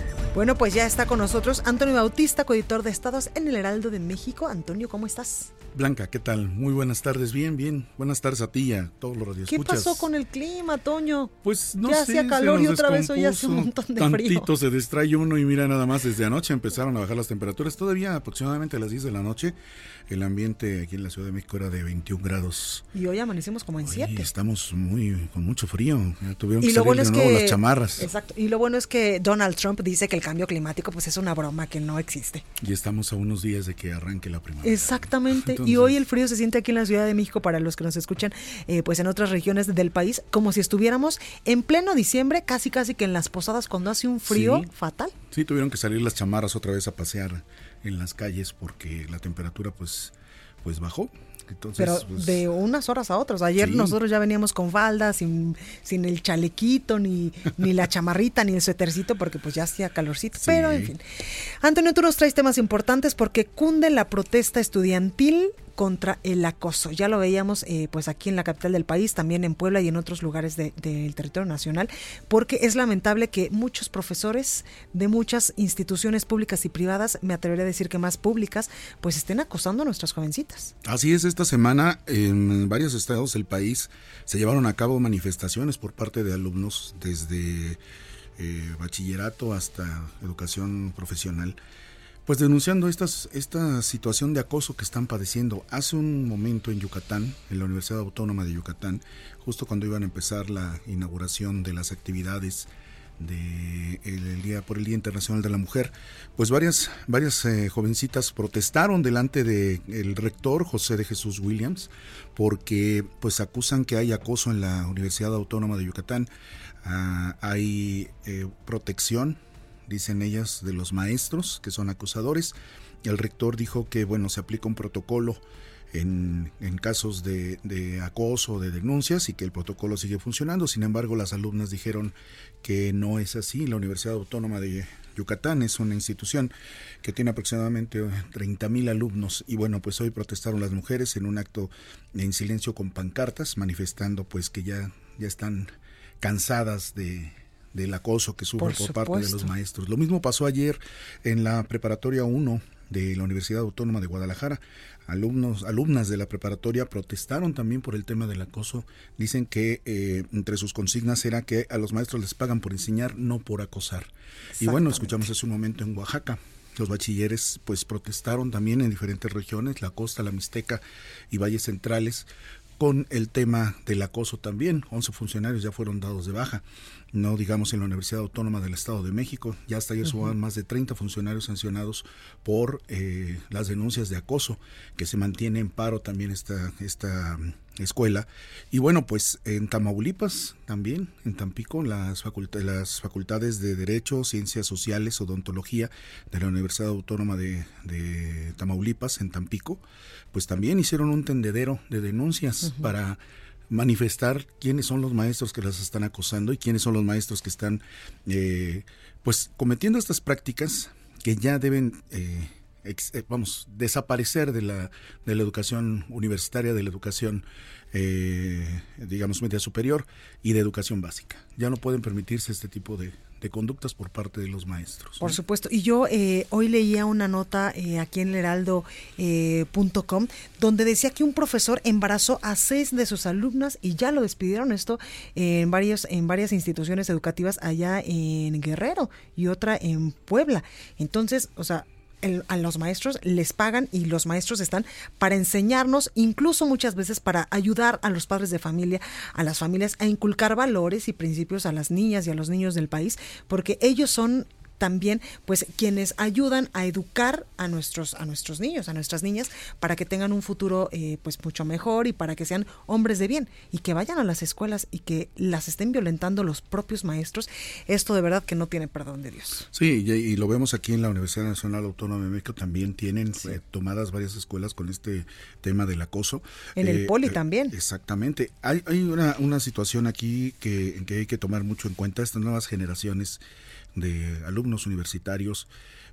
Bueno, 0.33 0.55
pues 0.55 0.73
ya 0.73 0.85
está 0.85 1.07
con 1.07 1.19
nosotros 1.19 1.61
Antonio 1.65 1.93
Bautista, 1.93 2.45
coeditor 2.45 2.83
de 2.83 2.89
Estados 2.89 3.29
en 3.35 3.49
el 3.49 3.55
Heraldo 3.57 3.89
de 3.89 3.99
México. 3.99 4.47
Antonio, 4.47 4.87
¿cómo 4.87 5.05
estás? 5.05 5.51
Blanca, 5.75 6.07
¿qué 6.07 6.19
tal? 6.19 6.47
Muy 6.47 6.73
buenas 6.73 7.01
tardes, 7.01 7.33
bien, 7.33 7.55
bien. 7.57 7.87
Buenas 7.97 8.19
tardes 8.21 8.41
a 8.41 8.47
ti 8.51 8.61
y 8.61 8.73
a 8.73 8.91
todos 8.99 9.15
los 9.15 9.27
radioescuchas. 9.27 9.65
¿Qué 9.65 9.69
pasó 9.69 9.95
con 9.97 10.15
el 10.15 10.27
clima, 10.27 10.77
Toño? 10.77 11.29
Pues 11.43 11.75
no 11.75 11.89
ya 11.89 11.95
sé. 11.97 12.01
hacía 12.19 12.27
calor 12.27 12.61
y 12.61 12.67
otra 12.67 12.89
vez 12.89 13.09
hoy 13.09 13.25
hace 13.25 13.47
un 13.47 13.55
montón 13.55 13.85
de 13.89 13.95
Tantito 13.95 14.45
frío. 14.45 14.57
se 14.57 14.69
distrae 14.69 15.15
uno 15.15 15.37
y 15.37 15.45
mira 15.45 15.67
nada 15.67 15.85
más 15.85 16.03
desde 16.03 16.25
anoche 16.25 16.53
empezaron 16.53 16.95
a 16.97 17.01
bajar 17.01 17.15
las 17.17 17.27
temperaturas. 17.27 17.75
Todavía 17.77 18.15
aproximadamente 18.15 18.77
a 18.77 18.79
las 18.79 18.89
10 18.91 19.03
de 19.03 19.11
la 19.11 19.21
noche 19.21 19.53
el 20.09 20.23
ambiente 20.23 20.83
aquí 20.83 20.95
en 20.95 21.03
la 21.03 21.09
Ciudad 21.09 21.27
de 21.27 21.31
México 21.31 21.55
era 21.55 21.69
de 21.69 21.83
21 21.83 22.21
grados. 22.21 22.83
Y 22.93 23.05
hoy 23.05 23.19
amanecimos 23.19 23.63
como 23.63 23.79
en 23.79 23.87
7. 23.87 24.11
Y 24.11 24.21
estamos 24.21 24.73
muy 24.73 25.29
con 25.33 25.45
mucho 25.45 25.67
frío. 25.67 25.97
Ya 26.21 26.35
tuvieron 26.35 26.63
Y 26.63 26.67
que 26.67 26.73
salir 26.73 26.85
bueno 26.85 27.01
de 27.01 27.03
es 27.03 27.11
nuevo 27.11 27.29
que 27.29 27.41
las 27.41 27.49
chamarras. 27.49 28.01
Exacto. 28.01 28.33
Y 28.35 28.49
lo 28.49 28.57
bueno 28.57 28.77
es 28.77 28.87
que 28.87 29.21
Donald 29.21 29.55
Trump 29.55 29.79
dice 29.81 30.09
que 30.09 30.17
el 30.17 30.20
cambio 30.21 30.47
climático 30.47 30.91
pues 30.91 31.07
es 31.07 31.17
una 31.17 31.33
broma 31.33 31.67
que 31.67 31.79
no 31.79 31.99
existe. 31.99 32.43
Y 32.65 32.73
estamos 32.73 33.11
a 33.11 33.15
unos 33.15 33.41
días 33.41 33.65
de 33.65 33.73
que 33.75 33.91
arranque 33.93 34.29
la 34.29 34.39
primavera. 34.41 34.73
Exactamente. 34.73 35.51
Entonces- 35.53 35.71
Y 35.71 35.77
hoy 35.77 35.95
el 35.95 36.05
frío 36.05 36.27
se 36.27 36.35
siente 36.35 36.57
aquí 36.59 36.71
en 36.71 36.75
la 36.75 36.85
Ciudad 36.85 37.05
de 37.05 37.13
México 37.13 37.41
para 37.41 37.59
los 37.59 37.75
que 37.75 37.83
nos 37.83 37.95
escuchan, 37.97 38.31
eh, 38.67 38.83
pues 38.83 38.99
en 38.99 39.07
otras 39.07 39.29
regiones 39.29 39.67
del 39.73 39.91
país, 39.91 40.21
como 40.31 40.51
si 40.51 40.59
estuviéramos 40.59 41.19
en 41.45 41.63
pleno 41.63 41.93
diciembre, 41.95 42.43
casi 42.45 42.69
casi 42.69 42.93
que 42.95 43.05
en 43.05 43.13
las 43.13 43.29
posadas 43.29 43.67
cuando 43.67 43.89
hace 43.89 44.07
un 44.07 44.19
frío 44.19 44.61
Sí. 44.63 44.69
fatal. 44.73 45.09
Sí, 45.31 45.45
tuvieron 45.45 45.69
que 45.69 45.77
salir 45.77 46.01
las 46.01 46.15
chamarras 46.15 46.55
otra 46.55 46.71
vez 46.73 46.87
a 46.87 46.95
pasear 46.95 47.43
en 47.83 47.97
las 47.97 48.13
calles 48.13 48.53
porque 48.53 49.05
la 49.09 49.19
temperatura 49.19 49.71
pues 49.71 50.13
pues 50.63 50.79
bajó. 50.79 51.09
Pero 51.77 51.99
pues, 52.07 52.25
de 52.25 52.49
unas 52.49 52.89
horas 52.89 53.11
a 53.11 53.17
otras. 53.17 53.41
Ayer 53.41 53.69
nosotros 53.69 54.09
ya 54.09 54.19
veníamos 54.19 54.53
con 54.53 54.71
falda, 54.71 55.13
sin, 55.13 55.55
sin 55.83 56.05
el 56.05 56.21
chalequito, 56.21 56.99
ni, 56.99 57.31
ni 57.57 57.73
la 57.73 57.87
chamarrita, 57.87 58.43
ni 58.43 58.53
el 58.53 58.61
suétercito, 58.61 59.15
porque 59.15 59.39
pues 59.39 59.55
ya 59.55 59.63
hacía 59.63 59.89
calorcito. 59.89 60.39
Pero 60.45 60.71
en 60.71 60.85
fin. 60.85 60.99
Antonio, 61.61 61.93
tú 61.93 62.01
nos 62.01 62.15
traes 62.15 62.33
temas 62.33 62.57
importantes 62.57 63.15
porque 63.15 63.45
cunde 63.45 63.89
la 63.89 64.09
protesta 64.09 64.59
estudiantil 64.59 65.51
contra 65.75 66.19
el 66.23 66.43
acoso. 66.45 66.91
Ya 66.91 67.07
lo 67.07 67.19
veíamos 67.19 67.63
eh, 67.67 67.87
pues 67.91 68.07
aquí 68.07 68.29
en 68.29 68.35
la 68.35 68.43
capital 68.43 68.73
del 68.73 68.85
país, 68.85 69.13
también 69.13 69.43
en 69.43 69.55
Puebla 69.55 69.81
y 69.81 69.87
en 69.87 69.95
otros 69.95 70.21
lugares 70.23 70.55
del 70.55 70.73
territorio 71.15 71.45
nacional, 71.45 71.89
porque 72.27 72.59
es 72.61 72.75
lamentable 72.75 73.29
que 73.29 73.49
muchos 73.51 73.89
profesores 73.89 74.65
de 74.93 75.07
muchas 75.07 75.53
instituciones 75.55 76.25
públicas 76.25 76.65
y 76.65 76.69
privadas, 76.69 77.19
me 77.21 77.33
atrevería 77.33 77.63
a 77.63 77.67
decir 77.67 77.89
que 77.89 77.97
más 77.97 78.17
públicas, 78.17 78.69
pues 79.01 79.17
estén 79.17 79.39
acosando 79.39 79.83
a 79.83 79.85
nuestras 79.85 80.13
jovencitas. 80.13 80.75
Así 80.85 81.13
es, 81.13 81.23
esta 81.23 81.45
semana 81.45 81.99
en 82.07 82.69
varios 82.69 82.93
estados 82.93 83.33
del 83.33 83.45
país 83.45 83.89
se 84.25 84.37
llevaron 84.37 84.65
a 84.65 84.73
cabo 84.73 84.99
manifestaciones 84.99 85.77
por 85.77 85.93
parte 85.93 86.23
de 86.23 86.33
alumnos 86.33 86.95
desde 87.01 87.77
eh, 88.39 88.75
bachillerato 88.79 89.53
hasta 89.53 90.09
educación 90.23 90.93
profesional 90.95 91.55
pues 92.25 92.39
denunciando 92.39 92.87
estas, 92.87 93.29
esta 93.33 93.81
situación 93.81 94.33
de 94.33 94.41
acoso 94.41 94.75
que 94.75 94.83
están 94.83 95.07
padeciendo. 95.07 95.65
Hace 95.69 95.95
un 95.95 96.27
momento 96.27 96.71
en 96.71 96.79
Yucatán, 96.79 97.33
en 97.49 97.59
la 97.59 97.65
Universidad 97.65 97.99
Autónoma 97.99 98.45
de 98.45 98.53
Yucatán, 98.53 99.01
justo 99.39 99.65
cuando 99.65 99.85
iban 99.85 100.03
a 100.03 100.05
empezar 100.05 100.49
la 100.49 100.79
inauguración 100.87 101.63
de 101.63 101.73
las 101.73 101.91
actividades 101.91 102.67
de 103.27 103.99
día 104.43 104.61
por 104.61 104.77
el 104.77 104.85
Día 104.85 104.95
Internacional 104.95 105.41
de 105.41 105.49
la 105.49 105.57
Mujer, 105.57 105.91
pues 106.35 106.49
varias 106.49 106.89
varias 107.07 107.45
eh, 107.45 107.69
jovencitas 107.69 108.31
protestaron 108.31 109.03
delante 109.03 109.43
del 109.43 109.81
el 109.87 110.15
rector 110.15 110.63
José 110.63 110.97
de 110.97 111.05
Jesús 111.05 111.39
Williams 111.39 111.89
porque 112.35 113.05
pues 113.19 113.39
acusan 113.39 113.85
que 113.85 113.97
hay 113.97 114.11
acoso 114.11 114.49
en 114.49 114.61
la 114.61 114.87
Universidad 114.87 115.33
Autónoma 115.35 115.77
de 115.77 115.85
Yucatán, 115.85 116.27
ah, 116.83 117.37
hay 117.41 118.09
eh, 118.25 118.47
protección 118.65 119.37
dicen 119.91 120.21
ellas, 120.21 120.61
de 120.63 120.73
los 120.73 120.93
maestros 120.93 121.59
que 121.63 121.71
son 121.71 121.89
acusadores. 121.89 122.55
El 123.03 123.17
rector 123.17 123.57
dijo 123.57 123.87
que, 123.89 124.05
bueno, 124.05 124.29
se 124.29 124.39
aplica 124.39 124.67
un 124.67 124.75
protocolo 124.75 125.39
en, 125.93 126.51
en 126.61 126.77
casos 126.77 127.23
de, 127.23 127.59
de, 127.63 128.01
acoso, 128.01 128.59
de 128.59 128.71
denuncias 128.71 129.29
y 129.29 129.33
que 129.33 129.43
el 129.43 129.51
protocolo 129.51 129.97
sigue 129.97 130.19
funcionando. 130.19 130.67
Sin 130.67 130.83
embargo, 130.83 131.15
las 131.15 131.33
alumnas 131.33 131.69
dijeron 131.69 132.13
que 132.61 132.93
no 132.93 133.19
es 133.19 133.35
así. 133.35 133.67
La 133.67 133.75
Universidad 133.75 134.15
Autónoma 134.15 134.59
de 134.59 134.85
Yucatán 135.15 135.61
es 135.61 135.79
una 135.79 135.93
institución 135.93 136.51
que 137.01 137.11
tiene 137.11 137.31
aproximadamente 137.31 138.01
30 138.31 138.69
mil 138.69 138.89
alumnos 138.89 139.43
y 139.47 139.55
bueno, 139.55 139.81
pues 139.81 139.99
hoy 140.01 140.09
protestaron 140.09 140.61
las 140.61 140.71
mujeres 140.71 141.15
en 141.17 141.25
un 141.25 141.37
acto 141.37 141.69
en 142.13 142.33
silencio 142.33 142.73
con 142.73 142.91
pancartas, 142.91 143.57
manifestando 143.57 144.23
pues 144.23 144.49
que 144.49 144.63
ya, 144.63 144.91
ya 145.17 145.27
están 145.27 145.67
cansadas 146.19 146.93
de, 146.95 147.33
del 147.73 147.93
acoso 147.93 148.35
que 148.35 148.45
sufre 148.45 148.73
por, 148.73 148.93
parte 148.93 149.25
de 149.25 149.31
los 149.31 149.45
maestros. 149.45 149.89
Lo 149.89 149.97
mismo 149.97 150.21
pasó 150.21 150.45
ayer 150.45 150.79
en 151.23 151.43
la 151.43 151.63
preparatoria 151.63 152.23
1 152.23 152.61
de 152.89 153.15
la 153.15 153.23
Universidad 153.23 153.61
Autónoma 153.61 154.01
de 154.01 154.07
Guadalajara. 154.07 154.59
Alumnos, 155.07 155.63
alumnas 155.63 156.07
de 156.09 156.17
la 156.17 156.27
preparatoria 156.27 156.85
protestaron 156.85 157.53
también 157.53 157.81
por 157.81 157.95
el 157.95 158.05
tema 158.05 158.27
del 158.27 158.41
acoso. 158.41 158.85
Dicen 159.17 159.45
que 159.45 159.81
eh, 159.85 160.23
entre 160.31 160.57
sus 160.57 160.73
consignas 160.73 161.25
era 161.25 161.41
que 161.41 161.65
a 161.69 161.77
los 161.77 161.93
maestros 161.93 162.21
les 162.21 162.33
pagan 162.33 162.59
por 162.59 162.71
enseñar, 162.71 163.17
no 163.17 163.39
por 163.39 163.61
acosar. 163.61 164.05
Y 164.59 164.67
bueno, 164.67 164.89
escuchamos 164.89 165.29
hace 165.29 165.45
un 165.45 165.51
momento 165.51 165.83
en 165.83 165.97
Oaxaca. 165.97 166.37
Los 166.77 166.87
bachilleres 166.87 167.59
pues 167.65 167.83
protestaron 167.83 168.51
también 168.51 168.81
en 168.81 168.89
diferentes 168.89 169.31
regiones, 169.31 169.81
la 169.81 169.89
costa, 169.89 170.23
la 170.23 170.31
Mixteca 170.31 170.81
y 171.29 171.37
valles 171.37 171.63
centrales, 171.63 172.27
con 172.77 173.05
el 173.09 173.29
tema 173.29 173.75
del 173.85 174.01
acoso 174.01 174.37
también. 174.37 174.83
11 174.89 175.11
funcionarios 175.11 175.61
ya 175.61 175.71
fueron 175.71 175.99
dados 175.99 176.25
de 176.25 176.31
baja 176.31 176.63
no 177.13 177.35
digamos 177.35 177.73
en 177.73 177.79
la 177.79 177.85
Universidad 177.85 178.21
Autónoma 178.21 178.61
del 178.61 178.73
Estado 178.73 179.03
de 179.03 179.11
México. 179.11 179.55
Ya 179.67 179.77
hasta 179.77 179.93
ayer 179.93 180.07
uh 180.13 180.33
más 180.33 180.55
de 180.55 180.63
30 180.63 180.95
funcionarios 180.95 181.45
sancionados 181.45 182.05
por 182.43 182.81
eh, 182.87 183.39
las 183.49 183.67
denuncias 183.67 184.09
de 184.09 184.17
acoso, 184.17 184.57
que 184.95 185.05
se 185.05 185.17
mantiene 185.17 185.59
en 185.59 185.69
paro 185.69 185.99
también 185.99 186.31
esta, 186.31 186.71
esta 186.79 187.37
mm, 187.37 187.53
escuela. 187.79 188.27
Y 188.71 188.79
bueno, 188.79 189.05
pues 189.05 189.39
en 189.45 189.67
Tamaulipas 189.67 190.55
también, 190.65 191.09
en 191.25 191.35
Tampico, 191.35 191.83
las, 191.83 192.23
las 192.53 193.01
facultades 193.01 193.59
de 193.59 193.75
Derecho, 193.75 194.23
Ciencias 194.23 194.67
Sociales, 194.67 195.19
Odontología 195.21 195.89
de 196.31 196.39
la 196.39 196.47
Universidad 196.47 196.89
Autónoma 196.89 197.35
de, 197.35 197.65
de 197.83 198.53
Tamaulipas, 198.57 199.21
en 199.21 199.31
Tampico, 199.31 199.79
pues 200.31 200.47
también 200.47 200.79
hicieron 200.79 201.09
un 201.09 201.25
tendedero 201.25 201.79
de 201.89 202.01
denuncias 202.01 202.73
para 202.81 203.17
manifestar 203.71 204.45
quiénes 204.59 204.85
son 204.85 205.01
los 205.01 205.13
maestros 205.13 205.53
que 205.53 205.61
las 205.61 205.79
están 205.79 206.03
acosando 206.03 206.51
y 206.51 206.57
quiénes 206.57 206.81
son 206.81 206.93
los 206.93 207.05
maestros 207.05 207.41
que 207.41 207.49
están 207.49 207.81
eh, 208.27 208.83
pues 209.23 209.49
cometiendo 209.55 209.97
estas 209.97 210.19
prácticas 210.19 210.91
que 211.23 211.37
ya 211.37 211.57
deben 211.57 212.03
eh, 212.11 212.49
eh, 212.83 213.23
vamos 213.29 213.69
desaparecer 213.77 214.51
de 214.51 214.61
la 214.61 214.91
de 215.25 215.35
la 215.35 215.41
educación 215.41 216.05
universitaria 216.09 216.73
de 216.73 216.83
la 216.83 216.89
educación 216.89 217.45
digamos 218.97 219.41
media 219.41 219.59
superior 219.59 220.05
y 220.41 220.53
de 220.53 220.59
educación 220.59 221.01
básica. 221.01 221.45
Ya 221.57 221.69
no 221.69 221.75
pueden 221.75 222.01
permitirse 222.01 222.53
este 222.53 222.69
tipo 222.69 222.95
de, 222.95 223.11
de 223.41 223.49
conductas 223.49 223.93
por 223.93 224.09
parte 224.09 224.39
de 224.39 224.47
los 224.47 224.65
maestros. 224.67 225.19
Por 225.19 225.33
supuesto. 225.33 225.67
Y 225.71 225.81
yo 225.81 226.07
eh, 226.07 226.45
hoy 226.49 226.69
leía 226.69 227.05
una 227.05 227.27
nota 227.27 227.73
eh, 227.75 227.99
aquí 227.99 228.21
en 228.21 228.35
heraldo.com 228.35 228.85
eh, 229.17 229.65
donde 230.59 230.85
decía 230.85 231.09
que 231.09 231.23
un 231.23 231.33
profesor 231.33 231.81
embarazó 231.83 232.39
a 232.43 232.55
seis 232.55 232.95
de 232.95 233.05
sus 233.05 233.25
alumnas 233.25 233.79
y 233.81 233.95
ya 233.95 234.11
lo 234.11 234.21
despidieron 234.21 234.71
esto 234.71 234.99
en, 235.35 235.71
varios, 235.71 236.07
en 236.09 236.27
varias 236.27 236.51
instituciones 236.53 237.09
educativas 237.09 237.59
allá 237.61 237.99
en 237.99 238.61
Guerrero 238.61 239.09
y 239.35 239.47
otra 239.47 239.75
en 239.75 240.11
Puebla. 240.11 240.63
Entonces, 240.99 241.49
o 241.55 241.63
sea, 241.63 241.85
a 242.47 242.57
los 242.57 242.77
maestros 242.77 243.19
les 243.23 243.53
pagan 243.53 243.89
y 243.91 244.05
los 244.05 244.25
maestros 244.25 244.59
están 244.59 244.85
para 245.17 245.35
enseñarnos, 245.35 246.11
incluso 246.15 246.65
muchas 246.65 246.95
veces 246.95 247.19
para 247.19 247.47
ayudar 247.51 247.99
a 248.03 248.09
los 248.09 248.27
padres 248.27 248.49
de 248.49 248.59
familia, 248.59 249.01
a 249.33 249.43
las 249.43 249.59
familias 249.59 249.95
a 249.99 250.05
inculcar 250.05 250.55
valores 250.55 251.07
y 251.07 251.13
principios 251.13 251.65
a 251.65 251.71
las 251.71 251.91
niñas 251.91 252.27
y 252.27 252.31
a 252.31 252.35
los 252.35 252.49
niños 252.49 252.75
del 252.75 252.87
país, 252.87 253.17
porque 253.47 253.77
ellos 253.81 254.11
son 254.11 254.47
también 254.81 255.21
pues 255.45 255.67
quienes 255.75 256.15
ayudan 256.17 256.67
a 256.73 256.87
educar 256.87 257.45
a 257.57 257.67
nuestros 257.67 258.15
a 258.15 258.25
nuestros 258.25 258.59
niños 258.59 258.89
a 258.89 258.95
nuestras 258.95 259.21
niñas 259.21 259.51
para 259.79 259.95
que 259.95 260.07
tengan 260.07 260.33
un 260.33 260.41
futuro 260.41 260.89
eh, 260.91 261.19
pues 261.21 261.37
mucho 261.45 261.65
mejor 261.65 262.07
y 262.07 262.13
para 262.13 262.35
que 262.35 262.45
sean 262.45 262.65
hombres 262.87 263.19
de 263.19 263.27
bien 263.27 263.47
y 263.71 263.77
que 263.77 263.93
vayan 263.93 264.17
a 264.17 264.23
las 264.23 264.41
escuelas 264.41 264.87
y 264.89 264.97
que 264.97 265.29
las 265.35 265.67
estén 265.67 265.91
violentando 265.91 266.43
los 266.43 266.61
propios 266.61 267.03
maestros. 267.03 267.47
Esto 267.85 268.15
de 268.15 268.21
verdad 268.21 268.43
que 268.43 268.55
no 268.55 268.65
tiene 268.65 268.87
perdón 268.87 269.21
de 269.21 269.29
Dios. 269.29 269.67
Sí 269.69 270.03
y, 270.03 270.35
lo 270.35 270.47
vemos 270.47 270.73
aquí 270.73 270.93
en 270.93 271.03
la 271.03 271.09
Universidad 271.09 271.45
Nacional 271.45 271.85
Autónoma 271.85 272.23
de 272.23 272.31
México 272.31 272.53
también 272.53 272.95
tienen 272.95 273.33
eh, 273.47 273.59
tomadas 273.69 274.09
varias 274.09 274.35
escuelas 274.35 274.73
con 274.73 274.89
este 274.89 275.27
tema 275.61 275.85
del 275.85 276.01
acoso. 276.01 276.41
En 276.73 276.87
el 276.87 277.03
eh, 277.03 277.05
poli 277.05 277.29
también. 277.29 277.69
exactamente. 277.71 278.49
Hay, 278.63 278.81
hay 278.87 279.03
una, 279.03 279.35
una 279.37 279.59
situación 279.59 280.07
aquí 280.07 280.55
que, 280.59 281.03
que 281.05 281.19
hay 281.19 281.25
que 281.27 281.37
tomar 281.37 281.63
mucho 281.63 281.87
en 281.87 281.93
cuenta. 281.93 282.23
Estas 282.23 282.41
nuevas 282.41 282.65
generaciones 282.65 283.39
de 283.95 284.43
alumnos 284.45 284.85
universitarios, 284.85 285.67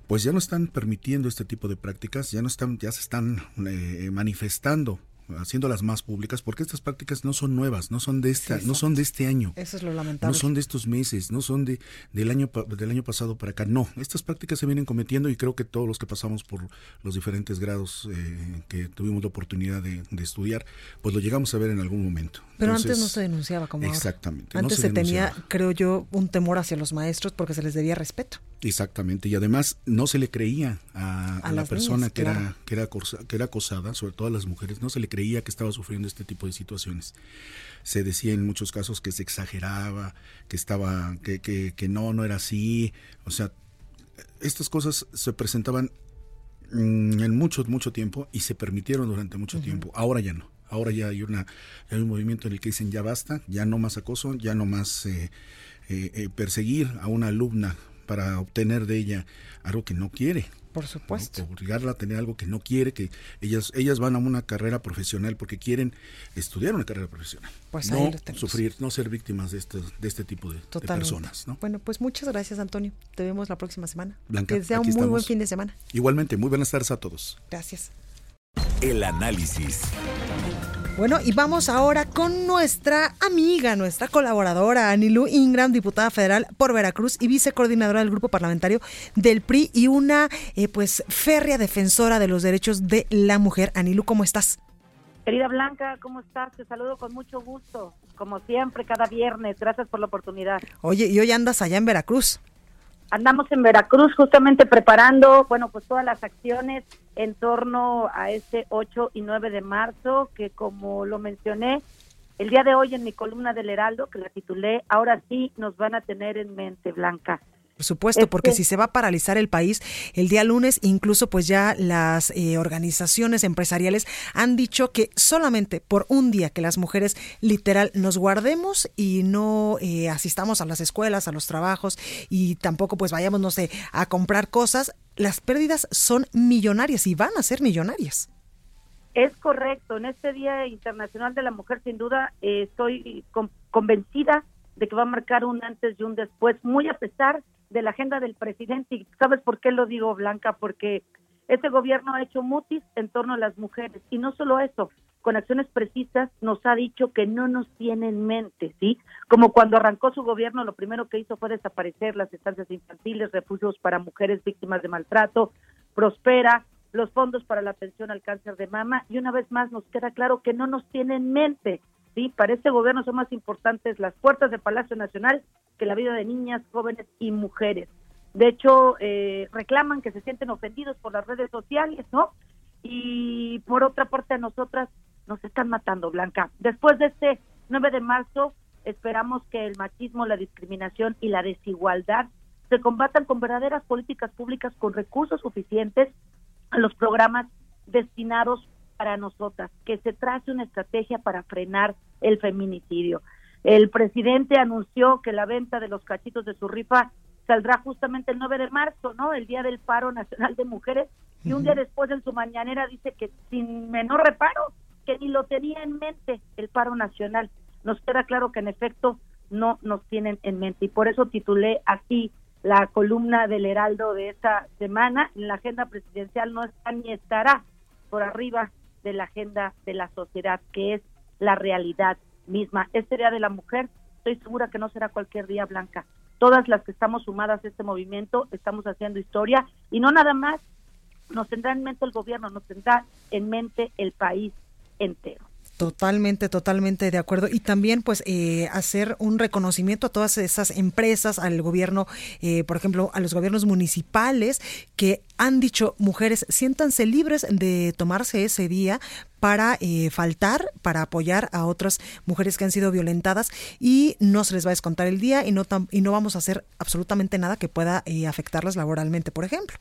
pues 0.07 0.23
ya 0.23 0.31
no 0.31 0.39
están 0.39 0.67
permitiendo 0.67 1.27
este 1.29 1.45
tipo 1.45 1.67
de 1.67 1.75
prácticas, 1.75 2.31
ya 2.31 2.41
no 2.41 2.47
están, 2.47 2.77
ya 2.77 2.91
se 2.91 3.01
están 3.01 3.43
eh, 3.67 4.09
manifestando 4.11 4.99
haciéndolas 5.37 5.83
más 5.83 6.03
públicas 6.03 6.41
porque 6.41 6.63
estas 6.63 6.81
prácticas 6.81 7.23
no 7.23 7.33
son 7.33 7.55
nuevas, 7.55 7.91
no 7.91 7.99
son 7.99 8.21
de 8.21 8.31
esta, 8.31 8.59
no 8.63 8.75
son 8.75 8.95
de 8.95 9.01
este 9.01 9.27
año. 9.27 9.53
Eso 9.55 9.77
es 9.77 9.83
lo 9.83 9.93
lamentable. 9.93 10.31
No 10.31 10.39
son 10.39 10.53
de 10.53 10.59
estos 10.59 10.87
meses, 10.87 11.31
no 11.31 11.41
son 11.41 11.65
de 11.65 11.79
del 12.13 12.31
año 12.31 12.49
del 12.77 12.89
año 12.89 13.03
pasado 13.03 13.37
para 13.37 13.51
acá. 13.51 13.65
No, 13.65 13.87
estas 13.97 14.23
prácticas 14.23 14.59
se 14.59 14.65
vienen 14.65 14.85
cometiendo 14.85 15.29
y 15.29 15.35
creo 15.35 15.55
que 15.55 15.63
todos 15.63 15.87
los 15.87 15.99
que 15.99 16.05
pasamos 16.05 16.43
por 16.43 16.67
los 17.03 17.15
diferentes 17.15 17.59
grados 17.59 18.09
eh, 18.11 18.63
que 18.67 18.87
tuvimos 18.89 19.21
la 19.21 19.27
oportunidad 19.27 19.81
de, 19.81 20.03
estudiar, 20.21 20.65
pues 21.01 21.15
lo 21.15 21.21
llegamos 21.21 21.53
a 21.53 21.57
ver 21.57 21.71
en 21.71 21.79
algún 21.79 22.03
momento. 22.03 22.41
Pero 22.57 22.73
antes 22.73 22.99
no 22.99 23.07
se 23.07 23.21
denunciaba 23.21 23.67
como 23.67 23.85
Exactamente. 23.85 24.57
Antes 24.57 24.79
se, 24.79 24.89
tenía, 24.89 25.33
creo 25.47 25.71
yo, 25.71 26.07
un 26.11 26.27
temor 26.27 26.57
hacia 26.57 26.77
los 26.77 26.93
maestros 26.93 27.33
porque 27.33 27.53
se 27.53 27.63
les 27.63 27.73
debía 27.73 27.95
respeto. 27.95 28.39
Exactamente, 28.61 29.29
y 29.29 29.35
además 29.35 29.77
no 29.85 30.05
se 30.05 30.19
le 30.19 30.29
creía 30.29 30.79
a, 30.93 31.51
la 31.53 31.63
persona 31.63 32.09
que, 32.09 32.21
era, 32.21 32.57
que, 32.65 32.75
era, 32.75 32.89
que 32.89 33.35
era 33.37 33.45
acosada, 33.45 33.93
sobre 33.93 34.13
todo 34.13 34.27
a 34.27 34.31
las 34.31 34.47
mujeres, 34.47 34.81
no 34.81 34.89
se 34.89 34.99
le 34.99 35.07
creía 35.07 35.43
que 35.43 35.49
estaba 35.49 35.71
sufriendo 35.71 36.09
este 36.09 36.25
tipo 36.25 36.45
de 36.45 36.51
situaciones. 36.51 37.13
Se 37.83 38.03
decía 38.03 38.33
en 38.33 38.45
muchos 38.45 38.73
casos 38.73 38.99
que 38.99 39.13
se 39.13 39.23
exageraba, 39.23 40.13
que 40.49 40.57
estaba, 40.57 41.15
que, 41.23 41.39
que, 41.39 41.73
que 41.73 41.87
no, 41.87 42.11
no 42.11 42.25
era 42.25 42.35
así. 42.35 42.91
O 43.23 43.31
sea, 43.31 43.53
estas 44.41 44.67
cosas 44.67 45.07
se 45.13 45.31
presentaban 45.31 45.91
mm, 46.71 47.21
en 47.21 47.37
mucho, 47.37 47.63
mucho 47.65 47.93
tiempo 47.93 48.27
y 48.33 48.41
se 48.41 48.55
permitieron 48.55 49.07
durante 49.07 49.37
mucho 49.37 49.61
tiempo. 49.61 49.91
Ahora 49.95 50.19
ya 50.19 50.33
no. 50.33 50.49
Ahora 50.69 50.91
ya 50.91 51.07
hay, 51.07 51.23
una, 51.23 51.47
hay 51.89 51.99
un 51.99 52.09
movimiento 52.09 52.47
en 52.47 52.53
el 52.53 52.59
que 52.59 52.69
dicen 52.69 52.91
ya 52.91 53.01
basta, 53.01 53.41
ya 53.47 53.65
no 53.65 53.79
más 53.79 53.97
acoso, 53.97 54.35
ya 54.35 54.53
no 54.53 54.65
más 54.65 55.05
eh, 55.05 55.31
eh, 55.87 56.11
eh, 56.13 56.29
perseguir 56.29 56.91
a 57.01 57.07
una 57.07 57.27
alumna 57.27 57.75
para 58.09 58.39
obtener 58.39 58.87
de 58.87 58.97
ella 58.97 59.27
algo 59.61 59.85
que 59.85 59.93
no 59.93 60.09
quiere. 60.09 60.47
Por 60.73 60.87
supuesto. 60.87 61.43
Obligarla 61.43 61.91
a 61.91 61.93
tener 61.93 62.17
algo 62.17 62.35
que 62.35 62.47
no 62.47 62.59
quiere, 62.59 62.91
que 62.91 63.11
ellas 63.39 63.71
ellas 63.75 63.99
van 63.99 64.15
a 64.15 64.17
una 64.17 64.41
carrera 64.41 64.81
profesional 64.81 65.37
porque 65.37 65.59
quieren 65.59 65.93
estudiar 66.35 66.73
una 66.73 66.85
carrera 66.85 67.07
profesional. 67.07 67.51
Pues 67.69 67.91
no 67.91 67.97
ahí 67.97 68.11
lo 68.11 68.17
tenemos. 68.17 68.39
sufrir, 68.39 68.73
no 68.79 68.89
ser 68.89 69.09
víctimas 69.09 69.51
de 69.51 69.59
este, 69.59 69.77
de 69.77 70.07
este 70.07 70.23
tipo 70.23 70.51
de, 70.51 70.59
personas. 70.87 71.47
¿no? 71.47 71.59
Bueno, 71.61 71.77
pues 71.77 72.01
muchas 72.01 72.29
gracias, 72.29 72.57
Antonio. 72.57 72.93
Te 73.13 73.23
vemos 73.23 73.47
la 73.47 73.59
próxima 73.59 73.85
semana. 73.85 74.17
Blanca, 74.27 74.55
que 74.55 74.63
sea 74.63 74.79
un 74.79 74.87
muy 74.89 75.05
buen 75.05 75.23
fin 75.23 75.37
de 75.37 75.45
semana. 75.45 75.75
Igualmente, 75.93 76.35
muy 76.35 76.49
buenas 76.49 76.71
tardes 76.71 76.89
a 76.89 76.97
todos. 76.97 77.37
Gracias. 77.51 77.91
El 78.81 79.03
análisis. 79.03 79.81
Bueno, 80.99 81.19
y 81.23 81.31
vamos 81.31 81.69
ahora 81.69 82.03
con 82.03 82.45
nuestra 82.45 83.15
amiga, 83.25 83.77
nuestra 83.77 84.09
colaboradora, 84.09 84.91
Anilú 84.91 85.27
Ingram, 85.27 85.71
diputada 85.71 86.09
federal 86.09 86.45
por 86.57 86.73
Veracruz 86.73 87.15
y 87.21 87.29
vicecoordinadora 87.29 88.01
del 88.01 88.09
grupo 88.09 88.27
parlamentario 88.27 88.81
del 89.15 89.39
PRI 89.39 89.71
y 89.73 89.87
una 89.87 90.27
eh, 90.57 90.67
pues 90.67 91.05
férrea 91.07 91.57
defensora 91.57 92.19
de 92.19 92.27
los 92.27 92.43
derechos 92.43 92.89
de 92.89 93.07
la 93.11 93.39
mujer. 93.39 93.71
Anilú, 93.75 94.03
¿cómo 94.03 94.25
estás? 94.25 94.59
Querida 95.23 95.47
Blanca, 95.47 95.95
¿cómo 96.01 96.19
estás? 96.19 96.51
Te 96.57 96.65
saludo 96.65 96.97
con 96.97 97.13
mucho 97.13 97.39
gusto, 97.39 97.93
como 98.17 98.41
siempre, 98.41 98.83
cada 98.83 99.05
viernes. 99.05 99.55
Gracias 99.57 99.87
por 99.87 100.01
la 100.01 100.07
oportunidad. 100.07 100.59
Oye, 100.81 101.05
y 101.05 101.17
hoy 101.17 101.31
andas 101.31 101.61
allá 101.61 101.77
en 101.77 101.85
Veracruz. 101.85 102.41
Andamos 103.11 103.51
en 103.51 103.63
Veracruz 103.63 104.13
justamente 104.15 104.67
preparando, 104.67 105.45
bueno, 105.49 105.69
pues 105.69 105.87
todas 105.87 106.05
las 106.05 106.23
acciones 106.23 106.83
en 107.15 107.33
torno 107.33 108.09
a 108.13 108.29
este 108.29 108.67
8 108.69 109.11
y 109.13 109.21
9 109.21 109.49
de 109.49 109.61
marzo, 109.61 110.29
que 110.35 110.51
como 110.51 111.05
lo 111.05 111.17
mencioné 111.17 111.81
el 112.37 112.49
día 112.49 112.63
de 112.63 112.75
hoy 112.75 112.93
en 112.93 113.03
mi 113.03 113.11
columna 113.11 113.53
del 113.53 113.69
Heraldo, 113.69 114.07
que 114.07 114.19
la 114.19 114.29
titulé, 114.29 114.83
ahora 114.87 115.21
sí 115.27 115.51
nos 115.57 115.75
van 115.75 115.95
a 115.95 116.01
tener 116.01 116.37
en 116.37 116.55
mente, 116.55 116.91
Blanca. 116.91 117.41
Por 117.79 117.85
supuesto, 117.85 118.27
porque 118.29 118.51
si 118.51 118.65
se 118.65 118.75
va 118.75 118.83
a 118.83 118.91
paralizar 118.91 119.37
el 119.37 119.47
país 119.47 119.81
el 120.13 120.27
día 120.27 120.43
lunes, 120.43 120.81
incluso 120.83 121.29
pues 121.29 121.47
ya 121.47 121.75
las 121.77 122.29
eh, 122.31 122.57
organizaciones 122.57 123.45
empresariales 123.45 124.05
han 124.33 124.57
dicho 124.57 124.91
que 124.91 125.11
solamente 125.15 125.79
por 125.79 126.05
un 126.09 126.29
día 126.29 126.49
que 126.49 126.61
las 126.61 126.77
mujeres 126.77 127.15
literal 127.39 127.89
nos 127.93 128.17
guardemos 128.17 128.91
y 128.97 129.23
no 129.23 129.77
eh, 129.79 130.09
asistamos 130.09 130.59
a 130.59 130.65
las 130.65 130.81
escuelas, 130.81 131.29
a 131.29 131.31
los 131.31 131.47
trabajos 131.47 131.97
y 132.29 132.55
tampoco 132.55 132.97
pues 132.97 133.13
vayamos, 133.13 133.39
no 133.39 133.49
sé, 133.49 133.69
a 133.93 134.07
comprar 134.07 134.49
cosas, 134.49 134.93
las 135.15 135.39
pérdidas 135.39 135.87
son 135.89 136.25
millonarias 136.33 137.07
y 137.07 137.15
van 137.15 137.31
a 137.37 137.43
ser 137.43 137.61
millonarias. 137.61 138.29
Es 139.13 139.33
correcto, 139.37 139.95
en 139.95 140.03
este 140.05 140.33
Día 140.33 140.67
Internacional 140.67 141.33
de 141.33 141.43
la 141.43 141.51
Mujer, 141.51 141.79
sin 141.85 141.97
duda, 141.97 142.33
eh, 142.41 142.63
estoy 142.63 143.23
con- 143.31 143.49
convencida 143.71 144.43
de 144.75 144.89
que 144.89 144.95
va 144.97 145.03
a 145.03 145.05
marcar 145.05 145.45
un 145.45 145.63
antes 145.63 145.95
y 145.97 146.03
un 146.03 146.15
después, 146.15 146.57
muy 146.61 146.89
a 146.89 146.95
pesar 146.95 147.37
de 147.37 147.43
la 147.69 147.91
agenda 147.91 148.19
del 148.19 148.35
presidente. 148.35 148.95
¿Y 148.95 149.07
sabes 149.17 149.41
por 149.41 149.59
qué 149.59 149.71
lo 149.71 149.85
digo, 149.85 150.13
Blanca? 150.15 150.53
Porque 150.53 151.03
este 151.47 151.69
gobierno 151.69 152.13
ha 152.13 152.21
hecho 152.21 152.43
mutis 152.43 152.83
en 152.95 153.09
torno 153.09 153.33
a 153.33 153.37
las 153.37 153.57
mujeres. 153.57 154.01
Y 154.09 154.17
no 154.17 154.31
solo 154.33 154.59
eso, 154.59 154.89
con 155.21 155.35
acciones 155.35 155.67
precisas 155.67 156.29
nos 156.41 156.65
ha 156.65 156.75
dicho 156.75 157.11
que 157.11 157.27
no 157.27 157.47
nos 157.47 157.67
tiene 157.77 158.09
en 158.09 158.25
mente, 158.25 158.73
¿sí? 158.79 158.97
Como 159.27 159.51
cuando 159.51 159.77
arrancó 159.77 160.13
su 160.13 160.23
gobierno, 160.23 160.63
lo 160.63 160.73
primero 160.73 161.07
que 161.07 161.19
hizo 161.19 161.37
fue 161.37 161.49
desaparecer 161.49 162.15
las 162.15 162.33
estancias 162.33 162.69
infantiles, 162.71 163.31
refugios 163.31 163.77
para 163.79 163.99
mujeres 163.99 164.43
víctimas 164.43 164.81
de 164.81 164.87
maltrato, 164.87 165.51
prospera, 165.93 166.65
los 166.91 167.11
fondos 167.11 167.43
para 167.43 167.61
la 167.61 167.71
atención 167.71 168.11
al 168.11 168.21
cáncer 168.21 168.55
de 168.55 168.67
mama 168.67 169.05
y 169.09 169.17
una 169.17 169.31
vez 169.31 169.51
más 169.51 169.71
nos 169.71 169.83
queda 169.85 170.11
claro 170.11 170.41
que 170.41 170.53
no 170.53 170.67
nos 170.67 170.83
tiene 170.89 171.15
en 171.15 171.31
mente, 171.33 171.81
Para 172.27 172.53
este 172.53 172.69
gobierno 172.69 173.03
son 173.03 173.15
más 173.15 173.31
importantes 173.31 173.97
las 173.99 174.13
puertas 174.15 174.51
del 174.51 174.59
Palacio 174.59 174.97
Nacional 174.97 175.41
que 175.77 175.85
la 175.85 175.95
vida 175.95 176.13
de 176.13 176.25
niñas, 176.25 176.61
jóvenes 176.73 177.07
y 177.19 177.31
mujeres. 177.31 177.87
De 178.33 178.49
hecho, 178.49 178.95
eh, 178.99 179.47
reclaman 179.53 180.01
que 180.01 180.11
se 180.11 180.21
sienten 180.21 180.49
ofendidos 180.49 180.97
por 180.97 181.13
las 181.13 181.25
redes 181.25 181.49
sociales, 181.49 182.05
¿no? 182.11 182.31
Y 182.83 183.59
por 183.59 183.83
otra 183.83 184.05
parte 184.05 184.33
a 184.33 184.37
nosotras 184.37 184.89
nos 185.27 185.43
están 185.43 185.69
matando, 185.69 186.11
Blanca. 186.11 186.51
Después 186.59 186.99
de 186.99 187.07
este 187.07 187.39
9 187.69 187.91
de 187.91 188.01
marzo, 188.01 188.53
esperamos 188.83 189.43
que 189.45 189.65
el 189.65 189.77
machismo, 189.77 190.25
la 190.25 190.37
discriminación 190.37 191.15
y 191.21 191.29
la 191.29 191.41
desigualdad 191.41 192.27
se 192.69 192.79
combatan 192.81 193.25
con 193.25 193.39
verdaderas 193.39 193.83
políticas 193.85 194.31
públicas 194.31 194.73
con 194.77 194.93
recursos 194.93 195.41
suficientes 195.41 196.09
a 196.71 196.77
los 196.77 196.93
programas 196.95 197.47
destinados 197.87 198.67
para 198.97 199.17
nosotras, 199.17 199.71
que 199.85 199.97
se 199.99 200.13
trace 200.13 200.51
una 200.51 200.63
estrategia 200.63 201.19
para 201.19 201.43
frenar 201.43 201.95
el 202.21 202.39
feminicidio. 202.39 203.21
El 203.63 203.89
presidente 203.89 204.57
anunció 204.57 205.21
que 205.21 205.33
la 205.33 205.45
venta 205.45 205.79
de 205.79 205.89
los 205.89 206.03
cachitos 206.03 206.45
de 206.45 206.53
su 206.53 206.67
rifa 206.67 207.11
saldrá 207.45 207.79
justamente 207.79 208.31
el 208.31 208.39
9 208.39 208.57
de 208.57 208.69
marzo, 208.69 209.13
¿no? 209.15 209.33
El 209.33 209.47
día 209.47 209.63
del 209.63 209.79
paro 209.79 210.11
nacional 210.11 210.55
de 210.55 210.65
mujeres. 210.65 211.09
Y 211.43 211.53
un 211.53 211.63
día 211.63 211.73
después 211.73 212.11
en 212.11 212.23
su 212.23 212.31
mañanera 212.31 212.87
dice 212.87 213.13
que 213.17 213.31
sin 213.49 213.91
menor 213.91 214.25
reparo, 214.25 214.73
que 215.05 215.17
ni 215.17 215.29
lo 215.29 215.45
tenía 215.45 215.81
en 215.83 215.97
mente 215.97 216.41
el 216.57 216.69
paro 216.69 216.95
nacional. 216.95 217.49
Nos 217.83 217.99
queda 218.01 218.23
claro 218.23 218.51
que 218.51 218.59
en 218.59 218.67
efecto 218.67 219.19
no 219.49 219.79
nos 219.81 220.03
tienen 220.05 220.37
en 220.43 220.59
mente. 220.59 220.85
Y 220.85 220.89
por 220.89 221.07
eso 221.07 221.25
titulé 221.25 221.81
así 221.85 222.31
la 222.61 222.87
columna 222.87 223.47
del 223.47 223.65
Heraldo 223.65 224.13
de 224.13 224.29
esta 224.29 224.67
semana. 224.77 225.31
En 225.35 225.47
la 225.47 225.55
agenda 225.55 225.87
presidencial 225.87 226.53
no 226.53 226.63
está 226.63 226.91
ni 226.91 227.11
estará 227.11 227.63
por 228.09 228.21
arriba 228.21 228.71
de 229.03 229.13
la 229.13 229.25
agenda 229.25 229.73
de 229.85 229.93
la 229.93 230.09
sociedad, 230.09 230.59
que 230.71 230.95
es 230.95 231.01
la 231.39 231.55
realidad 231.55 232.17
misma. 232.47 232.89
Este 232.93 233.17
Día 233.17 233.31
de 233.31 233.39
la 233.39 233.49
Mujer, 233.49 233.89
estoy 234.17 234.35
segura 234.37 234.69
que 234.69 234.79
no 234.79 234.89
será 234.89 235.09
cualquier 235.09 235.47
día 235.47 235.65
blanca. 235.65 236.05
Todas 236.37 236.67
las 236.67 236.83
que 236.83 236.91
estamos 236.91 237.23
sumadas 237.23 237.63
a 237.63 237.67
este 237.67 237.83
movimiento 237.83 238.47
estamos 238.51 238.85
haciendo 238.85 239.19
historia 239.19 239.65
y 239.91 239.99
no 239.99 240.11
nada 240.11 240.33
más 240.33 240.61
nos 241.29 241.47
tendrá 241.47 241.71
en 241.71 241.83
mente 241.83 242.05
el 242.05 242.11
gobierno, 242.11 242.49
nos 242.49 242.63
tendrá 242.63 243.05
en 243.31 243.49
mente 243.49 243.91
el 243.97 244.11
país 244.11 244.53
entero. 244.99 245.48
Totalmente, 245.79 246.49
totalmente 246.49 247.09
de 247.09 247.17
acuerdo. 247.17 247.47
Y 247.49 247.61
también, 247.61 248.01
pues, 248.01 248.21
eh, 248.25 248.67
hacer 248.73 249.15
un 249.17 249.39
reconocimiento 249.39 250.07
a 250.07 250.09
todas 250.09 250.37
esas 250.37 250.71
empresas, 250.71 251.39
al 251.39 251.61
gobierno, 251.61 252.05
eh, 252.41 252.65
por 252.65 252.75
ejemplo, 252.75 253.11
a 253.13 253.21
los 253.21 253.33
gobiernos 253.33 253.63
municipales 253.63 254.59
que 254.97 255.21
han 255.37 255.61
dicho, 255.61 255.95
mujeres, 255.97 256.45
siéntanse 256.49 257.05
libres 257.05 257.47
de 257.49 257.93
tomarse 257.95 258.43
ese 258.43 258.67
día 258.67 258.99
para 259.39 259.77
eh, 259.79 260.09
faltar, 260.09 260.69
para 260.81 261.01
apoyar 261.03 261.47
a 261.53 261.65
otras 261.65 261.99
mujeres 262.25 262.57
que 262.57 262.65
han 262.65 262.73
sido 262.73 262.91
violentadas 262.91 263.47
y 263.79 264.17
no 264.19 264.43
se 264.43 264.55
les 264.55 264.65
va 264.65 264.71
a 264.71 264.75
descontar 264.75 265.07
el 265.07 265.21
día 265.21 265.47
y 265.47 265.53
no, 265.53 265.63
tam- 265.63 265.87
y 265.91 266.01
no 266.01 266.11
vamos 266.11 266.35
a 266.35 266.39
hacer 266.39 266.65
absolutamente 266.77 267.37
nada 267.37 267.55
que 267.55 267.69
pueda 267.69 268.03
eh, 268.05 268.27
afectarlas 268.27 268.75
laboralmente, 268.75 269.31
por 269.31 269.45
ejemplo. 269.45 269.77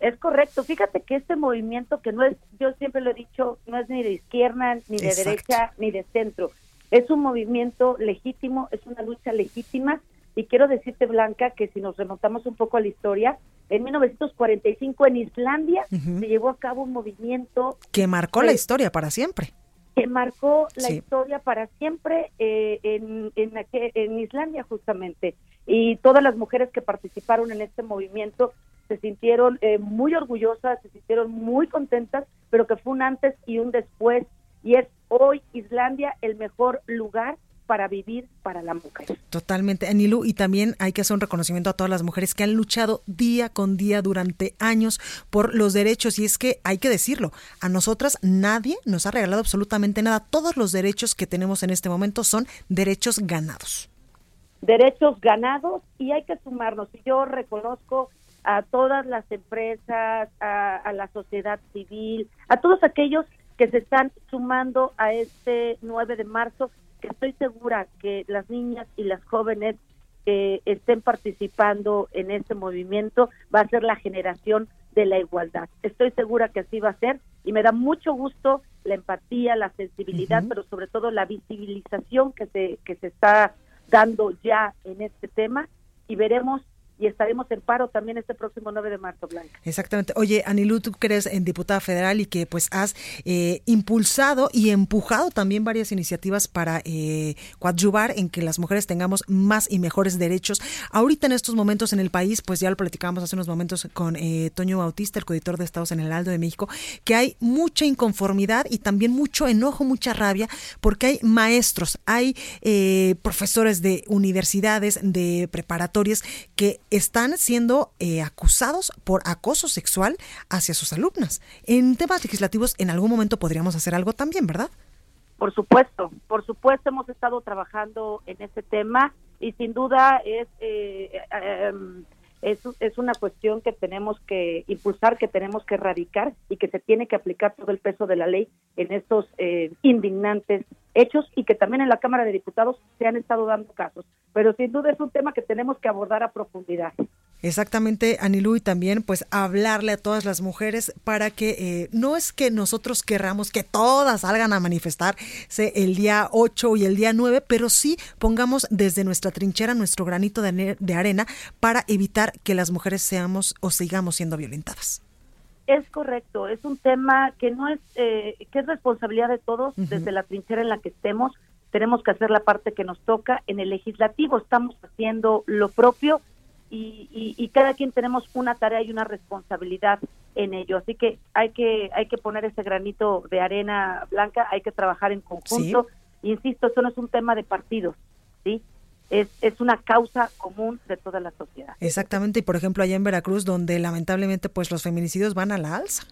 Es 0.00 0.16
correcto. 0.18 0.62
Fíjate 0.62 1.00
que 1.00 1.16
este 1.16 1.36
movimiento, 1.36 2.00
que 2.02 2.12
no 2.12 2.22
es, 2.24 2.36
yo 2.60 2.72
siempre 2.74 3.00
lo 3.00 3.10
he 3.10 3.14
dicho, 3.14 3.58
no 3.66 3.78
es 3.78 3.88
ni 3.88 4.02
de 4.02 4.12
izquierda, 4.12 4.74
ni 4.88 4.98
de 4.98 5.08
Exacto. 5.08 5.30
derecha, 5.30 5.72
ni 5.78 5.90
de 5.90 6.04
centro. 6.12 6.50
Es 6.90 7.10
un 7.10 7.20
movimiento 7.20 7.96
legítimo, 7.98 8.68
es 8.70 8.84
una 8.86 9.02
lucha 9.02 9.32
legítima. 9.32 10.00
Y 10.34 10.44
quiero 10.44 10.68
decirte, 10.68 11.06
Blanca, 11.06 11.50
que 11.50 11.68
si 11.68 11.80
nos 11.80 11.96
remontamos 11.96 12.44
un 12.46 12.54
poco 12.56 12.76
a 12.76 12.80
la 12.80 12.88
historia, 12.88 13.38
en 13.70 13.82
1945 13.84 15.06
en 15.06 15.16
Islandia 15.16 15.86
se 15.88 16.26
llevó 16.28 16.50
a 16.50 16.56
cabo 16.58 16.82
un 16.82 16.92
movimiento 16.92 17.78
Que 17.90 18.06
marcó 18.06 18.42
la 18.42 18.52
historia 18.52 18.92
para 18.92 19.10
siempre. 19.10 19.52
que 19.96 20.06
marcó 20.06 20.68
la 20.76 20.88
Sí. 20.88 20.96
historia 20.98 21.38
para 21.38 21.66
siempre 21.78 22.30
eh, 22.38 22.78
en, 22.82 23.32
en, 23.34 23.52
en 23.72 24.18
Islandia 24.18 24.62
justamente. 24.64 25.34
Y 25.66 25.96
todas 25.96 26.22
las 26.22 26.36
mujeres 26.36 26.70
que 26.70 26.82
participaron 26.82 27.50
en 27.50 27.62
este 27.62 27.82
movimiento 27.82 28.52
se 28.88 28.98
sintieron 28.98 29.58
eh, 29.60 29.78
muy 29.78 30.14
orgullosas, 30.14 30.80
se 30.82 30.88
sintieron 30.90 31.30
muy 31.30 31.66
contentas, 31.68 32.24
pero 32.50 32.66
que 32.66 32.76
fue 32.76 32.92
un 32.92 33.02
antes 33.02 33.34
y 33.46 33.58
un 33.58 33.70
después. 33.70 34.26
Y 34.62 34.74
es 34.74 34.86
hoy 35.08 35.42
Islandia 35.52 36.16
el 36.22 36.36
mejor 36.36 36.82
lugar 36.86 37.36
para 37.66 37.88
vivir 37.88 38.28
para 38.42 38.62
la 38.62 38.74
mujer. 38.74 39.18
Totalmente, 39.28 39.88
Anilu, 39.88 40.24
y 40.24 40.34
también 40.34 40.76
hay 40.78 40.92
que 40.92 41.00
hacer 41.00 41.14
un 41.14 41.20
reconocimiento 41.20 41.68
a 41.68 41.72
todas 41.72 41.90
las 41.90 42.04
mujeres 42.04 42.34
que 42.34 42.44
han 42.44 42.54
luchado 42.54 43.02
día 43.06 43.48
con 43.48 43.76
día 43.76 44.02
durante 44.02 44.54
años 44.60 45.00
por 45.30 45.54
los 45.54 45.72
derechos, 45.72 46.18
y 46.18 46.24
es 46.24 46.38
que 46.38 46.60
hay 46.62 46.78
que 46.78 46.88
decirlo, 46.88 47.32
a 47.60 47.68
nosotras 47.68 48.18
nadie 48.22 48.76
nos 48.84 49.06
ha 49.06 49.10
regalado 49.10 49.40
absolutamente 49.40 50.02
nada, 50.02 50.20
todos 50.20 50.56
los 50.56 50.70
derechos 50.70 51.14
que 51.16 51.26
tenemos 51.26 51.64
en 51.64 51.70
este 51.70 51.88
momento 51.88 52.22
son 52.22 52.46
derechos 52.68 53.18
ganados. 53.18 53.90
derechos 54.62 55.20
ganados 55.20 55.82
y 55.98 56.12
hay 56.12 56.24
que 56.24 56.36
sumarnos. 56.44 56.88
Y 56.92 57.00
yo 57.04 57.24
reconozco 57.24 58.10
a 58.46 58.62
todas 58.62 59.04
las 59.06 59.30
empresas, 59.32 60.28
a, 60.40 60.76
a 60.76 60.92
la 60.92 61.08
sociedad 61.08 61.58
civil, 61.72 62.30
a 62.48 62.60
todos 62.60 62.82
aquellos 62.84 63.26
que 63.58 63.68
se 63.68 63.78
están 63.78 64.12
sumando 64.30 64.92
a 64.96 65.12
este 65.12 65.78
9 65.82 66.14
de 66.14 66.24
marzo, 66.24 66.70
que 67.00 67.08
estoy 67.08 67.32
segura 67.32 67.88
que 67.98 68.24
las 68.28 68.48
niñas 68.48 68.86
y 68.96 69.02
las 69.02 69.22
jóvenes 69.24 69.74
que 70.24 70.62
estén 70.64 71.02
participando 71.02 72.08
en 72.12 72.30
este 72.30 72.54
movimiento 72.54 73.30
va 73.52 73.60
a 73.60 73.68
ser 73.68 73.82
la 73.82 73.96
generación 73.96 74.68
de 74.94 75.06
la 75.06 75.18
igualdad. 75.18 75.68
Estoy 75.82 76.12
segura 76.12 76.48
que 76.48 76.60
así 76.60 76.78
va 76.78 76.90
a 76.90 76.98
ser 76.98 77.20
y 77.42 77.52
me 77.52 77.64
da 77.64 77.72
mucho 77.72 78.12
gusto 78.12 78.62
la 78.84 78.94
empatía, 78.94 79.56
la 79.56 79.70
sensibilidad, 79.70 80.44
pero 80.48 80.62
sobre 80.64 80.86
todo 80.86 81.10
la 81.10 81.24
visibilización 81.24 82.32
que 82.32 82.46
se 82.46 82.78
que 82.84 82.94
se 82.94 83.08
está 83.08 83.54
dando 83.88 84.30
ya 84.42 84.74
en 84.84 85.02
este 85.02 85.26
tema 85.26 85.68
y 86.06 86.14
veremos 86.14 86.62
y 86.98 87.06
estaremos 87.06 87.46
en 87.50 87.60
paro 87.60 87.88
también 87.88 88.18
este 88.18 88.34
próximo 88.34 88.72
9 88.72 88.90
de 88.90 88.98
marzo, 88.98 89.26
Blanca. 89.28 89.58
Exactamente. 89.64 90.12
Oye, 90.16 90.42
Anilú, 90.46 90.80
tú 90.80 90.92
crees 90.92 91.26
en 91.26 91.44
diputada 91.44 91.80
federal 91.80 92.20
y 92.20 92.26
que 92.26 92.46
pues 92.46 92.68
has 92.70 92.94
eh, 93.24 93.62
impulsado 93.66 94.48
y 94.52 94.70
empujado 94.70 95.30
también 95.30 95.64
varias 95.64 95.92
iniciativas 95.92 96.48
para 96.48 96.80
eh, 96.84 97.34
coadyuvar 97.58 98.14
en 98.16 98.30
que 98.30 98.42
las 98.42 98.58
mujeres 98.58 98.86
tengamos 98.86 99.24
más 99.28 99.70
y 99.70 99.78
mejores 99.78 100.18
derechos. 100.18 100.60
Ahorita 100.90 101.26
en 101.26 101.32
estos 101.32 101.54
momentos 101.54 101.92
en 101.92 102.00
el 102.00 102.10
país, 102.10 102.40
pues 102.42 102.60
ya 102.60 102.70
lo 102.70 102.76
platicábamos 102.76 103.22
hace 103.22 103.36
unos 103.36 103.48
momentos 103.48 103.86
con 103.92 104.16
eh, 104.16 104.50
Toño 104.54 104.78
Bautista, 104.78 105.18
el 105.18 105.24
coeditor 105.24 105.58
de 105.58 105.64
Estados 105.64 105.92
en 105.92 106.00
el 106.00 106.12
Aldo 106.12 106.30
de 106.30 106.38
México, 106.38 106.68
que 107.04 107.14
hay 107.14 107.36
mucha 107.40 107.84
inconformidad 107.84 108.66
y 108.70 108.78
también 108.78 109.12
mucho 109.12 109.48
enojo, 109.48 109.84
mucha 109.84 110.14
rabia, 110.14 110.48
porque 110.80 111.06
hay 111.06 111.18
maestros, 111.22 111.98
hay 112.06 112.36
eh, 112.62 113.16
profesores 113.22 113.82
de 113.82 114.04
universidades, 114.08 114.98
de 115.02 115.48
preparatorias 115.50 116.22
que 116.54 116.80
están 116.90 117.36
siendo 117.38 117.92
eh, 117.98 118.22
acusados 118.22 118.92
por 119.04 119.22
acoso 119.24 119.68
sexual 119.68 120.16
hacia 120.50 120.74
sus 120.74 120.92
alumnas. 120.92 121.40
En 121.64 121.96
temas 121.96 122.24
legislativos, 122.24 122.74
en 122.78 122.90
algún 122.90 123.10
momento 123.10 123.38
podríamos 123.38 123.74
hacer 123.76 123.94
algo 123.94 124.12
también, 124.12 124.46
¿verdad? 124.46 124.70
Por 125.38 125.52
supuesto, 125.54 126.10
por 126.28 126.44
supuesto 126.46 126.88
hemos 126.88 127.08
estado 127.08 127.40
trabajando 127.42 128.22
en 128.26 128.40
este 128.40 128.62
tema 128.62 129.12
y 129.38 129.52
sin 129.52 129.74
duda 129.74 130.22
es 130.24 130.48
eh, 130.60 131.10
em, 131.30 132.04
es, 132.42 132.60
es 132.80 132.98
una 132.98 133.12
cuestión 133.14 133.60
que 133.60 133.72
tenemos 133.72 134.20
que 134.20 134.64
impulsar, 134.68 135.18
que 135.18 135.28
tenemos 135.28 135.64
que 135.64 135.74
erradicar 135.74 136.34
y 136.48 136.56
que 136.56 136.68
se 136.68 136.78
tiene 136.78 137.06
que 137.06 137.16
aplicar 137.16 137.54
todo 137.56 137.70
el 137.70 137.78
peso 137.78 138.06
de 138.06 138.16
la 138.16 138.26
ley 138.26 138.48
en 138.76 138.92
estos 138.92 139.28
eh, 139.38 139.72
indignantes 139.82 140.64
hechos 140.94 141.30
y 141.34 141.44
que 141.44 141.54
también 141.54 141.82
en 141.82 141.88
la 141.88 141.98
Cámara 141.98 142.24
de 142.24 142.32
Diputados 142.32 142.76
se 142.98 143.06
han 143.06 143.16
estado 143.16 143.46
dando 143.46 143.72
casos. 143.72 144.04
Pero 144.32 144.52
sin 144.54 144.72
duda 144.72 144.90
es 144.90 145.00
un 145.00 145.10
tema 145.10 145.32
que 145.32 145.42
tenemos 145.42 145.78
que 145.78 145.88
abordar 145.88 146.22
a 146.22 146.32
profundidad. 146.32 146.92
Exactamente, 147.46 148.18
Anilú, 148.20 148.56
y 148.56 148.60
también 148.60 149.04
pues 149.04 149.24
hablarle 149.30 149.92
a 149.92 149.96
todas 149.96 150.24
las 150.24 150.40
mujeres 150.40 150.92
para 151.04 151.30
que 151.30 151.50
eh, 151.50 151.88
no 151.92 152.16
es 152.16 152.32
que 152.32 152.50
nosotros 152.50 153.04
querramos 153.04 153.52
que 153.52 153.62
todas 153.62 154.22
salgan 154.22 154.52
a 154.52 154.58
manifestarse 154.58 155.72
el 155.76 155.94
día 155.94 156.28
8 156.32 156.76
y 156.76 156.84
el 156.84 156.96
día 156.96 157.12
9, 157.12 157.44
pero 157.46 157.68
sí 157.68 157.98
pongamos 158.18 158.66
desde 158.70 159.04
nuestra 159.04 159.30
trinchera 159.30 159.74
nuestro 159.74 160.04
granito 160.04 160.42
de, 160.42 160.76
de 160.78 160.94
arena 160.94 161.26
para 161.60 161.84
evitar 161.86 162.32
que 162.42 162.56
las 162.56 162.72
mujeres 162.72 163.02
seamos 163.02 163.54
o 163.60 163.70
sigamos 163.70 164.16
siendo 164.16 164.36
violentadas. 164.36 165.02
Es 165.68 165.88
correcto, 165.90 166.48
es 166.48 166.64
un 166.64 166.76
tema 166.76 167.32
que 167.38 167.52
no 167.52 167.68
es 167.68 167.78
eh, 167.94 168.34
que 168.50 168.58
es 168.58 168.66
responsabilidad 168.66 169.28
de 169.28 169.38
todos 169.38 169.74
desde 169.76 170.10
la 170.10 170.24
trinchera 170.24 170.62
en 170.62 170.68
la 170.68 170.78
que 170.78 170.88
estemos. 170.88 171.32
Tenemos 171.70 172.02
que 172.02 172.10
hacer 172.10 172.30
la 172.30 172.40
parte 172.40 172.72
que 172.72 172.82
nos 172.82 172.98
toca. 173.00 173.44
En 173.46 173.60
el 173.60 173.70
legislativo 173.70 174.38
estamos 174.38 174.76
haciendo 174.82 175.44
lo 175.46 175.68
propio 175.68 176.20
y, 176.68 177.34
y, 177.38 177.48
cada 177.48 177.74
quien 177.74 177.92
tenemos 177.92 178.28
una 178.34 178.56
tarea 178.56 178.82
y 178.82 178.90
una 178.90 179.04
responsabilidad 179.04 180.00
en 180.34 180.52
ello. 180.52 180.76
Así 180.76 180.94
que 180.94 181.18
hay 181.32 181.50
que 181.50 181.90
hay 181.94 182.06
que 182.06 182.18
poner 182.18 182.44
ese 182.44 182.62
granito 182.62 183.24
de 183.30 183.40
arena 183.40 184.06
blanca, 184.10 184.48
hay 184.50 184.60
que 184.60 184.72
trabajar 184.72 185.12
en 185.12 185.20
conjunto. 185.20 185.86
Insisto, 186.22 186.66
eso 186.66 186.82
no 186.82 186.88
es 186.88 186.98
un 186.98 187.08
tema 187.08 187.34
de 187.34 187.44
partidos, 187.44 187.94
¿sí? 188.42 188.62
Es, 189.10 189.28
es 189.40 189.60
una 189.60 189.76
causa 189.76 190.30
común 190.36 190.80
de 190.88 190.96
toda 190.96 191.20
la 191.20 191.30
sociedad. 191.30 191.76
Exactamente, 191.78 192.40
y 192.40 192.42
por 192.42 192.56
ejemplo 192.56 192.82
allá 192.82 192.96
en 192.96 193.04
Veracruz, 193.04 193.44
donde 193.44 193.78
lamentablemente 193.78 194.48
pues 194.48 194.72
los 194.72 194.82
feminicidios 194.82 195.34
van 195.34 195.52
a 195.52 195.58
la 195.58 195.76
alza. 195.76 196.08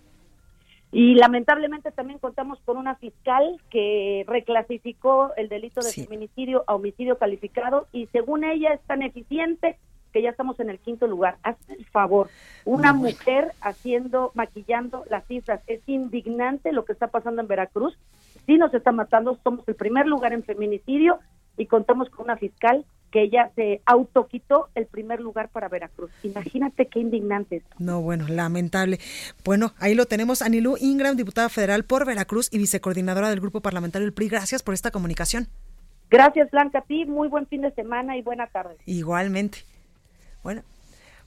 Y 0.93 1.17
lamentablemente 1.17 1.91
también 1.91 2.21
contamos 2.21 2.61
con 2.65 2.77
una 2.77 2.95
fiscal 2.95 3.61
que 3.69 4.25
reclasificó 4.29 5.33
el 5.37 5.49
delito 5.49 5.81
de 5.81 5.91
feminicidio 5.91 6.63
a 6.69 6.77
homicidio 6.77 7.19
calificado 7.19 7.89
y 7.91 8.07
según 8.13 8.45
ella 8.45 8.75
es 8.75 8.81
tan 8.83 9.03
eficiente 9.03 9.77
que 10.15 10.23
ya 10.23 10.31
estamos 10.31 10.59
en 10.61 10.71
el 10.71 10.79
quinto 10.79 11.09
lugar. 11.09 11.39
Hazme 11.43 11.75
el 11.75 11.85
favor, 11.87 12.31
una 12.65 12.93
mujer 12.93 13.53
haciendo, 13.61 14.31
maquillando 14.35 15.05
las 15.11 15.27
cifras. 15.27 15.61
Es 15.67 15.81
indignante 15.89 16.73
lo 16.73 16.85
que 16.85 16.93
está 16.93 17.09
pasando 17.09 17.43
en 17.43 17.49
Veracruz. 17.49 17.99
Sí 18.47 18.57
nos 18.57 18.73
está 18.73 18.93
matando, 18.93 19.37
somos 19.43 19.67
el 19.67 19.75
primer 19.75 20.07
lugar 20.07 20.33
en 20.33 20.45
feminicidio 20.45 21.19
y 21.57 21.67
contamos 21.67 22.11
con 22.11 22.27
una 22.27 22.37
fiscal 22.37 22.85
que 23.11 23.23
ella 23.23 23.51
se 23.57 23.81
autoquitó 23.87 24.69
el 24.77 24.87
primer 24.87 25.21
lugar 25.21 25.49
para 25.49 25.69
Veracruz. 25.69 26.13
Imagínate 26.23 26.87
qué 26.87 27.01
indignante. 27.01 27.63
No, 27.81 28.01
bueno, 28.01 28.29
lamentable. 28.29 29.01
Bueno, 29.45 29.73
ahí 29.79 29.97
lo 29.97 30.07
tenemos. 30.07 30.43
Anilú 30.43 30.77
Ingram, 30.81 31.17
diputada 31.17 31.49
federal 31.49 31.85
por 31.85 32.07
Veracruz 32.07 32.49
y 32.53 32.59
vicecoordinadora 32.59 33.31
del 33.31 33.41
Grupo 33.41 33.61
Parlamentario 33.61 34.07
del 34.07 34.15
PRI. 34.15 34.29
Gracias 34.29 34.63
por 34.63 34.75
esta 34.75 34.93
comunicación. 34.93 35.49
Gracias, 36.09 36.51
Blanca. 36.53 36.79
A 36.79 36.83
ti, 36.83 37.05
muy 37.05 37.27
buen 37.27 37.47
fin 37.49 37.63
de 37.63 37.73
semana 37.73 38.17
y 38.17 38.23
buena 38.23 38.47
tarde. 38.47 38.77
Igualmente. 38.87 39.65
Bueno. 40.45 40.63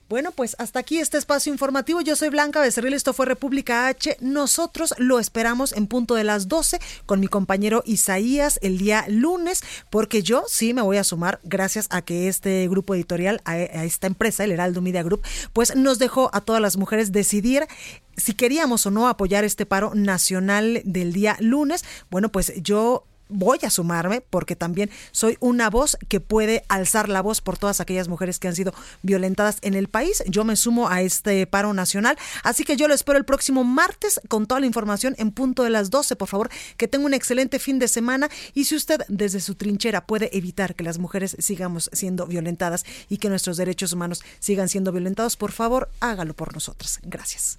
Bueno, 0.08 0.32
pues 0.32 0.56
hasta 0.58 0.78
aquí 0.78 0.98
este 1.00 1.18
espacio 1.18 1.52
informativo. 1.52 2.00
Yo 2.00 2.16
soy 2.16 2.30
Blanca 2.30 2.62
Becerril, 2.62 2.94
esto 2.94 3.12
fue 3.12 3.26
República 3.26 3.88
H. 3.88 4.16
Nosotros 4.20 4.94
lo 4.96 5.18
esperamos 5.18 5.72
en 5.72 5.86
punto 5.86 6.14
de 6.14 6.24
las 6.24 6.48
12 6.48 6.80
con 7.04 7.20
mi 7.20 7.28
compañero 7.28 7.82
Isaías 7.84 8.58
el 8.62 8.78
día 8.78 9.04
lunes, 9.08 9.62
porque 9.90 10.22
yo 10.22 10.44
sí 10.48 10.72
me 10.72 10.80
voy 10.80 10.96
a 10.96 11.04
sumar 11.04 11.40
gracias 11.42 11.88
a 11.90 12.00
que 12.00 12.28
este 12.28 12.66
grupo 12.68 12.94
editorial, 12.94 13.42
a, 13.44 13.52
a 13.52 13.84
esta 13.84 14.06
empresa, 14.06 14.44
el 14.44 14.52
Heraldo 14.52 14.80
Media 14.80 15.02
Group, 15.02 15.20
pues 15.52 15.76
nos 15.76 15.98
dejó 15.98 16.30
a 16.32 16.40
todas 16.40 16.62
las 16.62 16.78
mujeres 16.78 17.12
decidir 17.12 17.66
si 18.16 18.32
queríamos 18.32 18.86
o 18.86 18.90
no 18.90 19.08
apoyar 19.08 19.44
este 19.44 19.66
paro 19.66 19.92
nacional 19.94 20.80
del 20.86 21.12
día 21.12 21.36
lunes. 21.38 21.84
Bueno, 22.10 22.30
pues 22.30 22.54
yo 22.62 23.04
voy 23.28 23.58
a 23.62 23.70
sumarme 23.70 24.20
porque 24.20 24.56
también 24.56 24.90
soy 25.12 25.36
una 25.40 25.70
voz 25.70 25.96
que 26.08 26.20
puede 26.20 26.64
alzar 26.68 27.08
la 27.08 27.22
voz 27.22 27.40
por 27.40 27.58
todas 27.58 27.80
aquellas 27.80 28.08
mujeres 28.08 28.38
que 28.38 28.48
han 28.48 28.54
sido 28.54 28.74
violentadas 29.02 29.58
en 29.62 29.74
el 29.74 29.88
país. 29.88 30.22
Yo 30.26 30.44
me 30.44 30.56
sumo 30.56 30.88
a 30.88 31.02
este 31.02 31.46
paro 31.46 31.72
nacional, 31.74 32.16
así 32.42 32.64
que 32.64 32.76
yo 32.76 32.88
lo 32.88 32.94
espero 32.94 33.18
el 33.18 33.24
próximo 33.24 33.64
martes 33.64 34.20
con 34.28 34.46
toda 34.46 34.60
la 34.60 34.66
información 34.66 35.14
en 35.18 35.30
punto 35.30 35.62
de 35.62 35.70
las 35.70 35.90
12. 35.90 36.16
Por 36.16 36.28
favor, 36.28 36.50
que 36.76 36.88
tenga 36.88 37.06
un 37.06 37.14
excelente 37.14 37.58
fin 37.58 37.78
de 37.78 37.88
semana 37.88 38.28
y 38.54 38.64
si 38.64 38.76
usted 38.76 39.02
desde 39.08 39.40
su 39.40 39.54
trinchera 39.54 40.06
puede 40.06 40.36
evitar 40.36 40.74
que 40.74 40.84
las 40.84 40.98
mujeres 40.98 41.36
sigamos 41.38 41.90
siendo 41.92 42.26
violentadas 42.26 42.84
y 43.08 43.18
que 43.18 43.28
nuestros 43.28 43.56
derechos 43.56 43.92
humanos 43.92 44.22
sigan 44.38 44.68
siendo 44.68 44.92
violentados, 44.92 45.36
por 45.36 45.52
favor, 45.52 45.90
hágalo 46.00 46.34
por 46.34 46.54
nosotras. 46.54 47.00
Gracias. 47.02 47.58